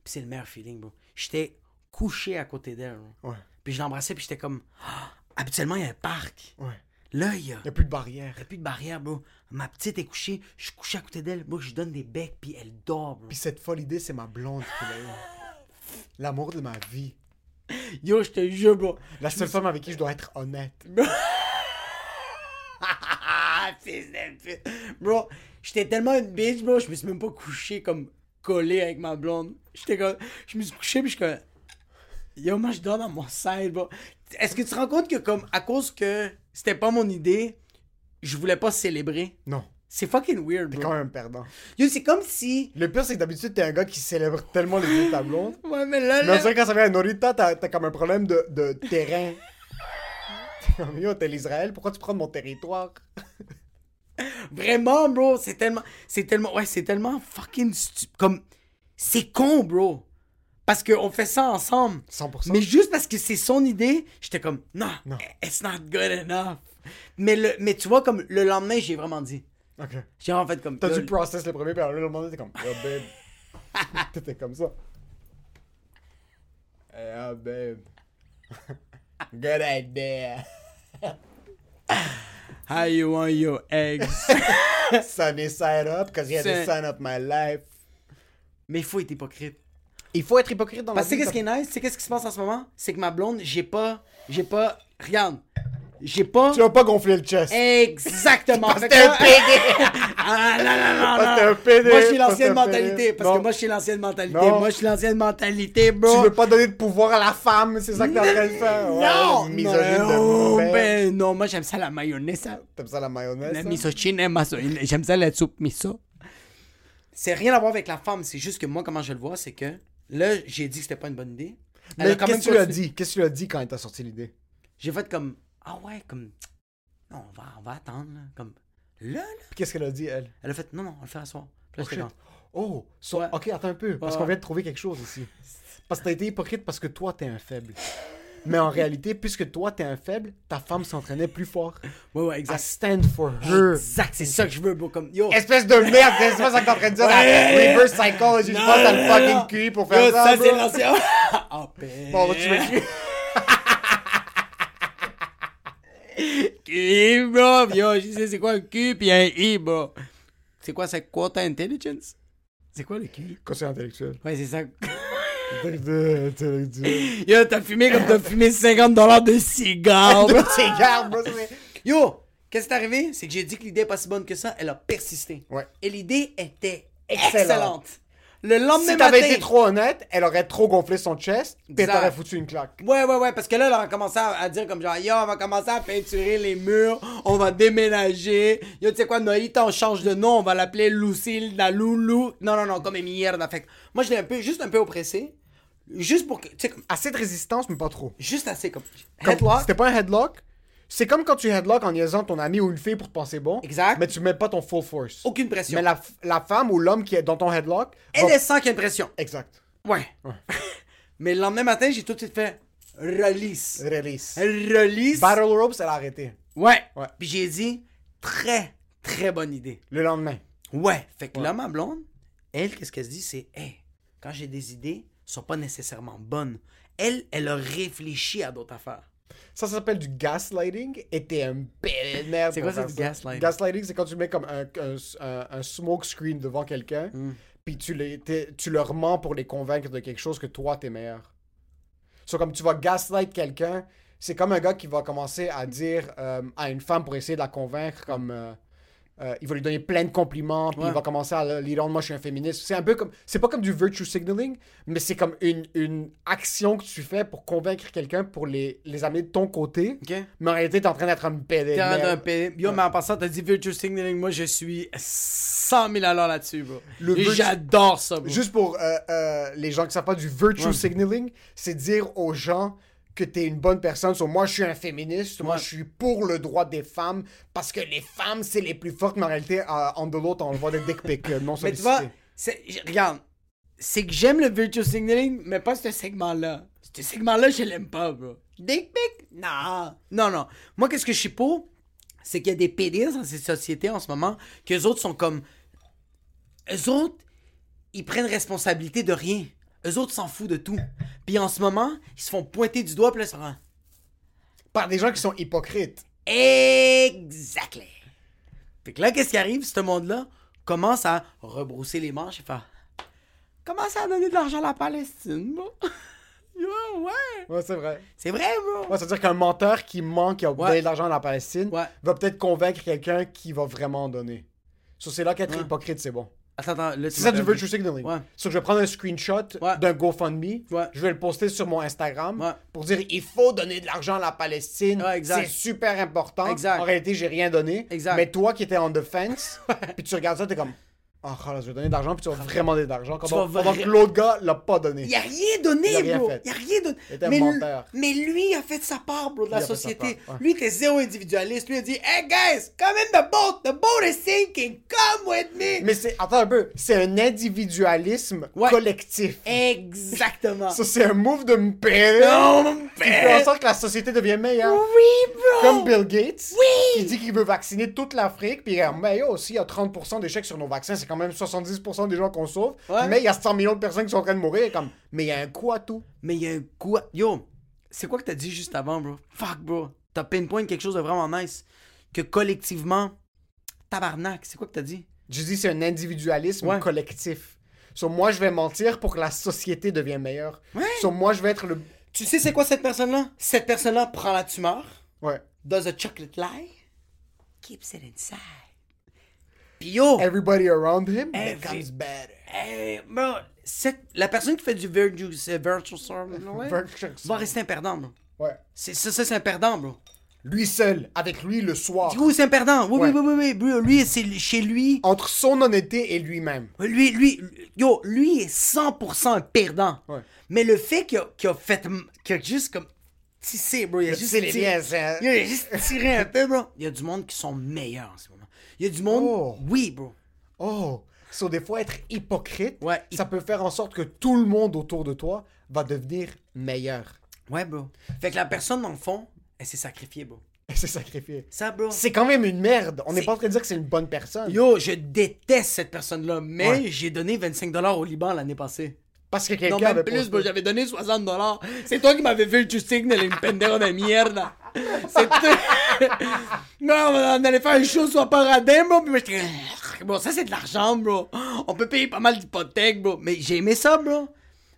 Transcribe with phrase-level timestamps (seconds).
[0.02, 0.92] Puis c'est le meilleur feeling, bro.
[1.14, 1.56] J'étais
[1.90, 3.30] couché à côté d'elle, bro.
[3.30, 3.36] Ouais.
[3.62, 6.54] Puis je l'embrassais, puis j'étais comme, Ah, habituellement, il y a un parc.
[6.58, 6.80] Ouais.
[7.12, 8.34] Là, il y a, Il n'y a plus de barrière.
[8.36, 9.22] il y a plus de barrière, bro.
[9.50, 12.02] Ma petite est couchée, je suis couché à côté d'elle, bro, je lui donne des
[12.02, 13.28] becs, puis elle dort, bro.
[13.28, 14.96] Puis cette folle idée, c'est ma blonde qui l'a.
[16.18, 17.14] L'amour de ma vie.
[18.02, 18.98] Yo, je te jure, bro.
[19.20, 20.72] La seule femme avec qui je dois être honnête.
[23.82, 24.60] Fils de pute.
[25.00, 25.28] Bro,
[25.62, 28.10] j'étais tellement une bitch, bro, je me suis même pas couché comme
[28.42, 29.54] collé avec ma blonde.
[29.72, 30.16] J'étais comme.
[30.46, 31.38] Je me suis couché, puis je suis comme.
[32.36, 33.88] Yo, moi, je dors dans mon side, bro.
[34.38, 37.58] Est-ce que tu te rends compte que, comme, à cause que c'était pas mon idée,
[38.22, 39.36] je voulais pas célébrer?
[39.46, 39.64] Non.
[39.96, 40.88] C'est fucking weird, T'es bro.
[40.90, 41.44] quand même perdant.
[41.78, 42.72] Yo, c'est comme si.
[42.74, 45.22] Le pire, c'est que d'habitude, t'es un gars qui célèbre tellement les idées de ta
[45.22, 45.54] blonde.
[45.62, 46.38] Ouais, mais là, Mais on là.
[46.38, 49.34] dirait que quand ça vient à Norita, t'as t'as comme un problème de, de terrain.
[50.66, 52.92] T'es comme, Yo, t'es l'Israël, pourquoi tu prends mon territoire?
[54.50, 55.82] Vraiment, bro, c'est tellement.
[56.08, 56.52] C'est tellement.
[56.54, 58.40] Ouais, c'est tellement fucking stu- Comme.
[58.96, 60.04] C'est con, bro.
[60.66, 62.00] Parce qu'on fait ça ensemble.
[62.10, 62.50] 100%.
[62.52, 65.18] Mais juste parce que c'est son idée, j'étais comme, non, Non.
[65.44, 66.56] it's not good enough.
[67.18, 69.44] Mais, le, mais tu vois, comme le lendemain, j'ai vraiment dit.
[69.78, 69.90] Ok.
[70.18, 70.78] J'ai en fait comme.
[70.78, 73.02] T'as dû process le premier, puis alors, le lendemain, t'es comme, oh babe.
[74.12, 74.72] T'étais comme ça.
[76.92, 77.80] Hey, oh babe.
[79.32, 80.44] Good idea.
[82.68, 84.06] How you want your eggs?
[85.02, 87.62] Sunny side up, because you had C'est- the sun up my life.
[88.68, 89.58] mais il faut être hypocrite.
[90.14, 91.22] Il faut être hypocrite dans Parce que la sais vie.
[91.22, 91.70] qu'est-ce qui est nice?
[91.70, 92.66] Sais qu'est-ce qui se passe en ce moment?
[92.76, 94.02] C'est que ma blonde, j'ai pas.
[94.28, 94.78] J'ai pas.
[95.04, 95.38] Regarde.
[96.06, 96.52] J'ai pas.
[96.52, 97.52] Tu vas pas gonfler le chest.
[97.52, 98.66] Exactement.
[98.68, 99.84] Parce que t'es un PD.
[100.26, 101.48] Ah non, non, non, Parce non.
[101.48, 103.12] un PD, Moi, je suis l'ancienne mentalité.
[103.12, 104.38] Parce que moi, je suis l'ancienne mentalité.
[104.38, 104.58] Non.
[104.58, 106.16] Moi, je suis l'ancienne mentalité, bro.
[106.16, 108.46] Tu veux pas donner de pouvoir à la femme, c'est ça que t'es en train
[108.46, 108.88] de faire?
[108.88, 109.48] Non!
[109.48, 110.72] de non, merde.
[110.72, 112.46] ben, non, moi, j'aime ça la mayonnaise.
[112.46, 112.58] hein.
[112.74, 113.52] T'aimes ça la mayonnaise?
[113.52, 113.68] La ça?
[113.68, 114.44] misogyne, hein,
[114.82, 116.00] j'aime ça la soupe miso.
[117.12, 119.36] C'est rien à voir avec la femme, c'est juste que moi, comment je le vois,
[119.36, 119.74] c'est que
[120.10, 121.54] là, j'ai dit que c'était pas une bonne idée.
[121.98, 122.92] Mais qu'est-ce que tu as dit?
[122.94, 124.34] Qu'est-ce que tu lui as dit quand elle t'a sorti l'idée?
[124.78, 126.30] J'ai fait comme, ah ouais, comme,
[127.10, 128.20] non, on va, on va attendre, là.
[128.36, 128.52] Comme,
[129.00, 129.24] là, là.
[129.50, 130.30] Puis qu'est-ce qu'elle a dit, elle?
[130.42, 131.46] Elle a fait, non, non, on le fait à soir.
[131.72, 132.10] Puis là, Oh, j'étais comme,
[132.56, 133.26] Oh, so- Ouais.
[133.32, 134.18] ok, attends un peu, parce Ouais.
[134.20, 135.26] qu'on vient de trouver quelque chose ici.
[135.88, 137.74] Parce que t'as été hypocrite parce que toi, t'es un faible.
[138.46, 141.74] Mais en réalité, puisque toi, t'es un faible, ta femme s'entraînait plus fort.
[142.14, 142.58] ouais, ouais, I exact.
[142.60, 143.72] stand for her.
[143.72, 144.88] Exact, c'est ça que je veux, bro.
[144.90, 145.30] Comme, yo.
[145.32, 147.06] Espèce de merde, c'est pas ça que t'es en train de dire.
[147.06, 147.10] Ouais.
[147.56, 150.24] la reverse psychology, je pense à le fucking cul pour faire Yo, ça.
[150.24, 150.94] ça, c'est l'ancien.
[151.52, 151.68] oh.
[152.12, 152.48] Bon, tu
[156.74, 157.68] Q, bro.
[157.74, 159.92] Yo, je sais c'est quoi un Q puis un I, bro.
[160.60, 162.14] C'est quoi, c'est quota intelligence?
[162.72, 163.38] C'est quoi le Q?
[163.44, 164.14] Conseil intellectuel.
[164.24, 164.58] Ouais, c'est ça.
[165.64, 167.24] Intellectuel.
[167.28, 170.26] Yo, t'as fumé comme t'as fumé 50 dollars de cigares.
[170.26, 171.20] De cigare, bro.
[171.84, 172.20] Yo,
[172.50, 173.12] qu'est-ce qui est arrivé?
[173.12, 174.54] C'est que j'ai dit que l'idée est pas si bonne que ça.
[174.58, 175.44] Elle a persisté.
[175.50, 175.66] Ouais.
[175.82, 177.34] Et l'idée était Excellente.
[177.34, 177.86] excellente.
[178.46, 181.86] Le lendemain Si t'avais été trop honnête, elle aurait trop gonflé son chest, puis elle
[181.88, 182.78] t'aurait foutu une claque.
[182.86, 185.14] Ouais, ouais, ouais, parce que là, elle a commencé à, à dire comme genre, yo,
[185.14, 188.60] on va commencer à peinturer les murs, on va déménager.
[188.82, 192.32] Yo, tu sais quoi, Noïta, on change de nom, on va l'appeler Lucille, la Loulou.
[192.42, 193.48] Non, non, non, comme mierda.
[193.48, 193.64] Fait
[193.94, 195.34] moi, je l'ai un peu, juste un peu oppressé.
[195.96, 198.12] Juste pour que, tu sais, comme- Assez de résistance, mais pas trop.
[198.18, 198.82] juste assez comme.
[199.24, 199.60] Comme- Headlock.
[199.60, 200.36] C'était pas un headlock.
[200.96, 203.40] C'est comme quand tu headlock en niaisant ton ami ou une fille pour te penser
[203.40, 203.60] bon.
[203.62, 203.98] Exact.
[203.98, 205.22] Mais tu mets pas ton full force.
[205.24, 205.74] Aucune pression.
[205.74, 205.82] Mais
[206.22, 207.96] la, femme ou l'homme qui est dans ton headlock.
[208.12, 209.10] Elle va- est sans qu'il y ait une pression.
[209.18, 209.60] Exact.
[209.84, 210.06] Ouais.
[211.18, 212.60] Mais le lendemain matin, j'ai tout de suite fait
[212.96, 213.82] release.
[213.84, 214.38] Release.
[214.38, 215.18] Release.
[215.18, 216.32] Battle ropes, elle a arrêté.
[216.54, 216.80] Ouais.
[216.94, 217.08] Ouais.
[217.18, 217.84] Puis j'ai dit,
[218.20, 218.72] très,
[219.02, 219.80] très bonne idée.
[219.90, 220.38] Le lendemain.
[220.72, 221.08] Ouais.
[221.18, 222.04] Fait que là, ma blonde,
[222.52, 223.80] elle, qu'est-ce qu'elle se dit, c'est, hey,
[224.20, 226.60] quand j'ai des idées, sont pas nécessairement bonnes.
[226.98, 229.02] Elle, elle a réfléchi à d'autres affaires.
[229.54, 232.52] Ça, ça s'appelle du gaslighting et t'es un de merde.
[232.52, 233.40] C'est quoi ça, du gaslighting?
[233.40, 237.32] Gaslighting, c'est quand tu mets comme un, un, un- un smoke screen devant quelqu'un, Hmm.
[237.64, 238.20] puis tu, les,
[238.56, 241.32] tu leur mens pour les convaincre de quelque chose que toi, t'es meilleur.
[242.26, 243.86] So, comme tu vas gaslight quelqu'un,
[244.18, 247.36] c'est comme un gars qui va commencer à dire euh, à une femme pour essayer
[247.36, 248.30] de la convaincre, comme.
[248.30, 248.52] euh,
[249.20, 250.88] euh, il va lui donner plein de compliments, puis Ouais.
[250.88, 252.62] il va commencer à lui rendre moi je suis un féministe.
[252.66, 253.10] C'est un peu comme.
[253.26, 254.56] C'est pas comme du virtue signaling,
[254.86, 259.04] mais c'est comme une, une action que tu fais pour convaincre quelqu'un pour les, les
[259.04, 260.00] amener de ton côté.
[260.40, 261.76] Mais en réalité, t'es en train d'être un pédé.
[261.76, 264.18] T'es en train d'un pays- Yo, mais en passant, t'as dit virtue signaling.
[264.18, 266.80] Moi, je suis 100 000 à l'heure là-dessus, bro.
[267.00, 268.28] Le Et J'adore ça, bro.
[268.28, 270.72] Juste pour euh, euh, les gens qui savent pas du virtue Ouais.
[270.72, 272.76] signaling, c'est dire aux gens
[273.14, 274.14] que t'es une bonne personne.
[274.14, 275.42] So, moi, je suis un féministe.
[275.42, 278.92] Moi, je suis pour le droit des femmes parce que les femmes, c'est les plus
[278.92, 279.16] fortes.
[279.16, 281.72] Mais en réalité, euh, en de l'autre, on voit des dick pics euh, non Mais
[281.72, 282.02] tu vois,
[282.86, 283.20] regarde,
[283.78, 286.66] c'est que j'aime le virtual signaling, mais pas ce segment-là.
[286.94, 288.36] Ce segment-là, je l'aime pas, bro.
[288.58, 289.28] Dick pic?
[289.32, 289.94] Non.
[290.10, 290.46] Non, non.
[290.76, 291.68] Moi, qu'est-ce que je suis pour?
[292.22, 295.14] C'est qu'il y a des pédistes dans cette société en ce moment, qu'eux autres sont
[295.14, 295.42] comme.
[296.72, 297.16] Eux autres,
[297.92, 299.44] ils prennent responsabilité de rien.
[299.86, 300.78] Eux autres s'en foutent de tout.
[301.26, 303.56] Puis en ce moment, ils se font pointer du doigt, puis là, ils sont comme,
[304.72, 306.04] Par des gens qui sont hypocrites.
[306.26, 307.86] Exactly.
[308.84, 309.64] Fait que là, qu'est-ce qui arrive?
[309.64, 310.26] Ce monde-là
[310.64, 312.66] commence à rebrousser les manches et faire.
[313.64, 315.70] Commence à donner de l'argent à la Palestine, bro.
[316.58, 316.68] Yo,
[317.00, 317.12] ouais.
[317.48, 318.00] Ouais, c'est vrai.
[318.16, 318.86] C'est vrai, bro.
[318.90, 320.68] Ouais, c'est-à-dire qu'un menteur qui ment, qui a Ouais.
[320.68, 321.84] donné de l'argent à la Palestine, Ouais.
[322.02, 324.44] va peut-être convaincre quelqu'un qui va vraiment en donner.
[324.98, 325.62] So, c'est là qu'être Ouais.
[325.62, 326.28] hypocrite, c'est bon.
[326.56, 326.90] Attends, attends.
[326.90, 328.04] Là, tu C'est ça du virtue signaling.
[328.06, 328.18] Ouais.
[328.36, 329.76] So, je vais prendre un screenshot Ouais.
[329.78, 330.84] d'un GoFundMe, Ouais.
[330.92, 334.20] je vais le poster sur mon Instagram pour dire il faut donner de l'argent à
[334.20, 336.46] la Palestine, c'est super important.
[336.46, 336.80] Exact.
[336.80, 337.86] En réalité, j'ai rien donné.
[337.90, 338.14] Exact.
[338.16, 339.60] Mais toi qui étais en defense,
[339.96, 340.72] puis tu regardes ça, t'es comme
[341.24, 343.18] oh, khalas, je vais donner de l'argent, puis tu vas vraiment donner de l'argent.
[343.18, 345.04] Pendant, que l'autre gars l'a pas donné?
[345.08, 346.28] Il a rien donné, Il a rien bro.
[346.28, 346.42] fait.
[346.44, 346.96] Il a rien donné.
[347.10, 347.84] Il mais, menteur.
[347.92, 350.06] mais lui il a fait sa part, bro, de la Il société.
[350.06, 350.18] ouais.
[350.40, 351.68] Lui, il était zéro individualiste.
[351.68, 353.60] Lui, il a dit Hey, guys, come in the boat.
[353.64, 354.80] The boat is sinking.
[354.88, 355.82] Come with me.
[355.84, 358.70] Mais c'est, attends un peu, c'est un individualisme Ouais.
[358.70, 359.38] collectif.
[359.46, 360.70] Exactement.
[360.70, 361.88] Ça, c'est un move de mon Qui
[363.02, 364.74] fait en sorte que la société devienne meilleure.
[364.74, 365.60] Oui, bro.
[365.62, 366.66] Comme Bill Gates, Oui.
[367.00, 369.58] qui dit qu'il veut vacciner toute l'Afrique, puis il est comme, mais yo, s'il y
[369.58, 373.06] a 30% d'échecs sur nos vaccins, c'est quand même 70% des gens qu'on sauve, Ouais.
[373.08, 374.90] mais il y a 100 millions de personnes qui sont en train de mourir, comme,
[375.12, 376.02] mais il y a un coup à tout.
[376.22, 376.96] Mais il y a un coup.
[376.96, 377.48] à- Yo,
[377.90, 379.16] c'est quoi que t'as dit juste avant, bro?
[379.30, 379.88] Fuck, bro.
[380.12, 381.64] T'as pinpoint quelque chose de vraiment nice.
[382.12, 383.12] Que collectivement,
[383.90, 385.06] tabarnak, c'est quoi que t'as dit?
[385.30, 386.78] Je dis, c'est un individualisme Ouais.
[386.80, 387.58] collectif.
[387.94, 390.60] Sur moi, je vais mentir pour que la société devienne meilleure.
[390.74, 390.82] Ouais.
[391.00, 391.80] Sur moi, je vais être le.
[392.12, 393.30] Tu sais, c'est quoi cette personne-là?
[393.38, 394.84] Cette personne-là prend la tumeur,
[395.22, 395.40] Ouais.
[395.64, 396.70] does a chocolate lie,
[397.60, 398.38] keeps it inside.
[399.84, 402.32] Yo, Everybody around him Every- becomes better.
[402.46, 405.28] hey, bro, cette- la personne qui fait du virtue,
[405.58, 408.10] virtual service, ouais, Virtual va rester un perdant, bro.
[408.38, 408.56] Ouais.
[408.74, 409.96] C'est ça, ça, c'est un perdant, bro.
[410.46, 412.10] Lui seul, avec lui le soir.
[412.10, 412.86] Du coup, c'est un perdant.
[412.88, 413.10] Oui, Ouais.
[413.14, 413.80] oui, oui, oui, bro.
[413.80, 415.00] Lui, c'est chez lui.
[415.02, 416.68] Entre son honnêteté et lui-même.
[416.78, 417.40] Lui, lui,
[417.78, 420.00] yo, lui est 100% un perdant.
[420.08, 420.20] Ouais.
[420.50, 421.86] Mais le fait qu'il a, fait,
[422.24, 422.86] qu'il a juste comme
[423.40, 424.50] tissé, bro, il a juste tiré,
[425.22, 426.64] il a juste tiré un peu, bro.
[426.76, 428.28] Il y a du monde qui sont meilleurs en ce.
[428.78, 429.56] Il y a du monde, Oh.
[429.68, 430.12] oui, bro.
[430.58, 433.02] Oh, so des fois être hypocrite, Ouais.
[433.12, 437.04] ça peut faire en sorte que tout le monde autour de toi va devenir meilleur.
[437.50, 437.88] Ouais, bro.
[438.20, 439.26] Fait que la personne, dans le fond,
[439.58, 440.38] elle s'est sacrifiée, bro.
[440.68, 441.46] Et c'est sacrifié.
[441.50, 441.88] Ça, bro.
[441.90, 443.02] C'est quand même une merde.
[443.06, 444.50] On n'est pas en train de dire que c'est une bonne personne.
[444.50, 446.84] Yo, je déteste cette personne-là, mais Ouais.
[446.90, 448.96] j'ai donné 25$ au Liban l'année passée.
[449.30, 450.30] Parce que Non, quelqu'un même avait plus, posté.
[450.30, 451.58] bro, j'avais donné 60$.
[451.86, 454.54] C'est toi qui m'avais fait le signal, une pendero de mierda.
[454.74, 456.08] C'est toi.
[456.80, 459.42] non, on allait faire un show sur Paradin, bro, puis moi j'étais
[460.04, 461.28] Bro, ça c'est de l'argent, bro.
[461.66, 463.18] On peut payer pas mal d'hypothèques, bro.
[463.20, 464.28] Mais j'ai aimé ça, bro.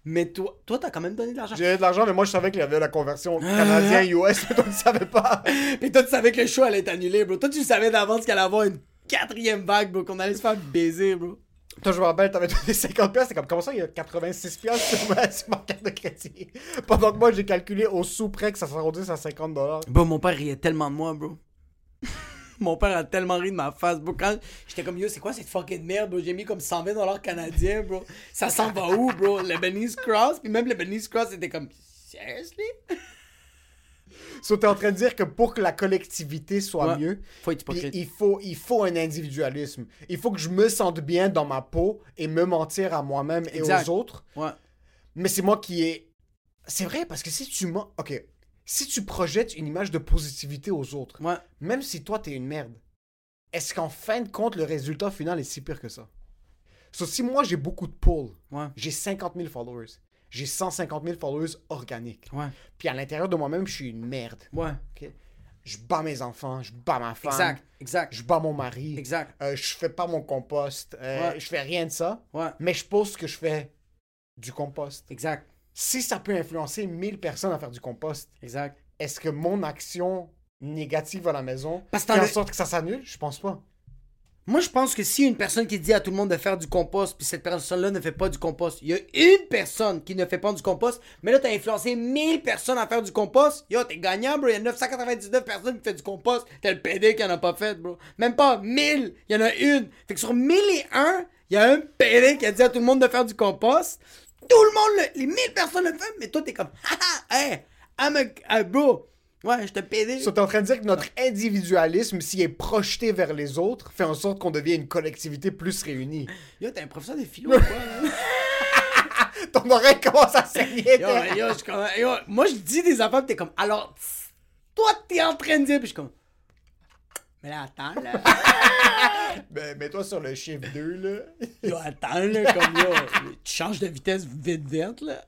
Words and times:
Mais 0.05 0.27
toi, 0.27 0.57
toi, 0.65 0.79
t'as 0.79 0.91
quand 0.91 1.01
même 1.01 1.17
donné 1.17 1.33
de 1.33 1.37
l'argent. 1.37 1.57
J'ai 1.57 1.77
de 1.77 1.83
l'argent, 1.83 2.07
mais 2.07 2.13
moi 2.13 2.25
je 2.25 2.31
savais 2.31 2.51
qu'il 2.53 2.61
y 2.61 2.63
avait 2.63 2.79
la 2.79 2.89
conversion 2.89 3.41
canadien-US, 3.41 4.47
mais 4.49 4.55
toi 4.55 4.65
tu 4.65 4.73
savais 4.73 5.07
pas. 5.07 5.43
Puis 5.81 5.91
toi, 5.91 6.03
tu 6.05 6.11
savais 6.11 6.31
que 6.31 6.43
le 6.43 6.47
show 6.47 6.63
allait 6.63 6.79
être 6.79 6.91
annulé, 6.91 7.25
bro. 7.25 7.37
Toi, 7.37 7.49
tu 7.49 7.65
savais 7.65 7.91
d'avance 7.91 8.21
qu'il 8.21 8.31
allait 8.31 8.43
avoir 8.43 8.63
une 8.65 8.79
quatrième 9.09 9.65
vague, 9.65 9.91
bro, 9.91 10.05
qu'on 10.05 10.21
allait 10.21 10.35
se 10.35 10.41
faire 10.41 10.57
baiser, 10.57 11.17
bro. 11.17 11.39
Toi, 11.83 11.93
je 11.93 12.01
me 12.01 12.05
rappelle, 12.05 12.31
t'avais 12.31 12.47
donné 12.47 12.73
50$, 12.73 13.13
piastres, 13.13 13.29
c'est 13.29 13.35
comme, 13.35 13.47
comment 13.47 13.61
ça, 13.61 13.73
il 13.73 13.79
y 13.79 13.83
a 13.83 13.87
86$ 13.87 14.61
piastres 14.61 14.97
sur 14.97 15.15
ma, 15.15 15.31
sur 15.31 15.51
ma 15.51 15.57
carte 15.59 15.85
de 15.85 15.91
crédit? 15.91 16.49
Pendant 16.87 17.13
que 17.13 17.19
moi, 17.19 17.33
j'ai 17.33 17.45
calculé 17.45 17.87
au 17.87 18.03
sous 18.03 18.29
près 18.29 18.51
que 18.51 18.59
ça 18.59 18.67
s'arrondisse 18.67 19.11
à 19.11 19.15
50$. 19.15 19.83
Bro, 19.89 20.05
mon 20.05 20.19
père 20.19 20.35
riait 20.37 20.57
tellement 20.57 20.91
de 20.91 20.97
moi, 20.97 21.13
bro. 21.13 21.37
mon 22.61 22.77
père 22.77 22.97
a 22.97 23.05
tellement 23.05 23.37
ri 23.37 23.51
de 23.51 23.57
ma 23.57 23.73
face, 23.73 24.01
bro. 24.01 24.15
Quand 24.15 24.39
j'étais 24.67 24.83
comme, 24.83 24.99
yo, 24.99 25.09
c'est 25.09 25.21
quoi 25.21 25.33
cette 25.33 25.49
fucking 25.49 25.85
merde, 25.85 26.11
bro? 26.11 26.21
J'ai 26.21 26.33
mis 26.33 26.45
comme 26.45 26.61
120 26.61 26.95
dollars 26.95 27.21
canadiens, 27.21 27.83
bro. 27.83 28.05
Ça 28.33 28.49
s'en 28.49 28.73
va 28.73 28.89
où, 28.89 29.13
bro? 29.13 29.41
Le 29.41 29.59
Benice 29.59 29.97
Cross? 29.97 30.41
Puis 30.41 30.51
même 30.51 30.67
le 30.67 30.75
Benice 30.75 31.09
Cross 31.09 31.35
était 31.35 31.51
comme, 31.51 31.69
seriously? 32.09 32.65
So, 34.47 34.57
t'es 34.57 34.69
en 34.69 34.77
train 34.77 34.93
de 34.93 34.97
dire 34.97 35.17
que 35.17 35.25
pour 35.25 35.55
que 35.55 35.61
la 35.61 35.73
collectivité 35.73 36.61
soit 36.61 36.87
Ouais. 36.93 36.99
mieux, 36.99 37.21
Faut 37.43 37.51
il 37.51 38.07
faut, 38.07 38.39
il 38.41 38.55
faut 38.55 38.85
un 38.85 38.95
individualisme. 38.95 39.87
Il 40.09 40.19
faut 40.19 40.31
que 40.31 40.39
je 40.39 40.51
me 40.51 40.69
sente 40.69 41.01
bien 41.01 41.29
dans 41.29 41.45
ma 41.45 41.63
peau 41.63 42.01
et 42.17 42.29
me 42.29 42.45
mentir 42.45 42.95
à 42.95 43.03
moi-même 43.03 43.43
et 43.53 43.57
Exact. 43.59 43.89
aux 43.89 43.91
autres. 43.99 44.25
Ouais. 44.37 44.51
Mais 45.17 45.29
c'est 45.29 45.43
moi 45.43 45.57
qui 45.59 45.83
ai. 45.83 46.13
C'est 46.69 46.85
vrai, 46.85 47.07
parce 47.07 47.25
que 47.25 47.31
si 47.31 47.49
tu 47.49 47.67
mens. 47.67 47.93
Ok. 47.99 48.25
Si 48.65 48.87
tu 48.87 49.05
projettes 49.05 49.57
une 49.57 49.67
image 49.67 49.91
de 49.91 49.99
positivité 49.99 50.71
aux 50.71 50.95
autres, 50.95 51.21
Ouais. 51.21 51.39
même 51.59 51.83
si 51.83 52.05
toi 52.05 52.21
t'es 52.21 52.31
une 52.31 52.47
merde, 52.47 52.75
est-ce 53.53 53.75
qu'en 53.75 53.89
fin 53.89 54.21
de 54.21 54.29
compte, 54.29 54.55
le 54.55 54.63
résultat 54.63 55.11
final 55.11 55.41
est 55.41 55.45
si 55.45 55.61
pire 55.61 55.81
que 55.81 55.89
ça? 55.89 56.09
So, 56.93 57.05
si 57.05 57.25
moi 57.25 57.43
j'ai 57.43 57.57
beaucoup 57.57 57.89
de 57.89 57.93
pull, 57.95 58.29
j'ai 58.77 58.93
50 58.93 59.35
000 59.37 59.49
followers, 59.49 59.91
j'ai 60.31 60.47
150 60.47 61.05
000 61.05 61.19
followers 61.19 61.53
organiques, 61.69 62.29
Ouais. 62.33 62.49
puis 62.79 62.89
à 62.89 62.95
l'intérieur 62.95 63.29
de 63.29 63.37
moi-même, 63.37 63.67
je 63.67 63.75
suis 63.75 63.91
une 63.91 64.05
merde. 64.05 64.43
Ouais. 64.53 64.71
ok? 65.01 65.11
Je 65.65 65.79
bats 65.79 66.03
mes 66.03 66.23
enfants, 66.23 66.63
je 66.63 66.73
bats 66.73 67.01
ma 67.01 67.15
femme, 67.15 67.33
Exact. 67.33 67.65
Exact. 67.81 68.15
je 68.15 68.23
bats 68.23 68.39
mon 68.39 68.53
mari, 68.53 68.97
Exact. 68.99 69.35
euh, 69.43 69.57
je 69.57 69.75
fais 69.75 69.89
pas 69.89 70.07
mon 70.07 70.23
compost, 70.23 70.97
euh, 71.01 71.33
Ouais. 71.33 71.41
je 71.41 71.47
fais 71.49 71.61
rien 71.63 71.87
de 71.87 71.91
ça, 71.91 72.25
Ouais. 72.33 72.51
mais 72.61 72.73
je 72.73 72.85
pose 72.85 73.17
que 73.17 73.27
je 73.27 73.37
fais 73.37 73.73
du 74.39 74.53
compost. 74.53 75.11
Exact. 75.11 75.47
Si 75.75 76.03
ça 76.03 76.21
peut 76.21 76.37
influencer 76.37 76.87
1000 76.87 77.19
personnes 77.19 77.53
à 77.53 77.59
faire 77.59 77.71
du 77.71 77.81
compost, 77.81 78.31
Exact. 78.43 78.79
est-ce 78.99 79.19
que 79.19 79.29
mon 79.29 79.63
action 79.65 80.31
négative 80.61 81.27
à 81.29 81.33
la 81.33 81.43
maison 81.43 81.83
fait 81.93 82.11
en 82.13 82.27
sorte 82.27 82.51
que 82.51 82.57
ça 82.57 82.65
s'annule? 82.65 83.03
Je 83.05 83.19
pense 83.19 83.39
pas. 83.41 83.61
Moi, 84.49 84.61
je 84.61 84.69
pense 84.69 84.95
que 84.95 85.03
si 85.03 85.25
une 85.25 85.35
personne 85.37 85.67
qui 85.67 85.77
dit 85.81 85.93
à 85.93 85.99
tout 85.99 86.13
le 86.13 86.17
monde 86.17 86.31
de 86.31 86.37
faire 86.37 86.57
du 86.57 86.69
compost, 86.69 87.17
puis 87.19 87.27
cette 87.27 87.43
personne-là 87.43 87.91
ne 87.91 88.01
fait 88.01 88.13
pas 88.13 88.29
du 88.29 88.39
compost, 88.39 88.79
il 88.81 88.89
y 88.89 88.95
a 88.95 88.99
une 89.13 89.49
personne 89.51 90.05
qui 90.05 90.15
ne 90.15 90.25
fait 90.25 90.39
pas 90.39 90.53
du 90.53 90.63
compost, 90.63 91.01
mais 91.25 91.33
là, 91.33 91.41
t'as 91.41 91.51
influencé 91.51 91.97
1000 91.97 92.43
personnes 92.43 92.79
à 92.79 92.87
faire 92.87 93.03
du 93.03 93.11
compost, 93.11 93.67
yo, 93.71 93.83
t'es 93.83 93.97
gagnant, 93.99 94.39
bro. 94.39 94.47
Il 94.47 94.53
y 94.53 94.55
a 94.55 94.61
999 94.61 95.45
personnes 95.45 95.81
qui 95.81 95.91
font 95.91 95.97
du 95.97 96.03
compost. 96.05 96.47
T'es 96.63 96.73
le 96.75 96.81
PD 96.81 97.17
qui 97.17 97.25
en 97.25 97.31
a 97.31 97.39
pas 97.39 97.55
fait, 97.55 97.75
bro. 97.75 97.99
Même 98.19 98.37
pas 98.37 98.59
1000, 98.59 99.15
il 99.29 99.33
y 99.35 99.37
en 99.37 99.45
a 99.45 99.53
une. 99.53 99.89
Fait 100.07 100.15
que 100.15 100.21
sur 100.21 100.33
1001, 100.33 101.27
il 101.51 101.55
y 101.55 101.57
a 101.57 101.73
un 101.73 101.81
PD 101.81 102.37
qui 102.39 102.47
a 102.47 102.53
dit 102.53 102.63
à 102.63 102.69
tout 102.69 102.79
le 102.79 102.85
monde 102.85 103.03
de 103.03 103.09
faire 103.09 103.25
du 103.25 103.35
compost. 103.35 104.01
Tout 104.49 104.63
le 104.63 104.75
monde, 104.75 105.07
le- 105.15 105.21
les 105.23 105.27
1000 105.27 105.37
personnes 105.57 105.85
le 105.87 105.93
font, 105.99 106.05
mais 106.21 106.29
toi, 106.29 106.43
t'es 106.43 106.53
comme, 106.53 106.71
haha, 106.85 107.37
hey, 107.37 107.65
I'm 107.99 108.17
a, 108.17 108.21
a 108.59 108.63
bro. 108.63 109.09
Ouais, 109.47 109.65
je 109.65 109.73
te 109.73 109.79
PD. 109.79 110.19
So, 110.19 110.33
t'es 110.33 110.41
en 110.41 110.49
train 110.49 110.61
de 110.61 110.67
dire 110.67 110.81
que 110.81 110.87
notre 110.87 111.05
individualisme, 111.17 112.21
s'il 112.21 112.41
est 112.41 112.49
projeté 112.49 113.13
vers 113.13 113.33
les 113.33 113.59
autres, 113.59 113.93
fait 113.93 114.03
en 114.03 114.15
sorte 114.15 114.41
qu'on 114.41 114.51
devient 114.51 114.75
une 114.75 114.89
collectivité 114.89 115.53
plus 115.53 115.85
réunie. 115.85 116.27
Yo, 116.61 116.73
t'es 116.73 116.81
un 116.81 116.89
professeur 116.89 117.17
de 117.17 117.25
philo 117.25 117.51
ou 117.55 117.61
quoi, 117.61 117.77
là? 117.77 118.11
Ton 119.53 119.71
oreille 119.71 120.01
commence 120.01 120.35
à 120.35 120.45
saigner. 120.45 121.01
Yo, 121.01 121.09
yo, 121.37 121.47
je 121.55 122.01
yo, 122.01 122.11
moi, 122.27 122.47
je 122.47 122.55
dis 122.55 122.83
des 122.83 123.01
affaires, 123.01 123.21
pis 123.21 123.27
t'es 123.27 123.37
comme, 123.37 123.53
alors, 123.57 123.95
toi, 124.75 124.91
t'es 125.07 125.23
en 125.23 125.37
train 125.37 125.61
de 125.61 125.65
dire, 125.65 125.79
pis 125.79 125.83
je 125.83 125.87
suis 125.87 125.95
comme, 125.95 126.11
mais 127.43 127.51
là, 127.51 127.63
attends, 127.63 128.01
là. 128.01 128.21
Ben, 129.51 129.77
mets-toi 129.79 130.03
sur 130.03 130.21
le 130.21 130.35
chiffre 130.35 130.67
2, 130.75 130.83
là. 130.97 131.49
Yo, 131.63 131.77
attends, 131.77 132.19
là, 132.19 132.53
comme, 132.53 132.77
yo, 132.77 133.31
tu 133.45 133.55
changes 133.55 133.79
de 133.79 133.87
vitesse 133.87 134.25
vite, 134.25 134.69
vite, 134.69 135.01
là. 135.03 135.25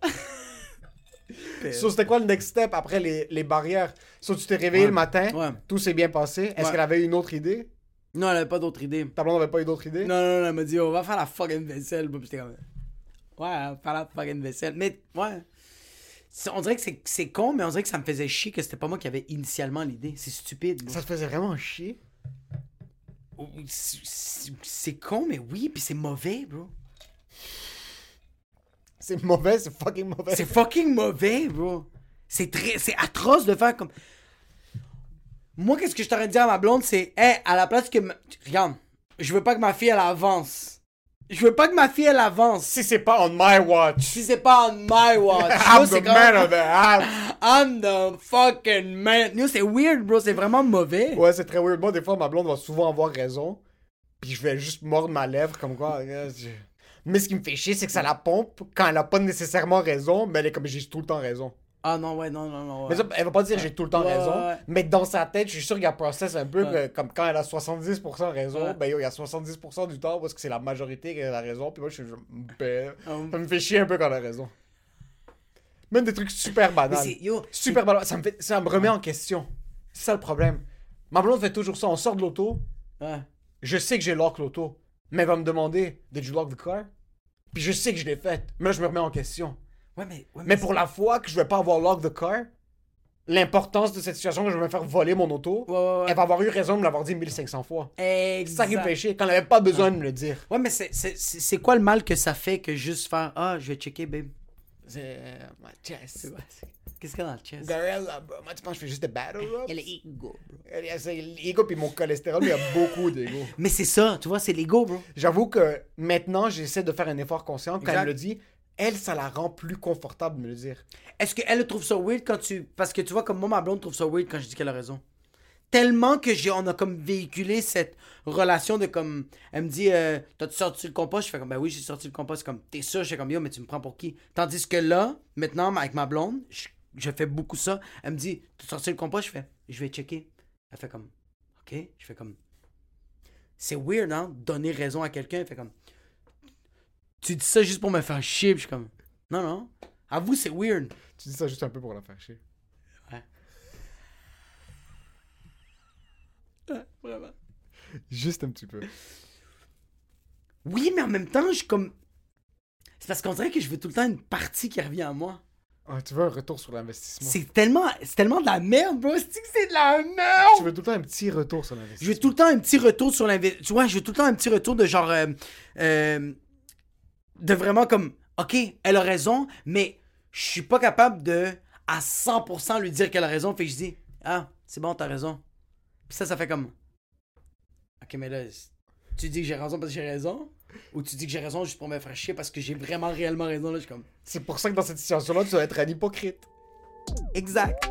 So, 1.72 1.90
c'était 1.90 2.06
quoi 2.06 2.18
le 2.18 2.24
next 2.24 2.48
step 2.48 2.72
après 2.72 3.00
les, 3.00 3.26
les 3.30 3.44
barrières? 3.44 3.92
So, 4.20 4.34
tu 4.34 4.46
t'es 4.46 4.56
réveillé 4.56 4.84
Ouais. 4.84 4.88
le 4.90 4.94
matin, 4.94 5.30
Ouais. 5.34 5.50
tout 5.66 5.78
s'est 5.78 5.94
bien 5.94 6.08
passé. 6.08 6.52
Est-ce 6.56 6.64
Ouais. 6.66 6.70
qu'elle 6.70 6.80
avait 6.80 7.04
une 7.04 7.14
autre 7.14 7.34
idée? 7.34 7.68
Non, 8.14 8.30
elle 8.30 8.38
avait 8.38 8.48
pas 8.48 8.58
d'autre 8.58 8.82
idée. 8.82 9.06
Ta 9.08 9.22
blonde 9.22 9.38
n'avait 9.40 9.50
pas 9.50 9.60
eu 9.60 9.64
d'autre 9.66 9.86
idée? 9.86 10.04
Non, 10.06 10.14
non, 10.20 10.40
non, 10.40 10.46
elle 10.46 10.54
m'a 10.54 10.64
dit, 10.64 10.80
on 10.80 10.90
va 10.90 11.02
faire 11.02 11.16
la 11.16 11.26
fucking 11.26 11.66
vaisselle. 11.66 12.10
Puis 12.10 12.20
j'étais 12.22 12.38
comme, 12.38 12.50
ouais, 12.50 12.56
on 13.38 13.46
va 13.48 13.80
faire 13.82 13.92
la 13.92 14.06
fucking 14.06 14.40
vaisselle. 14.40 14.74
Mais, 14.76 15.02
ouais. 15.14 15.42
On 16.54 16.60
dirait 16.62 16.76
que 16.76 16.82
c'est- 16.82 17.00
c'est 17.04 17.28
con, 17.28 17.52
mais 17.52 17.64
on 17.64 17.68
dirait 17.68 17.82
que 17.82 17.88
ça 17.88 17.98
me 17.98 18.04
faisait 18.04 18.28
chier 18.28 18.50
que 18.52 18.62
c'était 18.62 18.76
pas 18.76 18.88
moi 18.88 18.96
qui 18.98 19.06
avait 19.08 19.24
initialement 19.28 19.82
l'idée. 19.84 20.14
C'est 20.16 20.30
stupide. 20.30 20.88
Ça 20.90 21.00
te 21.02 21.06
faisait 21.06 21.26
vraiment 21.26 21.56
chier? 21.56 21.98
C'est 24.62 24.94
con, 24.96 25.26
mais 25.28 25.38
oui, 25.38 25.68
puis 25.68 25.80
c'est 25.80 25.94
mauvais, 25.94 26.46
bro. 26.46 26.68
C'est 29.00 29.22
mauvais, 29.22 29.58
c'est 29.58 29.72
fucking 29.76 30.08
mauvais. 30.08 30.34
C'est 30.34 30.44
fucking 30.44 30.94
mauvais, 30.94 31.48
bro. 31.48 31.84
C'est 32.26 32.50
très, 32.50 32.78
c'est 32.78 32.94
atroce 32.96 33.44
de 33.46 33.54
faire 33.54 33.76
comme. 33.76 33.88
Moi, 35.56 35.76
qu'est-ce 35.76 35.94
que 35.94 36.02
je 36.02 36.08
t'aurais 36.08 36.28
dit 36.28 36.38
à 36.38 36.46
ma 36.46 36.58
blonde, 36.58 36.84
c'est, 36.84 37.12
hey, 37.16 37.36
à 37.44 37.56
la 37.56 37.66
place 37.66 37.88
que, 37.90 37.98
ma- 37.98 38.14
regarde, 38.46 38.74
je 39.18 39.32
veux 39.34 39.42
pas 39.42 39.54
que 39.54 39.60
ma 39.60 39.72
fille 39.72 39.88
elle 39.88 39.98
avance. 39.98 40.80
Je 41.30 41.44
veux 41.44 41.54
pas 41.54 41.68
que 41.68 41.74
ma 41.74 41.88
fille 41.88 42.06
elle 42.06 42.18
avance. 42.18 42.64
Si 42.64 42.82
c'est 42.82 43.00
pas 43.00 43.20
on 43.26 43.30
my 43.30 43.58
watch. 43.58 44.02
Si 44.02 44.22
c'est 44.22 44.38
pas 44.38 44.68
on 44.70 44.76
my 44.76 45.16
watch, 45.18 45.52
I'm 45.66 45.86
the 45.86 46.04
man 46.04 46.36
of 46.36 46.50
the 46.50 46.54
house. 46.54 47.04
I'm 47.42 47.80
the 47.80 48.18
fucking 48.20 48.94
man. 48.94 49.36
Yo, 49.36 49.46
c'est 49.48 49.60
weird, 49.62 50.04
bro. 50.06 50.20
C'est 50.20 50.32
vraiment 50.32 50.62
mauvais. 50.62 51.14
Ouais, 51.14 51.32
c'est 51.32 51.44
très 51.44 51.58
weird. 51.58 51.80
Moi, 51.80 51.92
des 51.92 52.02
fois, 52.02 52.16
ma 52.16 52.28
blonde 52.28 52.46
va 52.46 52.56
souvent 52.56 52.88
avoir 52.88 53.10
raison. 53.10 53.58
Puis 54.20 54.32
je 54.32 54.42
vais 54.42 54.58
juste 54.58 54.82
mordre 54.82 55.08
ma 55.08 55.26
lèvre 55.26 55.58
comme 55.58 55.76
quoi. 55.76 56.00
Mais 57.04 57.18
ce 57.18 57.28
qui 57.28 57.34
me 57.34 57.42
fait 57.42 57.56
chier, 57.56 57.74
c'est 57.74 57.86
que 57.86 57.92
ça 57.92 58.02
la 58.02 58.14
pompe 58.14 58.62
quand 58.74 58.88
elle 58.88 58.96
a 58.96 59.04
pas 59.04 59.18
nécessairement 59.18 59.80
raison, 59.80 60.26
mais 60.26 60.40
elle 60.40 60.46
est 60.46 60.52
comme 60.52 60.66
j'ai 60.66 60.84
tout 60.86 61.00
le 61.00 61.06
temps 61.06 61.18
raison. 61.18 61.52
Ah 61.82 61.96
non, 61.96 62.16
ouais, 62.16 62.28
non, 62.28 62.48
non, 62.48 62.64
non. 62.64 62.82
ouais. 62.82 62.88
Mais 62.90 62.96
ça, 62.96 63.08
elle 63.16 63.24
va 63.24 63.30
pas 63.30 63.42
dire 63.44 63.58
j'ai 63.58 63.72
tout 63.72 63.84
le 63.84 63.90
temps 63.90 64.02
Ouais, 64.04 64.16
raison, 64.16 64.32
mais 64.66 64.82
dans 64.82 65.04
sa 65.04 65.24
tête, 65.26 65.46
je 65.46 65.52
suis 65.54 65.62
sûr 65.62 65.76
qu'il 65.76 65.84
y 65.84 65.86
a 65.86 65.90
un 65.90 65.92
process 65.92 66.34
un 66.34 66.44
peu 66.44 66.64
que, 66.64 66.88
comme 66.88 67.08
quand 67.12 67.26
elle 67.28 67.36
a 67.36 67.42
70% 67.42 68.30
raison, 68.32 68.74
ben 68.78 68.86
yo, 68.86 68.98
il 68.98 69.02
y 69.02 69.04
a 69.04 69.10
70% 69.10 69.88
du 69.88 70.00
temps 70.00 70.18
parce 70.20 70.34
que 70.34 70.40
c'est 70.40 70.48
la 70.48 70.58
majorité 70.58 71.14
qui 71.14 71.22
a 71.22 71.40
raison, 71.40 71.70
puis 71.70 71.80
moi 71.80 71.88
je 71.88 71.94
suis 72.02 72.04
ben, 72.58 72.92
Um. 73.06 73.30
ça 73.30 73.38
me 73.38 73.46
fait 73.46 73.60
chier 73.60 73.78
un 73.78 73.86
peu 73.86 73.96
quand 73.96 74.06
elle 74.06 74.12
a 74.14 74.20
raison. 74.20 74.48
Même 75.90 76.04
des 76.04 76.12
trucs 76.12 76.30
super 76.30 76.72
banals. 76.72 77.06
yo, 77.20 77.46
Super 77.50 77.84
banal. 77.84 78.04
Ça 78.04 78.16
me, 78.16 78.22
fait, 78.22 78.36
ça 78.42 78.60
me 78.60 78.68
remet 78.68 78.88
en 78.88 78.98
question. 78.98 79.46
C'est 79.92 80.04
ça 80.04 80.12
le 80.12 80.20
problème. 80.20 80.60
Ma 81.10 81.22
blonde 81.22 81.40
fait 81.40 81.52
toujours 81.52 81.76
ça. 81.76 81.88
On 81.88 81.96
sort 81.96 82.16
de 82.16 82.20
l'auto. 82.20 82.60
Je 83.62 83.78
sais 83.78 83.98
que 83.98 84.04
j'ai 84.04 84.14
lock 84.14 84.38
l'auto. 84.38 84.78
Mais 85.10 85.22
elle 85.22 85.28
va 85.28 85.36
me 85.36 85.44
demander 85.44 86.02
Did 86.12 86.24
you 86.26 86.34
lock 86.34 86.50
the 86.54 86.62
car? 86.62 86.84
Puis 87.54 87.62
je 87.62 87.72
sais 87.72 87.92
que 87.92 87.98
je 87.98 88.04
l'ai 88.04 88.16
faite. 88.16 88.48
Mais 88.58 88.66
là, 88.66 88.72
je 88.72 88.80
me 88.82 88.86
remets 88.86 89.00
en 89.00 89.10
question. 89.10 89.56
Ouais, 89.96 90.04
mais, 90.06 90.26
ouais, 90.34 90.44
Mais 90.46 90.56
pour 90.56 90.74
la 90.74 90.86
fois 90.86 91.18
que 91.20 91.28
je 91.30 91.34
vais 91.36 91.46
pas 91.46 91.58
avoir 91.58 91.78
lock 91.80 92.02
the 92.02 92.12
car, 92.14 92.42
l'importance 93.26 93.92
de 93.92 94.00
cette 94.00 94.16
situation 94.16 94.44
que 94.44 94.50
je 94.50 94.56
vais 94.56 94.64
me 94.64 94.68
faire 94.68 94.84
voler 94.84 95.14
mon 95.14 95.30
auto, 95.30 95.64
Ouais, 95.68 95.74
ouais, 95.74 95.98
ouais. 96.00 96.04
elle 96.08 96.16
va 96.16 96.22
avoir 96.22 96.40
eu 96.42 96.48
raison 96.48 96.74
de 96.74 96.78
me 96.80 96.84
l'avoir 96.84 97.04
dit 97.04 97.14
1500 97.14 97.62
fois. 97.62 97.92
C'est 97.98 98.46
ça 98.46 98.66
qui 98.66 98.76
me 98.76 98.82
fait 98.82 98.96
chier. 98.96 99.16
Quand 99.16 99.24
elle 99.26 99.32
avait 99.36 99.46
pas 99.46 99.60
besoin 99.60 99.90
de 99.90 99.96
me 99.96 100.02
le 100.02 100.12
dire. 100.12 100.36
Ouais, 100.50 100.58
mais 100.58 100.70
c'est, 100.70 100.90
c'est, 100.92 101.16
c'est 101.16 101.40
c'est 101.40 101.58
quoi 101.58 101.74
le 101.74 101.82
mal 101.82 102.04
que 102.04 102.14
ça 102.14 102.34
fait 102.34 102.60
que 102.60 102.74
juste 102.74 103.08
faire 103.08 103.32
Ah, 103.36 103.56
je 103.58 103.68
vais 103.68 103.74
checker, 103.76 104.06
babe? 104.06 104.28
C'est. 104.88 105.00
euh. 105.20 105.38
C'est 106.06 106.30
quoi? 106.30 106.38
C'est- 106.48 106.66
Qu'est-ce 107.00 107.12
qu'il 107.14 107.20
y 107.24 107.26
a 107.28 107.30
dans 107.30 107.34
le 107.34 107.44
chest? 107.44 107.68
Gorilla, 107.68 108.20
bro. 108.20 108.36
Moi, 108.42 108.54
tu 108.54 108.62
penses 108.62 108.72
que 108.72 108.74
je 108.74 108.80
fais 108.80 108.88
juste 108.88 109.02
des 109.02 109.08
battle 109.08 109.38
rubs? 109.38 109.66
Il 109.68 109.74
y 109.76 109.78
a 109.78 109.82
l'ego, 109.82 110.00
bro. 110.16 110.36
Elle- 110.70 110.98
C'est 111.00 111.14
l'ego 111.14 111.62
puis 111.64 111.76
mon 111.76 111.90
cholestérol, 111.90 112.42
il 112.42 112.48
y 112.48 112.52
a 112.52 112.58
beaucoup 112.74 113.10
d'ego. 113.12 113.38
Mais 113.56 113.68
c'est 113.68 113.84
ça, 113.84 114.18
tu 114.20 114.26
vois, 114.28 114.40
c'est 114.40 114.52
l'ego, 114.52 114.84
bro. 114.84 115.00
J'avoue 115.14 115.46
que 115.46 115.80
maintenant, 115.96 116.50
j'essaie 116.50 116.82
de 116.82 116.90
faire 116.92 117.06
un 117.08 117.18
effort 117.18 117.44
conscient. 117.44 117.74
Quand 117.74 117.80
Exact. 117.80 117.94
elle 117.94 118.00
me 118.00 118.06
le 118.06 118.14
dit, 118.14 118.38
elle, 118.76 118.96
ça 118.96 119.14
la 119.14 119.28
rend 119.28 119.48
plus 119.50 119.76
confortable 119.76 120.36
de 120.38 120.42
me 120.42 120.48
le 120.48 120.54
dire. 120.56 120.84
Est-ce 121.20 121.34
qu'elle 121.34 121.66
trouve 121.68 121.84
ça 121.84 121.96
weird 121.96 122.22
quand 122.26 122.38
tu. 122.38 122.62
Parce 122.64 122.92
que 122.92 123.00
tu 123.02 123.12
vois, 123.12 123.22
comme 123.22 123.38
moi, 123.38 123.48
ma 123.48 123.60
blonde 123.60 123.80
trouve 123.80 123.94
ça 123.94 124.06
weird 124.06 124.26
quand 124.28 124.40
je 124.40 124.48
dis 124.48 124.54
qu'elle 124.56 124.68
a 124.68 124.72
raison. 124.72 125.00
Tellement 125.70 126.18
que 126.18 126.34
j'ai, 126.34 126.50
on 126.50 126.66
a 126.66 126.72
comme 126.72 126.96
véhiculé 126.96 127.60
cette 127.60 127.94
relation 128.24 128.78
de 128.78 128.86
comme. 128.86 129.26
Elle 129.52 129.64
me 129.64 129.68
dit, 129.68 129.92
euh, 129.92 130.18
t'as-tu 130.38 130.56
sorti 130.56 130.86
le 130.86 130.94
compost? 130.94 131.26
Je 131.26 131.32
fais 131.32 131.38
comme, 131.38 131.50
ben 131.50 131.58
oui, 131.58 131.68
j'ai 131.68 131.80
sorti 131.80 132.06
le 132.06 132.12
compost. 132.12 132.42
Comme, 132.42 132.62
t'es 132.70 132.80
sûr? 132.80 133.04
Je 133.04 133.10
fais 133.10 133.16
comme, 133.18 133.30
yo, 133.30 133.38
mais 133.38 133.50
tu 133.50 133.60
me 133.60 133.66
prends 133.66 133.80
pour 133.80 133.98
qui? 133.98 134.16
Tandis 134.34 134.66
que 134.66 134.78
là, 134.78 135.18
maintenant, 135.36 135.74
avec 135.76 135.92
ma 135.92 136.06
blonde, 136.06 136.40
je, 136.48 136.68
je 136.96 137.10
fais 137.10 137.26
beaucoup 137.26 137.56
ça. 137.56 137.80
Elle 138.02 138.14
me 138.14 138.18
dit, 138.18 138.42
t'as 138.56 138.66
sorti 138.66 138.90
le 138.90 138.96
compost? 138.96 139.26
Je 139.26 139.32
fais, 139.32 139.48
je 139.68 139.78
vais 139.78 139.88
checker. 139.88 140.30
Elle 140.70 140.78
fait 140.78 140.88
comme, 140.88 141.10
ok? 141.60 141.76
Je 141.98 142.06
fais 142.06 142.14
comme, 142.14 142.34
c'est 143.58 143.76
weird, 143.76 144.10
hein? 144.10 144.34
Donner 144.36 144.70
raison 144.70 145.02
à 145.02 145.10
quelqu'un. 145.10 145.40
Elle 145.40 145.46
fait 145.46 145.56
comme, 145.56 145.72
tu 147.20 147.36
dis 147.36 147.44
ça 147.44 147.62
juste 147.62 147.80
pour 147.80 147.90
me 147.90 148.00
faire 148.00 148.22
chier. 148.22 148.54
Je 148.54 148.60
suis 148.60 148.68
comme, 148.68 148.88
non, 149.30 149.42
non. 149.42 149.68
Avoue, 150.08 150.34
c'est 150.34 150.50
weird. 150.50 150.94
Tu 151.18 151.28
dis 151.28 151.34
ça 151.34 151.46
juste 151.46 151.62
un 151.62 151.68
peu 151.68 151.80
pour 151.80 151.92
la 151.92 152.00
faire 152.00 152.18
chier. 152.18 152.38
Vraiment. 157.02 157.30
Juste 158.10 158.44
un 158.44 158.50
petit 158.50 158.66
peu. 158.66 158.80
Oui, 160.64 160.92
mais 160.94 161.02
en 161.02 161.08
même 161.08 161.26
temps, 161.28 161.46
je 161.50 161.58
suis 161.58 161.66
comme. 161.66 161.92
C'est 162.98 163.08
parce 163.08 163.22
qu'on 163.22 163.32
dirait 163.34 163.50
que 163.50 163.60
je 163.60 163.68
veux 163.68 163.78
tout 163.78 163.88
le 163.88 163.94
temps 163.94 164.06
une 164.06 164.20
partie 164.20 164.68
qui 164.68 164.80
revient 164.80 165.02
à 165.02 165.12
moi. 165.12 165.40
Ah, 165.90 166.02
tu 166.02 166.12
veux 166.12 166.24
un 166.24 166.28
retour 166.28 166.60
sur 166.60 166.72
l'investissement. 166.72 167.26
C'est 167.30 167.50
tellement, 167.50 167.84
c'est 168.02 168.14
tellement 168.16 168.40
de 168.42 168.46
la 168.46 168.60
merde, 168.60 169.00
bro. 169.00 169.12
C'est 169.16 169.24
que 169.40 169.48
c'est 169.50 169.68
de 169.68 169.72
la 169.72 170.02
Tu 170.02 170.14
merde. 170.14 170.64
veux 170.64 170.74
tout 170.74 170.80
le 170.80 170.86
temps 170.86 170.92
un 170.92 171.00
petit 171.00 171.30
retour 171.30 171.64
sur 171.64 171.76
Je 171.76 171.80
l'investissement. 171.80 172.12
veux 172.14 172.20
tout 172.20 172.28
le 172.28 172.34
temps 172.34 172.46
un 172.46 172.58
petit 172.58 172.78
retour 172.78 173.14
sur 173.14 173.26
l'investissement. 173.26 173.64
Tu 173.66 173.72
vois, 173.72 173.86
je 173.86 173.94
veux 173.94 174.00
tout 174.02 174.10
le 174.10 174.16
temps 174.18 174.24
un 174.26 174.34
petit 174.34 174.50
retour 174.50 174.76
de 174.76 174.84
genre. 174.84 175.08
euh, 175.10 175.26
euh, 175.78 176.32
de 177.40 177.54
vraiment 177.54 177.86
comme. 177.86 178.12
Ok, 178.36 178.54
elle 178.82 178.96
a 178.96 179.00
raison, 179.00 179.46
mais 179.64 180.00
je 180.30 180.42
suis 180.42 180.62
pas 180.62 180.78
capable 180.78 181.22
de 181.22 181.48
à 181.86 182.00
100% 182.00 182.80
lui 182.82 182.90
dire 182.90 183.10
qu'elle 183.10 183.24
a 183.24 183.28
raison. 183.28 183.56
Fait 183.56 183.64
que 183.64 183.70
je 183.72 183.76
dis, 183.76 183.96
ah, 184.24 184.50
c'est 184.66 184.80
bon, 184.80 184.94
t'as 184.94 185.06
raison. 185.06 185.40
Puis 186.08 186.16
ça, 186.16 186.26
ça 186.26 186.36
fait 186.36 186.48
comme. 186.48 186.70
Ok, 188.02 188.14
mais 188.14 188.28
là, 188.28 188.44
tu 189.16 189.28
dis 189.28 189.40
que 189.40 189.46
j'ai 189.46 189.54
raison 189.54 189.78
parce 189.78 189.92
que 189.92 189.94
j'ai 189.94 190.08
raison? 190.08 190.50
Ou 190.92 191.02
tu 191.02 191.16
dis 191.16 191.26
que 191.26 191.32
j'ai 191.32 191.40
raison 191.40 191.64
juste 191.64 191.78
pour 191.78 191.88
me 191.88 191.98
faire 191.98 192.16
chier 192.16 192.34
parce 192.34 192.50
que 192.50 192.60
j'ai 192.60 192.74
vraiment 192.74 193.10
réellement 193.10 193.44
raison? 193.44 193.70
Là, 193.70 193.76
je 193.76 193.80
suis 193.80 193.88
comme. 193.88 194.04
C'est 194.24 194.40
pour 194.40 194.58
ça 194.58 194.70
que 194.70 194.74
dans 194.74 194.82
cette 194.82 194.98
situation-là, 194.98 195.44
tu 195.44 195.50
dois 195.50 195.64
être 195.64 195.78
un 195.78 195.86
hypocrite. 195.86 196.38
Exact. 197.34 197.90